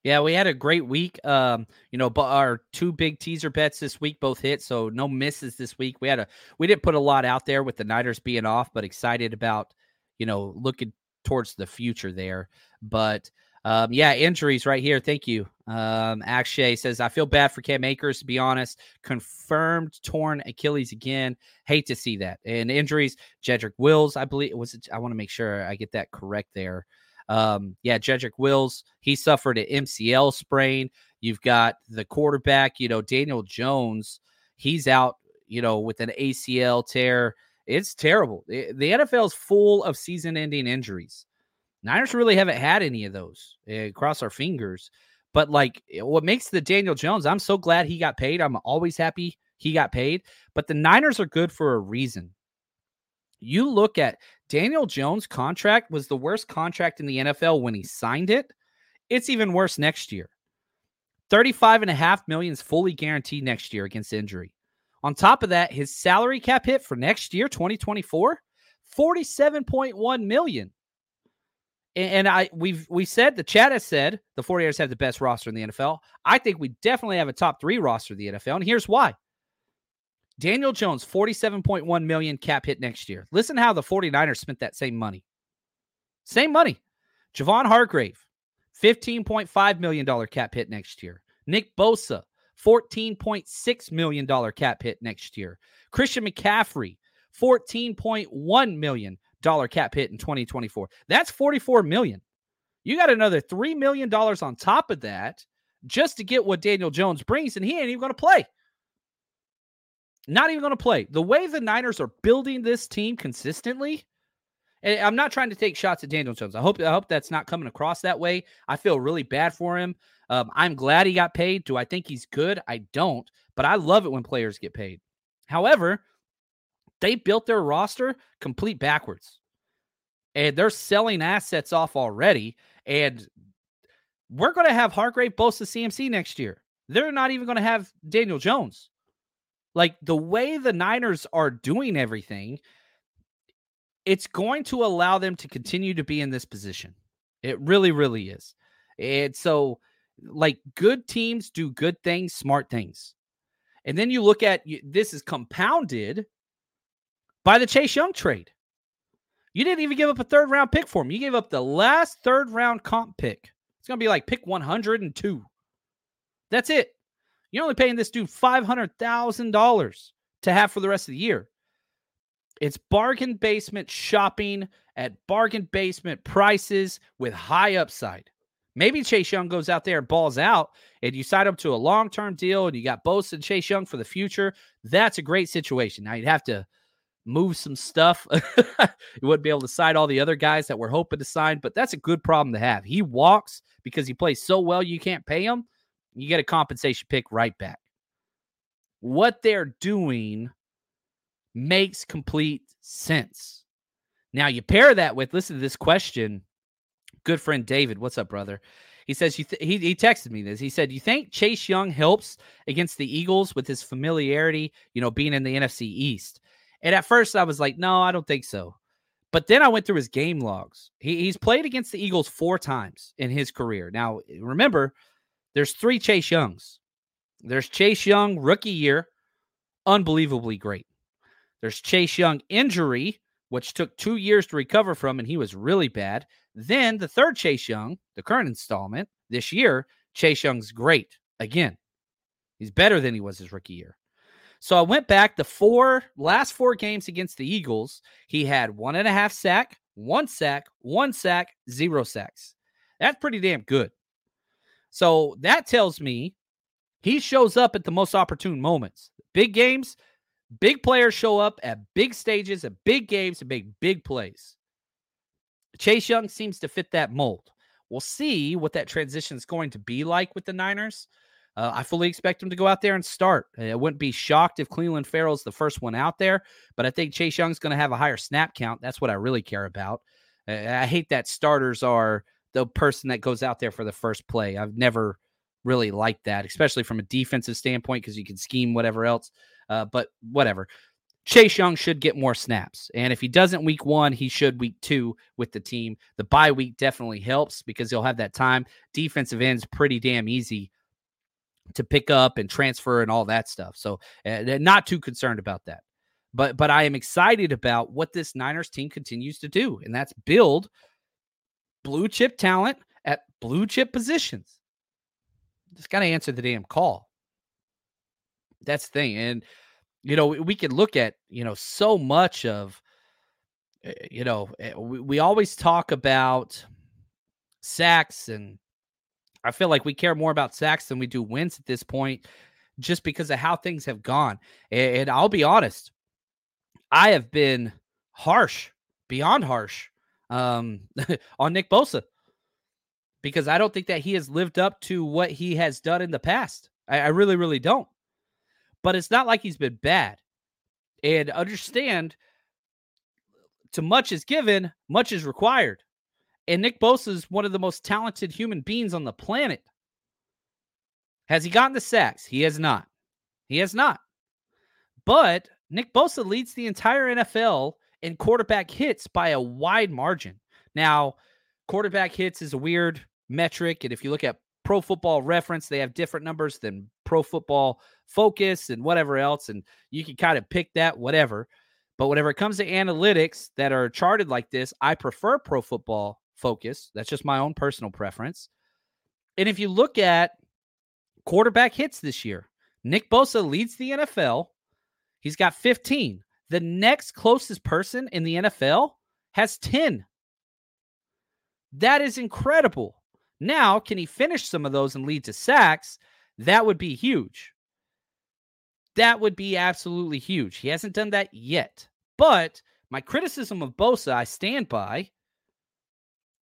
Yeah, 0.03 0.19
we 0.19 0.33
had 0.33 0.47
a 0.47 0.53
great 0.53 0.85
week. 0.85 1.17
Um, 1.25 1.65
you 1.91 1.97
know, 1.97 2.09
but 2.09 2.25
our 2.25 2.61
two 2.73 2.91
big 2.91 3.19
teaser 3.19 3.49
bets 3.49 3.79
this 3.79 4.01
week 4.01 4.19
both 4.19 4.39
hit, 4.39 4.61
so 4.61 4.89
no 4.89 5.07
misses 5.07 5.55
this 5.55 5.77
week. 5.77 6.01
We 6.01 6.09
had 6.09 6.19
a 6.19 6.27
we 6.57 6.67
didn't 6.67 6.83
put 6.83 6.95
a 6.95 6.99
lot 6.99 7.23
out 7.23 7.45
there 7.45 7.63
with 7.63 7.77
the 7.77 7.85
Niners 7.85 8.19
being 8.19 8.45
off, 8.45 8.73
but 8.73 8.83
excited 8.83 9.33
about 9.33 9.73
you 10.17 10.25
know, 10.25 10.53
looking 10.55 10.93
towards 11.23 11.55
the 11.55 11.65
future 11.65 12.11
there. 12.11 12.49
But 12.81 13.29
um, 13.65 13.93
yeah, 13.93 14.13
injuries 14.13 14.65
right 14.65 14.83
here. 14.83 14.99
Thank 14.99 15.27
you. 15.27 15.47
Um, 15.67 16.21
Akshay 16.25 16.75
says, 16.75 16.99
I 16.99 17.07
feel 17.07 17.25
bad 17.25 17.49
for 17.49 17.61
Cam 17.61 17.85
Akers, 17.85 18.19
to 18.19 18.25
be 18.25 18.37
honest. 18.37 18.79
Confirmed 19.03 20.01
torn 20.03 20.43
Achilles 20.45 20.91
again. 20.91 21.37
Hate 21.65 21.85
to 21.85 21.95
see 21.95 22.17
that. 22.17 22.39
And 22.45 22.69
injuries, 22.69 23.15
Jedrick 23.41 23.73
Wills, 23.77 24.17
I 24.17 24.25
believe 24.25 24.53
was 24.55 24.73
it, 24.73 24.89
I 24.93 24.99
want 24.99 25.13
to 25.13 25.17
make 25.17 25.29
sure 25.29 25.65
I 25.65 25.75
get 25.75 25.93
that 25.93 26.11
correct 26.11 26.49
there. 26.53 26.85
Um, 27.29 27.77
yeah, 27.83 27.97
Jedrick 27.97 28.37
Wills, 28.37 28.83
he 28.99 29.15
suffered 29.15 29.57
an 29.57 29.85
MCL 29.85 30.33
sprain. 30.33 30.89
You've 31.21 31.41
got 31.41 31.75
the 31.87 32.03
quarterback, 32.03 32.81
you 32.81 32.89
know, 32.89 33.01
Daniel 33.01 33.43
Jones, 33.43 34.19
he's 34.57 34.89
out, 34.89 35.15
you 35.47 35.61
know, 35.61 35.79
with 35.79 36.01
an 36.01 36.11
ACL 36.19 36.85
tear. 36.85 37.35
It's 37.65 37.95
terrible. 37.95 38.43
The, 38.47 38.71
the 38.73 38.91
NFL 38.91 39.27
is 39.27 39.33
full 39.33 39.83
of 39.83 39.97
season 39.97 40.35
ending 40.37 40.67
injuries. 40.67 41.25
Niners 41.83 42.13
really 42.13 42.35
haven't 42.35 42.57
had 42.57 42.81
any 42.81 43.05
of 43.05 43.13
those. 43.13 43.57
Uh, 43.69 43.89
cross 43.93 44.21
our 44.21 44.29
fingers. 44.29 44.89
But 45.33 45.49
like 45.49 45.81
eh, 45.91 46.01
what 46.01 46.23
makes 46.23 46.49
the 46.49 46.61
Daniel 46.61 46.95
Jones, 46.95 47.25
I'm 47.25 47.39
so 47.39 47.57
glad 47.57 47.85
he 47.85 47.97
got 47.97 48.17
paid. 48.17 48.41
I'm 48.41 48.57
always 48.63 48.97
happy 48.97 49.37
he 49.57 49.73
got 49.73 49.91
paid. 49.91 50.23
But 50.53 50.67
the 50.67 50.73
Niners 50.73 51.19
are 51.19 51.25
good 51.25 51.51
for 51.51 51.73
a 51.73 51.79
reason. 51.79 52.31
You 53.39 53.69
look 53.69 53.97
at 53.97 54.19
Daniel 54.47 54.85
Jones' 54.85 55.27
contract 55.27 55.91
was 55.91 56.07
the 56.07 56.15
worst 56.15 56.47
contract 56.47 56.99
in 56.99 57.05
the 57.05 57.17
NFL 57.17 57.61
when 57.61 57.73
he 57.73 57.83
signed 57.83 58.29
it. 58.29 58.51
It's 59.09 59.29
even 59.29 59.51
worse 59.51 59.77
next 59.77 60.11
year. 60.11 60.29
35 61.29 61.81
and 61.81 61.91
a 61.91 61.95
half 61.95 62.25
million 62.27 62.53
is 62.53 62.61
fully 62.61 62.93
guaranteed 62.93 63.43
next 63.43 63.73
year 63.73 63.85
against 63.85 64.13
injury. 64.13 64.53
On 65.03 65.13
top 65.13 65.43
of 65.43 65.49
that, 65.49 65.71
his 65.71 65.93
salary 65.93 66.39
cap 66.39 66.65
hit 66.65 66.81
for 66.81 66.95
next 66.95 67.33
year, 67.33 67.49
2024, 67.49 68.39
47.1 68.97 70.23
million. 70.25 70.71
And 71.95 72.27
I 72.27 72.49
we've 72.51 72.87
we 72.89 73.05
said 73.05 73.35
the 73.35 73.43
chat 73.43 73.71
has 73.71 73.83
said 73.83 74.19
the 74.35 74.41
49ers 74.41 74.79
have 74.79 74.89
the 74.89 74.95
best 74.95 75.21
roster 75.21 75.51
in 75.51 75.55
the 75.55 75.67
NFL. 75.67 75.99
I 76.25 76.39
think 76.39 76.57
we 76.57 76.69
definitely 76.81 77.17
have 77.17 77.27
a 77.27 77.33
top 77.33 77.61
three 77.61 77.77
roster 77.77 78.15
in 78.15 78.17
the 78.17 78.27
NFL. 78.29 78.55
And 78.55 78.63
here's 78.63 78.87
why. 78.87 79.13
Daniel 80.39 80.73
Jones, 80.73 81.05
47.1 81.05 82.03
million 82.03 82.37
cap 82.37 82.65
hit 82.65 82.79
next 82.79 83.09
year. 83.09 83.27
Listen 83.31 83.57
how 83.57 83.73
the 83.73 83.83
49ers 83.83 84.37
spent 84.37 84.59
that 84.59 84.75
same 84.75 84.95
money. 84.95 85.23
Same 86.23 86.51
money. 86.51 86.81
Javon 87.35 87.65
Hargrave, 87.65 88.19
$15.5 88.81 89.79
million 89.79 90.27
cap 90.27 90.55
hit 90.55 90.69
next 90.69 91.03
year. 91.03 91.21
Nick 91.45 91.75
Bosa, 91.75 92.23
$14.6 92.65 93.91
million 93.91 94.51
cap 94.55 94.83
hit 94.83 95.01
next 95.01 95.37
year. 95.37 95.57
Christian 95.91 96.25
McCaffrey, 96.25 96.97
$14.1 97.39 98.77
million 98.77 99.17
cap 99.69 99.95
hit 99.95 100.11
in 100.11 100.17
2024. 100.17 100.89
That's 101.07 101.31
44 101.31 101.83
million. 101.83 102.21
You 102.83 102.97
got 102.97 103.09
another 103.09 103.41
$3 103.41 103.77
million 103.77 104.13
on 104.13 104.55
top 104.55 104.91
of 104.91 105.01
that 105.01 105.45
just 105.85 106.17
to 106.17 106.23
get 106.23 106.45
what 106.45 106.61
Daniel 106.61 106.89
Jones 106.89 107.23
brings, 107.23 107.55
and 107.57 107.65
he 107.65 107.77
ain't 107.77 107.89
even 107.89 107.99
going 107.99 108.09
to 108.09 108.13
play. 108.13 108.45
Not 110.27 110.49
even 110.49 110.61
going 110.61 110.71
to 110.71 110.77
play. 110.77 111.05
The 111.09 111.21
way 111.21 111.47
the 111.47 111.59
Niners 111.59 111.99
are 111.99 112.11
building 112.21 112.61
this 112.61 112.87
team 112.87 113.17
consistently, 113.17 114.05
I'm 114.83 115.15
not 115.15 115.31
trying 115.31 115.49
to 115.49 115.55
take 115.55 115.75
shots 115.75 116.03
at 116.03 116.09
Daniel 116.09 116.33
Jones. 116.33 116.55
I 116.55 116.61
hope 116.61 116.79
I 116.79 116.91
hope 116.91 117.07
that's 117.07 117.31
not 117.31 117.47
coming 117.47 117.67
across 117.67 118.01
that 118.01 118.19
way. 118.19 118.45
I 118.67 118.75
feel 118.77 118.99
really 118.99 119.23
bad 119.23 119.53
for 119.53 119.77
him. 119.77 119.95
Um, 120.33 120.49
I'm 120.55 120.73
glad 120.73 121.05
he 121.05 121.13
got 121.13 121.35
paid. 121.35 121.63
Do 121.63 121.77
I 121.77 121.85
think 121.85 122.07
he's 122.07 122.25
good? 122.25 122.59
I 122.67 122.79
don't, 122.91 123.29
but 123.55 123.65
I 123.65 123.75
love 123.75 124.07
it 124.07 124.11
when 124.11 124.23
players 124.23 124.57
get 124.57 124.73
paid. 124.73 124.99
However, 125.45 126.01
they 127.01 127.13
built 127.13 127.45
their 127.45 127.61
roster 127.61 128.15
complete 128.41 128.79
backwards. 128.79 129.37
And 130.33 130.55
they're 130.55 130.71
selling 130.71 131.21
assets 131.21 131.71
off 131.71 131.95
already. 131.95 132.57
And 132.87 133.27
we're 134.31 134.53
going 134.53 134.65
to 134.65 134.73
have 134.73 134.91
Hargrave 134.91 135.35
Bosa 135.35 135.67
CMC 135.67 136.09
next 136.09 136.39
year. 136.39 136.63
They're 136.89 137.11
not 137.11 137.29
even 137.29 137.45
going 137.45 137.57
to 137.57 137.61
have 137.61 137.91
Daniel 138.09 138.39
Jones. 138.39 138.89
Like 139.75 139.97
the 140.01 140.15
way 140.15 140.57
the 140.57 140.73
Niners 140.73 141.27
are 141.31 141.51
doing 141.51 141.95
everything, 141.95 142.57
it's 144.03 144.25
going 144.25 144.63
to 144.63 144.83
allow 144.83 145.19
them 145.19 145.35
to 145.35 145.47
continue 145.47 145.93
to 145.93 146.03
be 146.03 146.21
in 146.21 146.31
this 146.31 146.45
position. 146.45 146.95
It 147.43 147.59
really, 147.59 147.91
really 147.91 148.29
is. 148.31 148.55
And 148.97 149.35
so, 149.35 149.77
like, 150.21 150.59
good 150.75 151.07
teams 151.07 151.49
do 151.49 151.71
good 151.71 152.01
things, 152.03 152.33
smart 152.33 152.69
things. 152.69 153.15
And 153.85 153.97
then 153.97 154.09
you 154.09 154.21
look 154.21 154.43
at 154.43 154.63
this 154.83 155.13
is 155.13 155.21
compounded 155.21 156.25
by 157.43 157.57
the 157.57 157.67
Chase 157.67 157.95
Young 157.95 158.13
trade. 158.13 158.49
You 159.53 159.63
didn't 159.63 159.81
even 159.81 159.97
give 159.97 160.09
up 160.09 160.19
a 160.19 160.23
third 160.23 160.49
round 160.49 160.71
pick 160.71 160.87
for 160.87 161.03
him. 161.03 161.11
You 161.11 161.19
gave 161.19 161.35
up 161.35 161.49
the 161.49 161.61
last 161.61 162.19
third 162.23 162.49
round 162.49 162.83
comp 162.83 163.17
pick. 163.17 163.51
It's 163.79 163.87
going 163.87 163.99
to 163.99 164.03
be 164.03 164.07
like 164.07 164.25
pick 164.25 164.47
102. 164.47 165.45
That's 166.49 166.69
it. 166.69 166.95
You're 167.51 167.63
only 167.63 167.75
paying 167.75 167.95
this 167.95 168.09
dude 168.09 168.27
$500,000 168.27 170.11
to 170.43 170.53
have 170.53 170.71
for 170.71 170.79
the 170.79 170.89
rest 170.89 171.07
of 171.07 171.11
the 171.11 171.17
year. 171.17 171.49
It's 172.61 172.77
bargain 172.77 173.35
basement 173.35 173.91
shopping 173.91 174.67
at 174.95 175.13
bargain 175.27 175.67
basement 175.71 176.23
prices 176.23 176.99
with 177.19 177.33
high 177.33 177.75
upside. 177.75 178.29
Maybe 178.75 179.03
Chase 179.03 179.31
Young 179.31 179.47
goes 179.47 179.69
out 179.69 179.83
there 179.83 179.99
and 179.99 180.07
balls 180.07 180.37
out, 180.37 180.71
and 181.03 181.15
you 181.15 181.23
sign 181.23 181.47
up 181.47 181.57
to 181.57 181.73
a 181.73 181.75
long 181.75 182.09
term 182.09 182.35
deal, 182.35 182.67
and 182.67 182.75
you 182.75 182.83
got 182.83 183.03
Bosa 183.03 183.33
and 183.33 183.43
Chase 183.43 183.69
Young 183.69 183.85
for 183.85 183.97
the 183.97 184.05
future. 184.05 184.53
That's 184.83 185.19
a 185.19 185.21
great 185.21 185.49
situation. 185.49 186.03
Now 186.03 186.13
you'd 186.13 186.27
have 186.27 186.43
to 186.45 186.65
move 187.25 187.55
some 187.55 187.75
stuff. 187.75 188.27
you 188.31 189.27
wouldn't 189.27 189.43
be 189.43 189.49
able 189.49 189.61
to 189.61 189.67
sign 189.67 189.95
all 189.95 190.07
the 190.07 190.19
other 190.19 190.35
guys 190.35 190.67
that 190.67 190.77
we're 190.77 190.89
hoping 190.89 191.19
to 191.19 191.25
sign, 191.25 191.59
but 191.59 191.75
that's 191.75 191.93
a 191.93 191.97
good 191.97 192.23
problem 192.23 192.53
to 192.53 192.59
have. 192.59 192.83
He 192.83 193.01
walks 193.01 193.61
because 193.83 194.07
he 194.07 194.13
plays 194.13 194.41
so 194.41 194.59
well, 194.59 194.81
you 194.81 194.99
can't 194.99 195.25
pay 195.25 195.45
him. 195.45 195.65
You 196.15 196.27
get 196.27 196.39
a 196.39 196.43
compensation 196.43 197.07
pick 197.09 197.25
right 197.31 197.57
back. 197.57 197.79
What 198.99 199.41
they're 199.41 199.75
doing 199.79 200.49
makes 201.53 202.05
complete 202.05 202.63
sense. 202.81 203.63
Now 204.31 204.47
you 204.47 204.61
pair 204.61 204.95
that 204.95 205.15
with 205.15 205.33
listen 205.33 205.57
to 205.57 205.61
this 205.61 205.75
question. 205.75 206.41
Good 207.23 207.41
friend 207.41 207.65
David, 207.65 207.97
what's 207.97 208.17
up, 208.17 208.29
brother? 208.29 208.61
He 209.07 209.13
says 209.13 209.37
you 209.37 209.45
th- 209.45 209.61
he 209.61 209.77
he 209.77 209.95
texted 209.95 210.31
me 210.31 210.41
this. 210.41 210.59
He 210.59 210.69
said, 210.69 210.91
"You 210.91 210.99
think 210.99 211.31
Chase 211.31 211.67
Young 211.67 211.89
helps 211.89 212.37
against 212.67 212.97
the 212.97 213.17
Eagles 213.17 213.55
with 213.55 213.67
his 213.67 213.83
familiarity, 213.83 214.71
you 214.93 215.01
know, 215.01 215.11
being 215.11 215.33
in 215.33 215.43
the 215.43 215.55
NFC 215.55 215.81
East?" 215.81 216.39
And 216.81 216.95
at 216.95 217.05
first 217.05 217.35
I 217.35 217.43
was 217.43 217.59
like, 217.59 217.77
"No, 217.77 218.01
I 218.01 218.11
don't 218.11 218.27
think 218.27 218.45
so." 218.45 218.75
But 219.31 219.47
then 219.47 219.63
I 219.63 219.67
went 219.67 219.85
through 219.85 219.95
his 219.95 220.09
game 220.09 220.39
logs. 220.39 220.91
He, 220.99 221.21
he's 221.21 221.37
played 221.37 221.65
against 221.65 221.91
the 221.91 222.03
Eagles 222.03 222.27
four 222.27 222.59
times 222.59 223.13
in 223.17 223.31
his 223.31 223.51
career. 223.51 223.89
Now, 223.91 224.19
remember, 224.39 224.93
there's 225.55 225.71
three 225.71 225.97
Chase 225.97 226.29
Youngs. 226.29 226.79
There's 227.41 227.67
Chase 227.67 228.05
Young 228.05 228.39
rookie 228.39 228.69
year, 228.69 229.07
unbelievably 229.87 230.57
great. 230.57 230.85
There's 231.61 231.81
Chase 231.81 232.17
Young 232.17 232.41
injury, 232.47 233.19
which 233.49 233.73
took 233.73 233.97
two 233.97 234.17
years 234.17 234.45
to 234.47 234.55
recover 234.55 234.93
from, 234.93 235.17
and 235.17 235.27
he 235.27 235.37
was 235.37 235.55
really 235.55 235.87
bad. 235.87 236.27
Then 236.55 236.97
the 236.97 237.07
third 237.07 237.35
Chase 237.35 237.67
Young, 237.67 237.97
the 238.15 238.23
current 238.23 238.47
installment 238.47 239.09
this 239.29 239.51
year, 239.51 239.87
Chase 240.13 240.43
Young's 240.43 240.71
great 240.71 241.17
again. 241.39 241.77
He's 242.59 242.71
better 242.71 242.99
than 242.99 243.13
he 243.13 243.19
was 243.19 243.37
his 243.37 243.51
rookie 243.51 243.73
year. 243.73 243.97
So 244.59 244.77
I 244.77 244.81
went 244.81 245.07
back 245.07 245.35
the 245.35 245.43
four 245.43 246.03
last 246.15 246.53
four 246.53 246.75
games 246.75 247.07
against 247.07 247.37
the 247.37 247.47
Eagles. 247.47 248.01
He 248.27 248.45
had 248.45 248.77
one 248.77 248.95
and 248.95 249.07
a 249.07 249.11
half 249.11 249.33
sack, 249.33 249.77
one 249.95 250.27
sack, 250.27 250.67
one 250.79 251.11
sack, 251.11 251.49
zero 251.69 252.03
sacks. 252.03 252.55
That's 252.99 253.19
pretty 253.19 253.39
damn 253.39 253.61
good. 253.61 253.91
So 254.91 255.35
that 255.41 255.67
tells 255.67 255.99
me 255.99 256.35
he 257.01 257.19
shows 257.19 257.57
up 257.57 257.75
at 257.75 257.83
the 257.83 257.91
most 257.91 258.15
opportune 258.15 258.61
moments. 258.61 259.09
Big 259.33 259.53
games, 259.53 259.97
Big 260.59 260.83
players 260.83 261.13
show 261.13 261.39
up 261.39 261.59
at 261.63 261.79
big 261.93 262.13
stages, 262.13 262.63
at 262.63 262.73
big 262.83 263.07
games, 263.07 263.41
and 263.41 263.49
make 263.49 263.67
big 263.79 264.03
plays. 264.03 264.55
Chase 265.77 266.09
Young 266.09 266.29
seems 266.29 266.59
to 266.59 266.67
fit 266.67 266.91
that 266.91 267.11
mold. 267.11 267.49
We'll 267.89 267.99
see 267.99 268.55
what 268.55 268.73
that 268.73 268.87
transition 268.87 269.37
is 269.37 269.45
going 269.45 269.69
to 269.71 269.79
be 269.79 270.03
like 270.03 270.33
with 270.35 270.45
the 270.45 270.53
Niners. 270.53 271.07
Uh, 271.55 271.71
I 271.73 271.83
fully 271.83 272.07
expect 272.07 272.41
him 272.41 272.49
to 272.49 272.55
go 272.55 272.65
out 272.65 272.81
there 272.81 272.95
and 272.95 273.05
start. 273.05 273.47
I 273.59 273.75
wouldn't 273.75 273.99
be 273.99 274.11
shocked 274.11 274.59
if 274.59 274.69
Clelin 274.69 275.05
Ferrell's 275.05 275.43
the 275.43 275.51
first 275.51 275.81
one 275.81 275.93
out 275.93 276.17
there, 276.17 276.43
but 276.75 276.85
I 276.85 276.89
think 276.89 277.13
Chase 277.13 277.37
Young's 277.37 277.59
going 277.59 277.71
to 277.71 277.77
have 277.77 277.91
a 277.91 277.97
higher 277.97 278.17
snap 278.17 278.55
count. 278.55 278.81
That's 278.81 278.99
what 278.99 279.11
I 279.11 279.13
really 279.13 279.43
care 279.43 279.65
about. 279.65 280.01
Uh, 280.47 280.53
I 280.53 280.85
hate 280.87 281.09
that 281.09 281.27
starters 281.27 281.83
are 281.83 282.23
the 282.53 282.65
person 282.65 283.09
that 283.09 283.21
goes 283.21 283.43
out 283.43 283.59
there 283.59 283.71
for 283.71 283.83
the 283.83 283.91
first 283.91 284.27
play. 284.27 284.57
I've 284.57 284.75
never 284.75 285.19
really 285.63 285.91
liked 285.91 286.25
that, 286.25 286.45
especially 286.45 286.83
from 286.83 286.99
a 286.99 287.03
defensive 287.03 287.57
standpoint, 287.57 288.03
because 288.03 288.17
you 288.17 288.25
can 288.25 288.37
scheme 288.37 288.73
whatever 288.73 289.05
else. 289.05 289.29
Uh, 289.69 289.85
but 289.85 290.09
whatever. 290.31 290.67
Chase 291.25 291.57
Young 291.57 291.75
should 291.75 292.01
get 292.01 292.17
more 292.17 292.35
snaps. 292.35 292.91
And 292.93 293.13
if 293.13 293.21
he 293.21 293.27
doesn't 293.27 293.63
week 293.63 293.85
one, 293.85 294.11
he 294.11 294.27
should 294.27 294.59
week 294.59 294.75
two 294.81 295.15
with 295.37 295.51
the 295.51 295.59
team. 295.59 295.95
The 296.17 296.25
bye 296.25 296.51
week 296.51 296.77
definitely 296.77 297.19
helps 297.19 297.61
because 297.61 297.89
he'll 297.89 298.03
have 298.03 298.17
that 298.17 298.33
time. 298.33 298.65
Defensive 298.93 299.41
ends 299.41 299.65
pretty 299.65 299.99
damn 299.99 300.27
easy 300.27 300.71
to 301.75 301.83
pick 301.83 302.11
up 302.11 302.37
and 302.37 302.49
transfer 302.49 303.01
and 303.01 303.09
all 303.09 303.25
that 303.25 303.47
stuff. 303.47 303.77
So 303.77 303.99
uh, 304.25 304.57
not 304.59 304.85
too 304.85 304.99
concerned 304.99 305.39
about 305.39 305.61
that. 305.65 305.81
But 306.33 306.57
but 306.57 306.71
I 306.71 306.83
am 306.83 306.95
excited 306.95 307.51
about 307.51 307.91
what 307.91 308.11
this 308.11 308.35
Niners 308.35 308.69
team 308.69 308.89
continues 308.89 309.39
to 309.39 309.47
do, 309.47 309.79
and 309.83 309.93
that's 309.93 310.13
build 310.25 310.67
blue 311.83 312.07
chip 312.07 312.37
talent 312.37 312.79
at 313.05 313.21
blue 313.39 313.67
chip 313.67 313.93
positions. 313.93 314.59
Just 315.75 315.89
got 315.89 315.99
to 315.99 316.05
answer 316.05 316.31
the 316.31 316.41
damn 316.41 316.63
call. 316.63 317.09
That's 318.63 318.87
the 318.87 318.91
thing. 318.91 319.17
And, 319.17 319.43
you 320.03 320.15
know, 320.15 320.27
we 320.27 320.55
can 320.55 320.73
look 320.73 320.95
at, 320.95 321.15
you 321.29 321.43
know, 321.43 321.53
so 321.53 321.97
much 321.97 322.45
of, 322.45 322.81
eh, 323.83 323.93
you 324.11 324.23
know, 324.23 324.49
eh, 324.59 324.73
we, 324.75 324.99
we 324.99 325.19
always 325.19 325.55
talk 325.55 325.91
about 325.91 326.63
sacks 327.61 328.27
and 328.27 328.59
I 329.45 329.51
feel 329.51 329.69
like 329.69 329.85
we 329.85 329.93
care 329.93 330.15
more 330.15 330.31
about 330.31 330.55
sacks 330.55 330.87
than 330.87 330.99
we 330.99 331.07
do 331.07 331.21
wins 331.21 331.57
at 331.57 331.65
this 331.65 331.83
point 331.83 332.27
just 332.79 333.03
because 333.03 333.29
of 333.31 333.39
how 333.39 333.55
things 333.55 333.85
have 333.85 334.01
gone. 334.01 334.39
And, 334.71 334.97
and 334.97 335.09
I'll 335.09 335.29
be 335.29 335.43
honest, 335.43 335.91
I 336.91 337.11
have 337.11 337.31
been 337.31 337.71
harsh, 338.11 338.69
beyond 339.07 339.45
harsh, 339.45 339.87
um, 340.29 340.81
on 341.39 341.53
Nick 341.53 341.69
Bosa 341.69 342.03
because 343.21 343.47
I 343.47 343.57
don't 343.57 343.73
think 343.73 343.87
that 343.87 344.01
he 344.01 344.13
has 344.13 344.29
lived 344.29 344.59
up 344.59 344.81
to 344.81 345.05
what 345.05 345.31
he 345.31 345.55
has 345.55 345.79
done 345.79 346.01
in 346.01 346.11
the 346.11 346.19
past. 346.19 346.69
I, 346.89 346.99
I 346.99 347.07
really, 347.07 347.37
really 347.37 347.59
don't 347.59 347.87
but 348.83 348.95
it's 348.95 349.11
not 349.11 349.25
like 349.25 349.41
he's 349.41 349.57
been 349.57 349.79
bad. 349.81 350.17
And 351.03 351.29
understand 351.29 352.15
to 353.73 353.81
much 353.81 354.11
is 354.11 354.23
given, 354.23 354.71
much 354.87 355.11
is 355.11 355.25
required. 355.25 355.81
And 356.47 356.61
Nick 356.61 356.79
Bosa 356.79 357.07
is 357.09 357.31
one 357.31 357.45
of 357.45 357.51
the 357.51 357.59
most 357.59 357.83
talented 357.83 358.31
human 358.31 358.61
beings 358.61 358.93
on 358.93 359.03
the 359.03 359.13
planet. 359.13 359.63
Has 361.27 361.43
he 361.43 361.49
gotten 361.49 361.73
the 361.73 361.81
sacks? 361.81 362.25
He 362.25 362.41
has 362.41 362.59
not. 362.59 362.85
He 363.47 363.57
has 363.59 363.73
not. 363.73 363.99
But 365.05 365.47
Nick 365.69 365.93
Bosa 365.93 366.25
leads 366.25 366.53
the 366.53 366.67
entire 366.67 367.15
NFL 367.15 367.73
in 368.01 368.17
quarterback 368.17 368.69
hits 368.69 369.07
by 369.07 369.29
a 369.29 369.41
wide 369.41 369.91
margin. 369.91 370.39
Now, 370.75 371.15
quarterback 371.67 372.13
hits 372.13 372.41
is 372.41 372.53
a 372.53 372.57
weird 372.57 373.01
metric. 373.29 373.83
And 373.83 373.93
if 373.93 374.03
you 374.03 374.11
look 374.11 374.23
at 374.23 374.37
pro 374.63 374.81
football 374.81 375.21
reference, 375.21 375.67
they 375.67 375.79
have 375.79 375.93
different 375.93 376.23
numbers 376.23 376.59
than 376.59 376.89
pro 377.05 377.23
football 377.23 377.81
focus 378.07 378.69
and 378.69 378.83
whatever 378.83 379.17
else. 379.17 379.49
And 379.49 379.63
you 379.91 380.03
can 380.03 380.15
kind 380.15 380.37
of 380.37 380.49
pick 380.49 380.73
that, 380.73 380.97
whatever. 380.97 381.47
But 381.97 382.07
whenever 382.07 382.29
it 382.29 382.35
comes 382.35 382.57
to 382.57 382.69
analytics 382.69 383.49
that 383.57 383.71
are 383.71 383.89
charted 383.89 384.27
like 384.27 384.49
this, 384.49 384.73
I 384.81 384.95
prefer 384.95 385.37
pro 385.37 385.61
football 385.61 386.21
focus. 386.35 386.91
That's 386.95 387.09
just 387.09 387.25
my 387.25 387.39
own 387.39 387.53
personal 387.53 387.91
preference. 387.91 388.49
And 389.37 389.47
if 389.47 389.59
you 389.59 389.69
look 389.69 389.97
at 389.97 390.31
quarterback 391.25 391.73
hits 391.73 391.99
this 391.99 392.25
year, 392.25 392.49
Nick 392.83 393.09
Bosa 393.09 393.47
leads 393.47 393.75
the 393.75 393.91
NFL. 393.91 394.47
He's 395.19 395.35
got 395.35 395.55
15. 395.55 396.23
The 396.49 396.59
next 396.59 397.13
closest 397.13 397.63
person 397.63 398.09
in 398.11 398.23
the 398.23 398.35
NFL 398.35 398.91
has 399.31 399.57
10. 399.59 400.05
That 401.73 402.01
is 402.01 402.17
incredible. 402.17 403.02
Now, 403.43 403.77
can 403.79 403.97
he 403.97 404.05
finish 404.05 404.47
some 404.47 404.65
of 404.65 404.71
those 404.71 404.95
and 404.95 405.05
lead 405.05 405.25
to 405.25 405.33
sacks? 405.33 405.99
That 406.37 406.65
would 406.65 406.77
be 406.77 406.95
huge. 406.95 407.51
That 408.95 409.19
would 409.19 409.35
be 409.35 409.57
absolutely 409.57 410.19
huge. 410.19 410.57
He 410.57 410.69
hasn't 410.69 410.93
done 410.93 411.09
that 411.09 411.33
yet. 411.33 411.87
But 412.17 412.61
my 412.89 413.01
criticism 413.01 413.61
of 413.61 413.71
Bosa, 413.71 414.13
I 414.13 414.23
stand 414.23 414.69
by. 414.69 415.09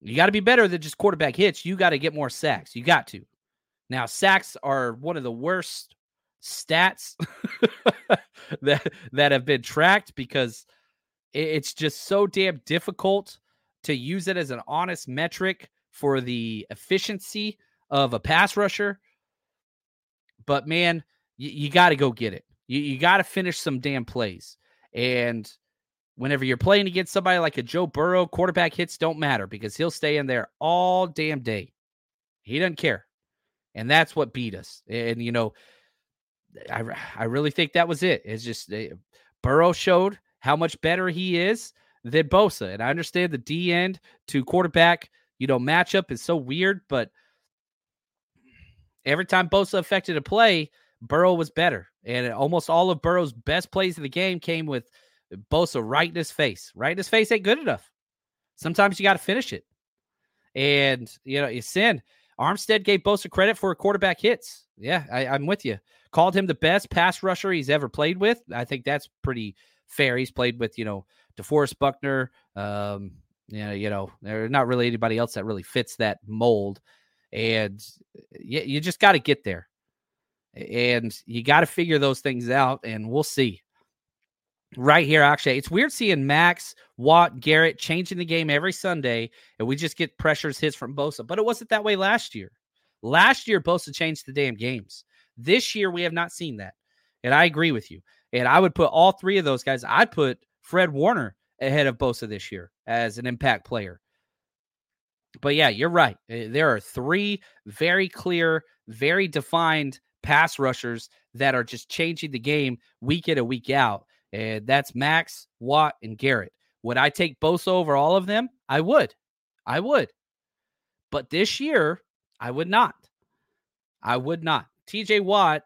You 0.00 0.14
got 0.14 0.26
to 0.26 0.32
be 0.32 0.40
better 0.40 0.68
than 0.68 0.80
just 0.80 0.98
quarterback 0.98 1.34
hits. 1.34 1.64
You 1.64 1.76
got 1.76 1.90
to 1.90 1.98
get 1.98 2.14
more 2.14 2.30
sacks. 2.30 2.76
You 2.76 2.84
got 2.84 3.08
to. 3.08 3.24
Now, 3.90 4.06
sacks 4.06 4.56
are 4.62 4.92
one 4.92 5.16
of 5.16 5.22
the 5.24 5.32
worst 5.32 5.96
stats 6.42 7.16
that 8.62 8.92
that 9.12 9.32
have 9.32 9.44
been 9.44 9.62
tracked 9.62 10.14
because 10.14 10.66
it's 11.32 11.72
just 11.74 12.04
so 12.04 12.26
damn 12.26 12.60
difficult 12.64 13.38
to 13.84 13.94
use 13.94 14.28
it 14.28 14.36
as 14.36 14.50
an 14.50 14.60
honest 14.68 15.08
metric 15.08 15.68
for 15.92 16.20
the 16.20 16.66
efficiency 16.70 17.58
of 17.90 18.14
a 18.14 18.20
pass 18.20 18.56
rusher. 18.56 18.98
But 20.44 20.66
man, 20.66 21.04
you, 21.36 21.50
you 21.50 21.70
got 21.70 21.90
to 21.90 21.96
go 21.96 22.10
get 22.10 22.32
it. 22.32 22.44
You, 22.66 22.80
you 22.80 22.98
got 22.98 23.18
to 23.18 23.24
finish 23.24 23.58
some 23.58 23.78
damn 23.78 24.04
plays. 24.04 24.56
And 24.92 25.50
whenever 26.16 26.44
you're 26.44 26.56
playing 26.56 26.86
against 26.86 27.12
somebody 27.12 27.38
like 27.38 27.58
a 27.58 27.62
Joe 27.62 27.86
Burrow, 27.86 28.26
quarterback 28.26 28.74
hits 28.74 28.98
don't 28.98 29.18
matter 29.18 29.46
because 29.46 29.76
he'll 29.76 29.90
stay 29.90 30.16
in 30.16 30.26
there 30.26 30.48
all 30.58 31.06
damn 31.06 31.40
day. 31.40 31.72
He 32.42 32.58
doesn't 32.58 32.76
care. 32.76 33.06
And 33.74 33.90
that's 33.90 34.16
what 34.16 34.34
beat 34.34 34.54
us. 34.54 34.82
And, 34.88 35.22
you 35.22 35.32
know, 35.32 35.54
I, 36.70 36.82
I 37.16 37.24
really 37.24 37.50
think 37.50 37.72
that 37.72 37.88
was 37.88 38.02
it. 38.02 38.22
It's 38.24 38.44
just 38.44 38.72
uh, 38.72 38.96
Burrow 39.42 39.72
showed 39.72 40.18
how 40.40 40.56
much 40.56 40.80
better 40.80 41.08
he 41.08 41.38
is 41.38 41.72
than 42.04 42.28
Bosa. 42.28 42.74
And 42.74 42.82
I 42.82 42.90
understand 42.90 43.32
the 43.32 43.38
D 43.38 43.72
end 43.72 44.00
to 44.28 44.44
quarterback, 44.44 45.08
you 45.42 45.48
know, 45.48 45.58
matchup 45.58 46.12
is 46.12 46.22
so 46.22 46.36
weird, 46.36 46.82
but 46.88 47.10
every 49.04 49.26
time 49.26 49.48
Bosa 49.48 49.80
affected 49.80 50.16
a 50.16 50.22
play, 50.22 50.70
Burrow 51.00 51.34
was 51.34 51.50
better. 51.50 51.88
And 52.04 52.32
almost 52.32 52.70
all 52.70 52.92
of 52.92 53.02
Burrow's 53.02 53.32
best 53.32 53.72
plays 53.72 53.96
of 53.96 54.04
the 54.04 54.08
game 54.08 54.38
came 54.38 54.66
with 54.66 54.88
Bosa 55.50 55.82
right 55.84 56.08
in 56.08 56.14
his 56.14 56.30
face. 56.30 56.70
Right 56.76 56.92
in 56.92 56.96
his 56.96 57.08
face 57.08 57.32
ain't 57.32 57.42
good 57.42 57.58
enough. 57.58 57.90
Sometimes 58.54 59.00
you 59.00 59.02
got 59.02 59.14
to 59.14 59.18
finish 59.18 59.52
it. 59.52 59.64
And, 60.54 61.12
you 61.24 61.40
know, 61.40 61.48
you 61.48 61.60
sin. 61.60 62.02
Armstead 62.38 62.84
gave 62.84 63.00
Bosa 63.00 63.28
credit 63.28 63.58
for 63.58 63.72
a 63.72 63.76
quarterback 63.76 64.20
hits. 64.20 64.66
Yeah, 64.78 65.02
I, 65.12 65.26
I'm 65.26 65.46
with 65.46 65.64
you. 65.64 65.80
Called 66.12 66.36
him 66.36 66.46
the 66.46 66.54
best 66.54 66.88
pass 66.88 67.24
rusher 67.24 67.50
he's 67.50 67.68
ever 67.68 67.88
played 67.88 68.18
with. 68.18 68.40
I 68.54 68.64
think 68.64 68.84
that's 68.84 69.08
pretty 69.24 69.56
fair. 69.88 70.16
He's 70.16 70.30
played 70.30 70.60
with, 70.60 70.78
you 70.78 70.84
know, 70.84 71.04
DeForest 71.36 71.80
Buckner. 71.80 72.30
Um, 72.54 73.14
you 73.52 73.64
know, 73.66 73.72
you 73.72 73.90
know, 73.90 74.10
there's 74.22 74.50
not 74.50 74.66
really 74.66 74.86
anybody 74.86 75.18
else 75.18 75.34
that 75.34 75.44
really 75.44 75.62
fits 75.62 75.96
that 75.96 76.20
mold. 76.26 76.80
And 77.32 77.84
uh, 78.16 78.38
you, 78.40 78.60
you 78.62 78.80
just 78.80 78.98
got 78.98 79.12
to 79.12 79.18
get 79.18 79.44
there. 79.44 79.68
And 80.54 81.14
you 81.26 81.42
got 81.42 81.60
to 81.60 81.66
figure 81.66 81.98
those 81.98 82.20
things 82.20 82.50
out, 82.50 82.80
and 82.84 83.10
we'll 83.10 83.22
see. 83.22 83.62
Right 84.76 85.06
here, 85.06 85.22
actually, 85.22 85.58
it's 85.58 85.70
weird 85.70 85.92
seeing 85.92 86.26
Max, 86.26 86.74
Watt, 86.96 87.40
Garrett 87.40 87.78
changing 87.78 88.18
the 88.18 88.24
game 88.24 88.48
every 88.48 88.72
Sunday, 88.72 89.30
and 89.58 89.68
we 89.68 89.76
just 89.76 89.96
get 89.96 90.16
pressures 90.18 90.58
hits 90.58 90.76
from 90.76 90.96
Bosa. 90.96 91.26
But 91.26 91.38
it 91.38 91.44
wasn't 91.44 91.70
that 91.70 91.84
way 91.84 91.96
last 91.96 92.34
year. 92.34 92.52
Last 93.02 93.48
year, 93.48 93.60
Bosa 93.60 93.94
changed 93.94 94.26
the 94.26 94.32
damn 94.32 94.54
games. 94.54 95.04
This 95.36 95.74
year, 95.74 95.90
we 95.90 96.02
have 96.02 96.12
not 96.12 96.32
seen 96.32 96.56
that. 96.58 96.74
And 97.22 97.34
I 97.34 97.44
agree 97.44 97.72
with 97.72 97.90
you. 97.90 98.00
And 98.32 98.48
I 98.48 98.60
would 98.60 98.74
put 98.74 98.90
all 98.90 99.12
three 99.12 99.36
of 99.38 99.44
those 99.44 99.62
guys, 99.62 99.84
I'd 99.84 100.10
put 100.10 100.38
Fred 100.62 100.90
Warner 100.90 101.34
ahead 101.62 101.86
of 101.86 101.96
Bosa 101.96 102.28
this 102.28 102.52
year 102.52 102.70
as 102.86 103.18
an 103.18 103.26
impact 103.26 103.66
player. 103.66 104.00
But 105.40 105.54
yeah, 105.54 105.68
you're 105.68 105.88
right. 105.88 106.16
Eh, 106.28 106.48
there 106.50 106.74
are 106.74 106.80
three 106.80 107.42
very 107.66 108.08
clear, 108.08 108.64
very 108.88 109.28
defined 109.28 110.00
pass 110.22 110.58
rushers 110.58 111.08
that 111.34 111.54
are 111.54 111.64
just 111.64 111.88
changing 111.88 112.32
the 112.32 112.38
game 112.38 112.78
week 113.00 113.28
in 113.28 113.38
and 113.38 113.48
week 113.48 113.70
out. 113.70 114.04
And 114.32 114.66
that's 114.66 114.94
Max, 114.94 115.46
Watt, 115.60 115.94
and 116.02 116.18
Garrett. 116.18 116.52
Would 116.82 116.98
I 116.98 117.10
take 117.10 117.40
Bosa 117.40 117.68
over 117.68 117.96
all 117.96 118.16
of 118.16 118.26
them? 118.26 118.48
I 118.68 118.80
would. 118.80 119.14
I 119.66 119.80
would. 119.80 120.10
But 121.10 121.30
this 121.30 121.60
year, 121.60 122.00
I 122.40 122.50
would 122.50 122.68
not. 122.68 122.94
I 124.02 124.16
would 124.16 124.42
not. 124.42 124.66
TJ 124.88 125.20
Watt, 125.20 125.62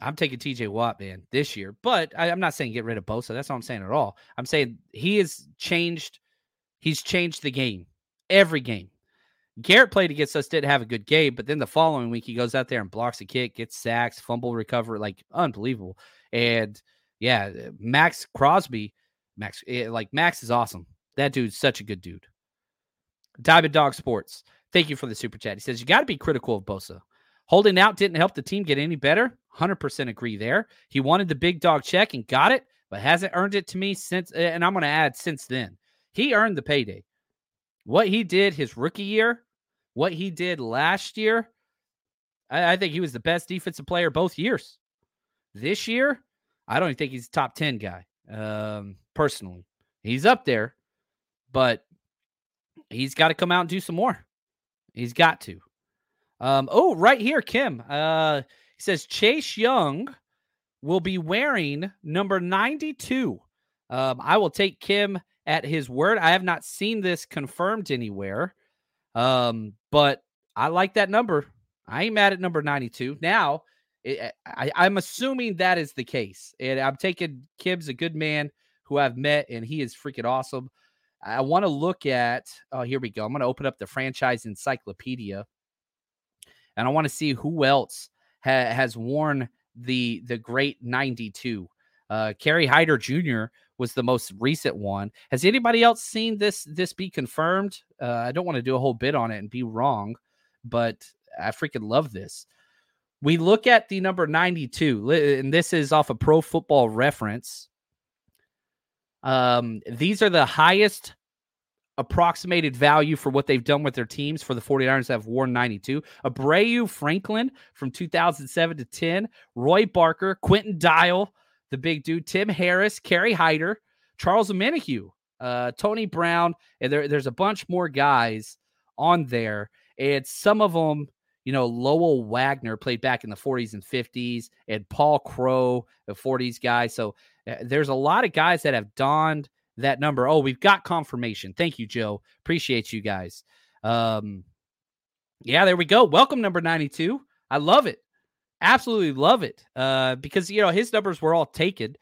I'm 0.00 0.16
taking 0.16 0.38
TJ 0.38 0.68
Watt, 0.68 1.00
man, 1.00 1.22
this 1.32 1.56
year. 1.56 1.74
But 1.82 2.12
I, 2.16 2.28
am 2.28 2.40
not 2.40 2.54
saying 2.54 2.72
get 2.72 2.84
rid 2.84 2.98
of 2.98 3.06
Bosa. 3.06 3.28
That's 3.28 3.48
not 3.48 3.56
I'm 3.56 3.62
saying 3.62 3.82
at 3.82 3.90
all. 3.90 4.16
I'm 4.36 4.46
saying 4.46 4.78
he 4.92 5.18
has 5.18 5.46
changed. 5.58 6.20
He's 6.80 7.02
changed 7.02 7.42
the 7.42 7.50
game. 7.50 7.86
Every 8.28 8.60
game. 8.60 8.90
Garrett 9.62 9.90
played 9.90 10.10
against 10.10 10.36
us, 10.36 10.48
didn't 10.48 10.68
have 10.70 10.82
a 10.82 10.86
good 10.86 11.06
game, 11.06 11.34
but 11.34 11.46
then 11.46 11.58
the 11.58 11.66
following 11.66 12.10
week 12.10 12.24
he 12.24 12.34
goes 12.34 12.54
out 12.54 12.68
there 12.68 12.82
and 12.82 12.90
blocks 12.90 13.22
a 13.22 13.24
kick, 13.24 13.56
gets 13.56 13.76
sacks, 13.76 14.20
fumble 14.20 14.54
recover, 14.54 14.98
like 14.98 15.24
unbelievable. 15.32 15.96
And 16.30 16.80
yeah, 17.20 17.50
Maxx 17.78 18.26
Crosby, 18.34 18.92
Max, 19.38 19.64
eh, 19.66 19.88
like 19.88 20.12
Max 20.12 20.42
is 20.42 20.50
awesome. 20.50 20.86
That 21.16 21.32
dude's 21.32 21.56
such 21.56 21.80
a 21.80 21.84
good 21.84 22.02
dude. 22.02 22.26
Diamond 23.40 23.72
Dog 23.72 23.94
Sports, 23.94 24.44
thank 24.74 24.90
you 24.90 24.96
for 24.96 25.06
the 25.06 25.14
super 25.14 25.38
chat. 25.38 25.56
He 25.56 25.60
says 25.60 25.80
you 25.80 25.86
got 25.86 26.00
to 26.00 26.06
be 26.06 26.18
critical 26.18 26.56
of 26.56 26.64
Bosa. 26.64 27.00
Holding 27.46 27.78
out 27.78 27.96
didn't 27.96 28.16
help 28.16 28.34
the 28.34 28.42
team 28.42 28.64
get 28.64 28.78
any 28.78 28.96
better. 28.96 29.38
100% 29.56 30.08
agree 30.08 30.36
there. 30.36 30.68
He 30.88 31.00
wanted 31.00 31.28
the 31.28 31.34
big 31.34 31.60
dog 31.60 31.82
check 31.82 32.14
and 32.14 32.26
got 32.26 32.52
it, 32.52 32.64
but 32.90 33.00
hasn't 33.00 33.32
earned 33.34 33.54
it 33.54 33.68
to 33.68 33.78
me 33.78 33.94
since. 33.94 34.32
And 34.32 34.64
I'm 34.64 34.72
going 34.72 34.82
to 34.82 34.88
add 34.88 35.16
since 35.16 35.46
then. 35.46 35.78
He 36.12 36.34
earned 36.34 36.56
the 36.56 36.62
payday. 36.62 37.04
What 37.84 38.08
he 38.08 38.24
did 38.24 38.54
his 38.54 38.76
rookie 38.76 39.04
year, 39.04 39.42
what 39.94 40.12
he 40.12 40.30
did 40.30 40.60
last 40.60 41.16
year, 41.16 41.48
I, 42.50 42.72
I 42.72 42.76
think 42.76 42.92
he 42.92 43.00
was 43.00 43.12
the 43.12 43.20
best 43.20 43.48
defensive 43.48 43.86
player 43.86 44.10
both 44.10 44.38
years. 44.38 44.78
This 45.54 45.86
year, 45.88 46.20
I 46.66 46.80
don't 46.80 46.96
think 46.98 47.12
he's 47.12 47.28
a 47.28 47.30
top 47.30 47.54
10 47.54 47.78
guy. 47.78 48.04
Um, 48.30 48.96
personally, 49.14 49.64
he's 50.02 50.26
up 50.26 50.44
there, 50.44 50.74
but 51.52 51.84
he's 52.90 53.14
got 53.14 53.28
to 53.28 53.34
come 53.34 53.52
out 53.52 53.60
and 53.60 53.68
do 53.68 53.80
some 53.80 53.94
more. 53.94 54.26
He's 54.92 55.12
got 55.12 55.40
to. 55.42 55.60
Um, 56.40 56.68
oh, 56.70 56.94
right 56.94 57.20
here, 57.20 57.40
Kim. 57.40 57.82
Uh, 57.88 58.42
he 58.76 58.82
says 58.82 59.06
Chase 59.06 59.56
Young 59.56 60.14
will 60.82 61.00
be 61.00 61.18
wearing 61.18 61.90
number 62.02 62.40
92. 62.40 63.40
Um, 63.88 64.20
I 64.22 64.36
will 64.36 64.50
take 64.50 64.80
Kim 64.80 65.18
at 65.46 65.64
his 65.64 65.88
word. 65.88 66.18
I 66.18 66.30
have 66.30 66.42
not 66.42 66.64
seen 66.64 67.00
this 67.00 67.24
confirmed 67.24 67.90
anywhere. 67.90 68.54
Um, 69.14 69.72
but 69.90 70.22
I 70.54 70.68
like 70.68 70.94
that 70.94 71.10
number. 71.10 71.46
I 71.88 72.04
ain't 72.04 72.14
mad 72.14 72.32
at 72.32 72.40
number 72.40 72.62
92. 72.62 73.18
Now, 73.22 73.62
it, 74.04 74.32
I, 74.44 74.70
I'm 74.74 74.98
assuming 74.98 75.56
that 75.56 75.78
is 75.78 75.92
the 75.92 76.04
case. 76.04 76.54
And 76.60 76.78
I'm 76.78 76.96
taking 76.96 77.42
Kim's 77.58 77.88
a 77.88 77.94
good 77.94 78.14
man 78.14 78.50
who 78.84 78.98
I've 78.98 79.16
met, 79.16 79.46
and 79.50 79.64
he 79.64 79.80
is 79.80 79.94
freaking 79.94 80.24
awesome. 80.24 80.70
I 81.24 81.40
want 81.40 81.64
to 81.64 81.68
look 81.68 82.06
at, 82.06 82.46
oh, 82.72 82.82
here 82.82 83.00
we 83.00 83.10
go. 83.10 83.24
I'm 83.24 83.32
going 83.32 83.40
to 83.40 83.46
open 83.46 83.66
up 83.66 83.78
the 83.78 83.86
franchise 83.86 84.44
encyclopedia. 84.46 85.44
And 86.76 86.86
I 86.86 86.90
want 86.90 87.04
to 87.06 87.14
see 87.14 87.32
who 87.32 87.64
else 87.64 88.10
ha- 88.44 88.72
has 88.72 88.96
worn 88.96 89.48
the 89.76 90.22
the 90.26 90.38
great 90.38 90.78
92. 90.82 91.68
Uh, 92.08 92.32
Kerry 92.38 92.66
Hyder 92.66 92.96
Jr. 92.96 93.46
was 93.78 93.92
the 93.92 94.02
most 94.02 94.32
recent 94.38 94.76
one. 94.76 95.10
Has 95.30 95.44
anybody 95.44 95.82
else 95.82 96.02
seen 96.02 96.38
this 96.38 96.64
this 96.64 96.92
be 96.92 97.10
confirmed? 97.10 97.78
Uh, 98.00 98.12
I 98.12 98.32
don't 98.32 98.46
want 98.46 98.56
to 98.56 98.62
do 98.62 98.76
a 98.76 98.80
whole 98.80 98.94
bit 98.94 99.14
on 99.14 99.30
it 99.30 99.38
and 99.38 99.50
be 99.50 99.62
wrong, 99.62 100.16
but 100.64 101.04
I 101.40 101.50
freaking 101.50 101.82
love 101.88 102.12
this. 102.12 102.46
We 103.22 103.38
look 103.38 103.66
at 103.66 103.88
the 103.88 104.00
number 104.00 104.26
92, 104.26 105.10
and 105.10 105.52
this 105.52 105.72
is 105.72 105.90
off 105.90 106.10
a 106.10 106.12
of 106.12 106.18
pro 106.18 106.40
football 106.40 106.88
reference. 106.88 107.68
Um, 109.22 109.80
these 109.90 110.22
are 110.22 110.30
the 110.30 110.46
highest 110.46 111.15
approximated 111.98 112.76
value 112.76 113.16
for 113.16 113.30
what 113.30 113.46
they've 113.46 113.64
done 113.64 113.82
with 113.82 113.94
their 113.94 114.04
teams 114.04 114.42
for 114.42 114.54
the 114.54 114.60
49ers 114.60 115.06
that 115.06 115.14
have 115.14 115.26
worn 115.26 115.52
92. 115.52 116.02
Aubrayo 116.24 116.88
Franklin 116.88 117.50
from 117.74 117.90
2007 117.90 118.76
to 118.76 118.84
10, 118.84 119.28
Roy 119.54 119.86
Barker, 119.86 120.36
Quinton 120.42 120.78
Dial, 120.78 121.32
the 121.70 121.78
big 121.78 122.04
dude, 122.04 122.26
Tim 122.26 122.48
Harris, 122.48 123.00
Kerry 123.00 123.32
Hyder, 123.32 123.80
Charles 124.18 124.50
Omenihu, 124.50 125.10
uh, 125.40 125.72
Tony 125.72 126.06
Brown, 126.06 126.54
and 126.80 126.92
there, 126.92 127.08
there's 127.08 127.26
a 127.26 127.32
bunch 127.32 127.68
more 127.68 127.88
guys 127.88 128.58
on 128.98 129.26
there. 129.26 129.70
And 129.98 130.26
some 130.26 130.60
of 130.60 130.72
them, 130.72 131.08
you 131.44 131.52
know, 131.52 131.66
Lowell 131.66 132.24
Wagner 132.24 132.76
played 132.76 133.00
back 133.00 133.24
in 133.24 133.30
the 133.30 133.36
40s 133.36 133.74
and 133.74 133.84
50s, 133.84 134.50
and 134.68 134.88
Paul 134.88 135.18
Crow, 135.20 135.86
the 136.06 136.14
40s 136.14 136.60
guy. 136.60 136.86
So 136.86 137.14
uh, 137.46 137.56
there's 137.62 137.88
a 137.88 137.94
lot 137.94 138.24
of 138.24 138.32
guys 138.32 138.62
that 138.62 138.74
have 138.74 138.94
donned 138.94 139.48
that 139.78 140.00
number. 140.00 140.26
Oh, 140.26 140.38
we've 140.38 140.60
got 140.60 140.84
confirmation. 140.84 141.52
Thank 141.52 141.78
you, 141.78 141.86
Joe. 141.86 142.22
Appreciate 142.40 142.92
you 142.92 143.00
guys. 143.00 143.44
Um, 143.82 144.44
yeah, 145.42 145.64
there 145.64 145.76
we 145.76 145.84
go. 145.84 146.04
Welcome, 146.04 146.40
number 146.40 146.60
92. 146.60 147.20
I 147.50 147.58
love 147.58 147.86
it. 147.86 147.98
Absolutely 148.60 149.12
love 149.12 149.42
it. 149.42 149.62
Uh, 149.74 150.16
because 150.16 150.50
you 150.50 150.62
know 150.62 150.70
his 150.70 150.92
numbers 150.92 151.20
were 151.20 151.34
all 151.34 151.46
taken. 151.46 151.96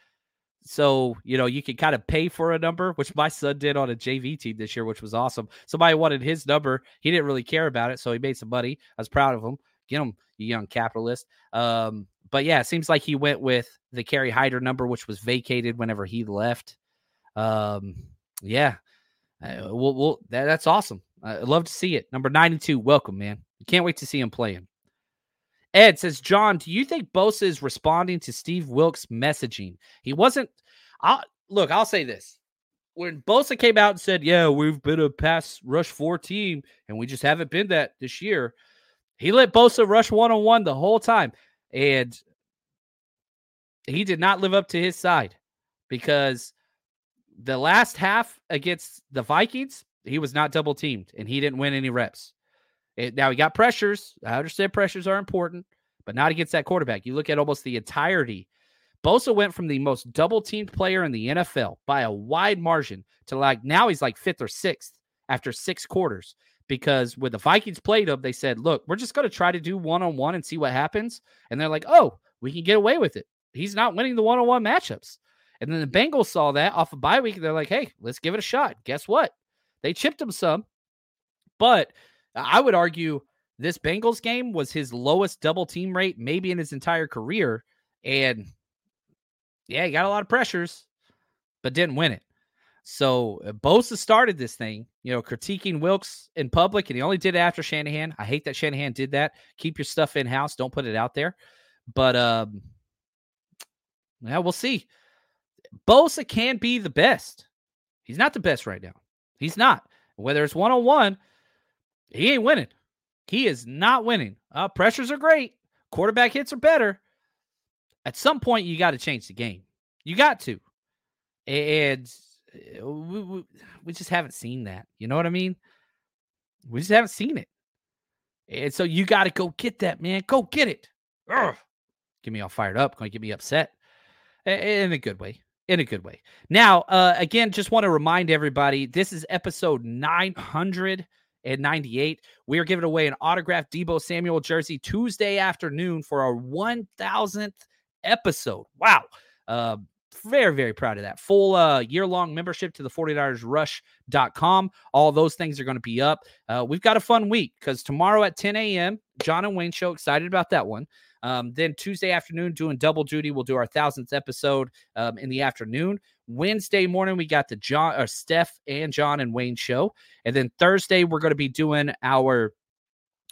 So, 0.66 1.16
you 1.24 1.36
know, 1.36 1.44
you 1.44 1.62
can 1.62 1.76
kind 1.76 1.94
of 1.94 2.06
pay 2.06 2.28
for 2.28 2.52
a 2.52 2.58
number, 2.58 2.92
which 2.92 3.14
my 3.14 3.28
son 3.28 3.58
did 3.58 3.76
on 3.76 3.90
a 3.90 3.94
JV 3.94 4.38
team 4.38 4.56
this 4.56 4.74
year, 4.74 4.86
which 4.86 5.02
was 5.02 5.12
awesome. 5.12 5.48
Somebody 5.66 5.94
wanted 5.94 6.22
his 6.22 6.46
number. 6.46 6.82
He 7.00 7.10
didn't 7.10 7.26
really 7.26 7.42
care 7.42 7.66
about 7.66 7.90
it. 7.90 8.00
So 8.00 8.12
he 8.12 8.18
made 8.18 8.38
some 8.38 8.48
money. 8.48 8.78
I 8.96 9.00
was 9.00 9.10
proud 9.10 9.34
of 9.34 9.44
him. 9.44 9.58
Get 9.88 10.00
him, 10.00 10.16
you 10.38 10.46
young 10.46 10.66
capitalist. 10.66 11.26
Um, 11.52 12.06
but 12.30 12.46
yeah, 12.46 12.60
it 12.60 12.66
seems 12.66 12.88
like 12.88 13.02
he 13.02 13.14
went 13.14 13.40
with 13.40 13.68
the 13.92 14.04
Kerry 14.04 14.30
Hyder 14.30 14.58
number, 14.58 14.86
which 14.86 15.06
was 15.06 15.18
vacated 15.18 15.76
whenever 15.76 16.06
he 16.06 16.24
left. 16.24 16.78
Um, 17.36 17.96
yeah, 18.42 18.76
uh, 19.42 19.68
we'll, 19.70 20.20
that, 20.30 20.44
that's 20.44 20.66
awesome. 20.66 21.02
I 21.22 21.38
love 21.38 21.64
to 21.64 21.72
see 21.72 21.96
it. 21.96 22.06
Number 22.12 22.30
92, 22.30 22.78
welcome, 22.78 23.18
man. 23.18 23.38
Can't 23.66 23.84
wait 23.84 23.96
to 23.98 24.06
see 24.06 24.20
him 24.20 24.30
playing. 24.30 24.66
Ed 25.72 25.98
says, 25.98 26.20
John, 26.20 26.58
do 26.58 26.70
you 26.70 26.84
think 26.84 27.10
Bosa 27.12 27.42
is 27.42 27.62
responding 27.62 28.20
to 28.20 28.32
Steve 28.32 28.68
Wilks' 28.68 29.06
messaging? 29.06 29.76
He 30.02 30.12
wasn't. 30.12 30.48
I'll, 31.00 31.22
look, 31.48 31.70
I'll 31.70 31.86
say 31.86 32.04
this. 32.04 32.38
When 32.94 33.22
Bosa 33.22 33.58
came 33.58 33.76
out 33.76 33.90
and 33.90 34.00
said, 34.00 34.22
Yeah, 34.22 34.48
we've 34.48 34.80
been 34.80 35.00
a 35.00 35.10
pass 35.10 35.58
rush 35.64 35.88
four 35.88 36.16
team, 36.16 36.62
and 36.88 36.96
we 36.96 37.06
just 37.06 37.24
haven't 37.24 37.50
been 37.50 37.66
that 37.68 37.94
this 38.00 38.22
year, 38.22 38.54
he 39.16 39.32
let 39.32 39.52
Bosa 39.52 39.86
rush 39.88 40.12
one 40.12 40.30
on 40.30 40.44
one 40.44 40.62
the 40.62 40.74
whole 40.74 41.00
time. 41.00 41.32
And 41.72 42.16
he 43.86 44.04
did 44.04 44.20
not 44.20 44.40
live 44.40 44.54
up 44.54 44.68
to 44.68 44.80
his 44.80 44.94
side 44.94 45.34
because 45.88 46.52
the 47.42 47.58
last 47.58 47.96
half 47.96 48.38
against 48.50 49.02
the 49.12 49.22
Vikings, 49.22 49.84
he 50.04 50.18
was 50.18 50.34
not 50.34 50.52
double 50.52 50.74
teamed 50.74 51.10
and 51.16 51.28
he 51.28 51.40
didn't 51.40 51.58
win 51.58 51.74
any 51.74 51.90
reps. 51.90 52.32
It, 52.96 53.14
now 53.14 53.30
he 53.30 53.36
got 53.36 53.54
pressures. 53.54 54.14
I 54.24 54.36
understand 54.36 54.72
pressures 54.72 55.06
are 55.06 55.18
important, 55.18 55.66
but 56.04 56.14
not 56.14 56.30
against 56.30 56.52
that 56.52 56.64
quarterback. 56.64 57.06
You 57.06 57.14
look 57.14 57.30
at 57.30 57.38
almost 57.38 57.64
the 57.64 57.76
entirety. 57.76 58.48
Bosa 59.02 59.34
went 59.34 59.52
from 59.52 59.66
the 59.66 59.78
most 59.78 60.12
double 60.12 60.40
teamed 60.40 60.72
player 60.72 61.04
in 61.04 61.12
the 61.12 61.28
NFL 61.28 61.76
by 61.86 62.02
a 62.02 62.12
wide 62.12 62.58
margin 62.58 63.04
to 63.26 63.36
like 63.36 63.64
now 63.64 63.88
he's 63.88 64.02
like 64.02 64.16
fifth 64.16 64.40
or 64.40 64.48
sixth 64.48 64.92
after 65.28 65.52
six 65.52 65.86
quarters. 65.86 66.36
Because 66.66 67.18
when 67.18 67.30
the 67.30 67.38
Vikings 67.38 67.78
played 67.78 68.08
him, 68.08 68.22
they 68.22 68.32
said, 68.32 68.58
Look, 68.58 68.84
we're 68.86 68.96
just 68.96 69.12
going 69.12 69.28
to 69.28 69.34
try 69.34 69.52
to 69.52 69.60
do 69.60 69.76
one 69.76 70.02
on 70.02 70.16
one 70.16 70.34
and 70.34 70.44
see 70.44 70.56
what 70.56 70.72
happens. 70.72 71.20
And 71.50 71.60
they're 71.60 71.68
like, 71.68 71.84
Oh, 71.86 72.18
we 72.40 72.52
can 72.52 72.64
get 72.64 72.78
away 72.78 72.96
with 72.96 73.16
it. 73.16 73.26
He's 73.52 73.74
not 73.74 73.94
winning 73.94 74.16
the 74.16 74.22
one 74.22 74.38
on 74.38 74.46
one 74.46 74.64
matchups. 74.64 75.18
And 75.64 75.72
then 75.72 75.80
the 75.80 75.86
Bengals 75.98 76.26
saw 76.26 76.52
that 76.52 76.74
off 76.74 76.92
of 76.92 77.00
bye 77.00 77.20
week. 77.20 77.36
They're 77.36 77.52
like, 77.52 77.68
Hey, 77.68 77.92
let's 78.00 78.18
give 78.18 78.34
it 78.34 78.38
a 78.38 78.42
shot. 78.42 78.76
Guess 78.84 79.08
what? 79.08 79.32
They 79.82 79.92
chipped 79.92 80.20
him 80.20 80.30
some, 80.30 80.64
but 81.58 81.92
I 82.34 82.60
would 82.60 82.74
argue 82.74 83.20
this 83.58 83.78
Bengals 83.78 84.20
game 84.20 84.52
was 84.52 84.72
his 84.72 84.92
lowest 84.92 85.40
double 85.40 85.66
team 85.66 85.96
rate, 85.96 86.18
maybe 86.18 86.50
in 86.50 86.58
his 86.58 86.72
entire 86.72 87.06
career. 87.06 87.64
And 88.04 88.46
yeah, 89.68 89.86
he 89.86 89.92
got 89.92 90.04
a 90.04 90.08
lot 90.08 90.22
of 90.22 90.28
pressures, 90.28 90.84
but 91.62 91.72
didn't 91.72 91.96
win 91.96 92.12
it. 92.12 92.22
So 92.82 93.40
uh, 93.46 93.52
Bosa 93.52 93.96
started 93.96 94.36
this 94.36 94.56
thing, 94.56 94.86
you 95.02 95.12
know, 95.12 95.22
critiquing 95.22 95.80
Wilks 95.80 96.28
in 96.36 96.50
public, 96.50 96.90
and 96.90 96.96
he 96.96 97.02
only 97.02 97.16
did 97.16 97.34
it 97.34 97.38
after 97.38 97.62
Shanahan. 97.62 98.14
I 98.18 98.24
hate 98.24 98.44
that 98.44 98.56
Shanahan 98.56 98.92
did 98.92 99.12
that. 99.12 99.32
Keep 99.56 99.78
your 99.78 99.86
stuff 99.86 100.16
in 100.16 100.26
house, 100.26 100.54
don't 100.54 100.72
put 100.72 100.84
it 100.84 100.94
out 100.94 101.14
there. 101.14 101.36
But 101.94 102.14
um, 102.16 102.60
yeah, 104.20 104.38
we'll 104.38 104.52
see. 104.52 104.86
Bosa 105.86 106.26
can't 106.26 106.60
be 106.60 106.78
the 106.78 106.90
best. 106.90 107.46
He's 108.02 108.18
not 108.18 108.32
the 108.32 108.40
best 108.40 108.66
right 108.66 108.82
now. 108.82 108.92
He's 109.38 109.56
not. 109.56 109.88
Whether 110.16 110.44
it's 110.44 110.54
one 110.54 110.70
on 110.70 110.84
one, 110.84 111.18
he 112.08 112.32
ain't 112.32 112.42
winning. 112.42 112.68
He 113.26 113.46
is 113.46 113.66
not 113.66 114.04
winning. 114.04 114.36
Uh, 114.52 114.68
pressures 114.68 115.10
are 115.10 115.16
great. 115.16 115.54
Quarterback 115.90 116.32
hits 116.32 116.52
are 116.52 116.58
better. 116.58 117.00
At 118.04 118.16
some 118.16 118.38
point, 118.38 118.66
you 118.66 118.76
got 118.76 118.92
to 118.92 118.98
change 118.98 119.26
the 119.26 119.34
game. 119.34 119.62
You 120.04 120.14
got 120.14 120.40
to. 120.40 120.60
And 121.46 122.08
uh, 122.54 122.86
we, 122.86 123.20
we, 123.20 123.44
we 123.84 123.92
just 123.92 124.10
haven't 124.10 124.34
seen 124.34 124.64
that. 124.64 124.86
You 124.98 125.08
know 125.08 125.16
what 125.16 125.26
I 125.26 125.30
mean? 125.30 125.56
We 126.68 126.80
just 126.80 126.90
haven't 126.90 127.08
seen 127.08 127.38
it. 127.38 127.48
And 128.48 128.72
so 128.72 128.84
you 128.84 129.06
got 129.06 129.24
to 129.24 129.30
go 129.30 129.54
get 129.56 129.78
that, 129.78 130.02
man. 130.02 130.22
Go 130.26 130.42
get 130.42 130.68
it. 130.68 130.88
Ugh. 131.30 131.56
Get 132.22 132.32
me 132.32 132.42
all 132.42 132.50
fired 132.50 132.76
up. 132.76 132.96
Going 132.96 133.10
to 133.10 133.12
get 133.12 133.22
me 133.22 133.32
upset 133.32 133.72
in 134.44 134.92
a 134.92 134.98
good 134.98 135.18
way 135.18 135.40
in 135.68 135.80
a 135.80 135.84
good 135.84 136.04
way. 136.04 136.20
Now, 136.50 136.82
uh, 136.82 137.14
again, 137.16 137.50
just 137.50 137.70
want 137.70 137.84
to 137.84 137.90
remind 137.90 138.30
everybody 138.30 138.86
this 138.86 139.12
is 139.12 139.26
episode 139.28 139.84
998. 139.84 142.20
We 142.46 142.58
are 142.58 142.64
giving 142.64 142.84
away 142.84 143.06
an 143.06 143.14
autographed 143.20 143.72
Deebo 143.72 144.00
Samuel 144.00 144.40
jersey 144.40 144.78
Tuesday 144.78 145.38
afternoon 145.38 146.02
for 146.02 146.22
our 146.22 146.34
1000th 146.34 147.52
episode. 148.02 148.66
Wow. 148.78 149.02
Uh, 149.48 149.76
very, 150.24 150.54
very 150.54 150.72
proud 150.72 150.96
of 150.96 151.02
that. 151.02 151.18
Full 151.18 151.54
uh, 151.54 151.80
year 151.80 152.06
long 152.06 152.34
membership 152.34 152.72
to 152.74 152.82
the 152.82 152.90
49ersrush.com. 152.90 154.70
All 154.92 155.12
those 155.12 155.34
things 155.34 155.60
are 155.60 155.64
going 155.64 155.76
to 155.76 155.80
be 155.80 156.00
up. 156.00 156.20
Uh, 156.48 156.64
we've 156.66 156.80
got 156.80 156.96
a 156.96 157.00
fun 157.00 157.28
week 157.28 157.52
because 157.58 157.82
tomorrow 157.82 158.22
at 158.22 158.36
10 158.36 158.56
a.m., 158.56 159.00
John 159.22 159.44
and 159.44 159.56
Wayne 159.56 159.72
show. 159.72 159.92
Excited 159.92 160.26
about 160.26 160.50
that 160.50 160.66
one. 160.66 160.86
Um, 161.24 161.54
then 161.54 161.74
Tuesday 161.76 162.10
afternoon, 162.12 162.52
doing 162.52 162.76
double 162.76 163.02
duty. 163.02 163.30
We'll 163.30 163.44
do 163.44 163.56
our 163.56 163.66
thousandth 163.66 164.12
episode 164.12 164.68
um, 164.94 165.16
in 165.16 165.30
the 165.30 165.40
afternoon. 165.40 165.98
Wednesday 166.26 166.86
morning, 166.86 167.16
we 167.16 167.26
got 167.26 167.48
the 167.48 167.56
John 167.56 167.94
or 167.94 168.00
uh, 168.00 168.06
Steph 168.06 168.52
and 168.68 168.92
John 168.92 169.20
and 169.20 169.32
Wayne 169.32 169.56
show. 169.56 169.94
And 170.26 170.36
then 170.36 170.50
Thursday, 170.58 171.02
we're 171.02 171.20
going 171.20 171.30
to 171.30 171.36
be 171.36 171.48
doing 171.48 171.92
our 172.02 172.52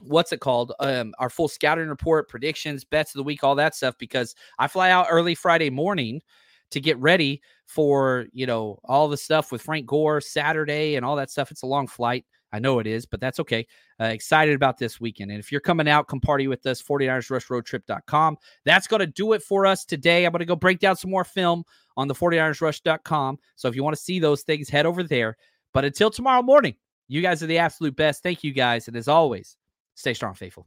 what's 0.01 0.32
it 0.32 0.40
called? 0.40 0.72
Um, 0.80 1.14
our 1.18 1.28
full 1.28 1.49
scouting 1.49 1.88
report, 1.88 2.30
predictions, 2.30 2.82
bets 2.82 3.14
of 3.14 3.18
the 3.18 3.24
week, 3.24 3.45
all 3.45 3.55
that 3.57 3.74
stuff. 3.74 3.95
Because 3.99 4.34
I 4.59 4.68
fly 4.68 4.90
out 4.90 5.07
early 5.11 5.34
Friday 5.34 5.68
morning 5.68 6.22
to 6.70 6.80
get 6.80 6.99
ready 6.99 7.43
for 7.66 8.26
you 8.32 8.47
know 8.47 8.78
all 8.84 9.09
the 9.09 9.18
stuff 9.18 9.53
with 9.53 9.61
Frank 9.61 9.84
Gore 9.86 10.22
Saturday 10.22 10.97
and 10.97 11.05
all 11.05 11.16
that 11.16 11.30
stuff. 11.30 11.51
It's 11.51 11.62
a 11.62 11.66
long 11.66 11.86
flight. 11.86 12.24
I 12.53 12.59
know 12.59 12.78
it 12.78 12.86
is, 12.86 13.07
but 13.07 13.20
that's 13.20 13.40
okay. 13.40 13.66
Uh, 14.00 14.07
excited 14.07 14.55
about 14.55 14.78
this 14.78 15.00
weekend. 15.00 15.30
And 15.30 15.40
if 15.40 15.50
you're 15.50 15.61
coming 15.61 15.88
out, 15.88 16.07
come 16.07 16.20
party 16.20 16.48
with 16.48 16.64
us, 16.66 16.82
49ersrushroadtrip.com. 16.82 18.36
That's 18.64 18.86
going 18.86 19.00
to 19.00 19.07
do 19.07 19.32
it 19.32 19.42
for 19.42 19.64
us 19.66 19.84
today. 19.84 20.24
I'm 20.24 20.32
going 20.32 20.40
to 20.40 20.46
go 20.46 20.57
break 20.57 20.78
down 20.78 20.96
some 20.96 21.11
more 21.11 21.24
film 21.24 21.64
on 21.96 22.09
the 22.09 22.14
49ersrush.com. 22.14 23.38
So 23.57 23.68
if 23.68 23.76
you 23.76 23.82
want 23.82 23.96
to 23.96 24.03
see 24.03 24.18
those 24.18 24.42
things, 24.42 24.68
head 24.68 24.86
over 24.86 25.03
there. 25.03 25.36
But 25.72 25.84
until 25.84 26.11
tomorrow 26.11 26.42
morning, 26.42 26.74
you 27.09 27.22
guys 27.22 27.42
are 27.42 27.46
the 27.46 27.59
absolute 27.59 27.96
best. 27.96 28.22
Thank 28.22 28.44
you 28.44 28.53
guys. 28.53 28.88
And 28.88 28.96
as 28.96 29.09
always, 29.09 29.57
stay 29.94 30.14
strong, 30.14 30.34
faithful. 30.34 30.66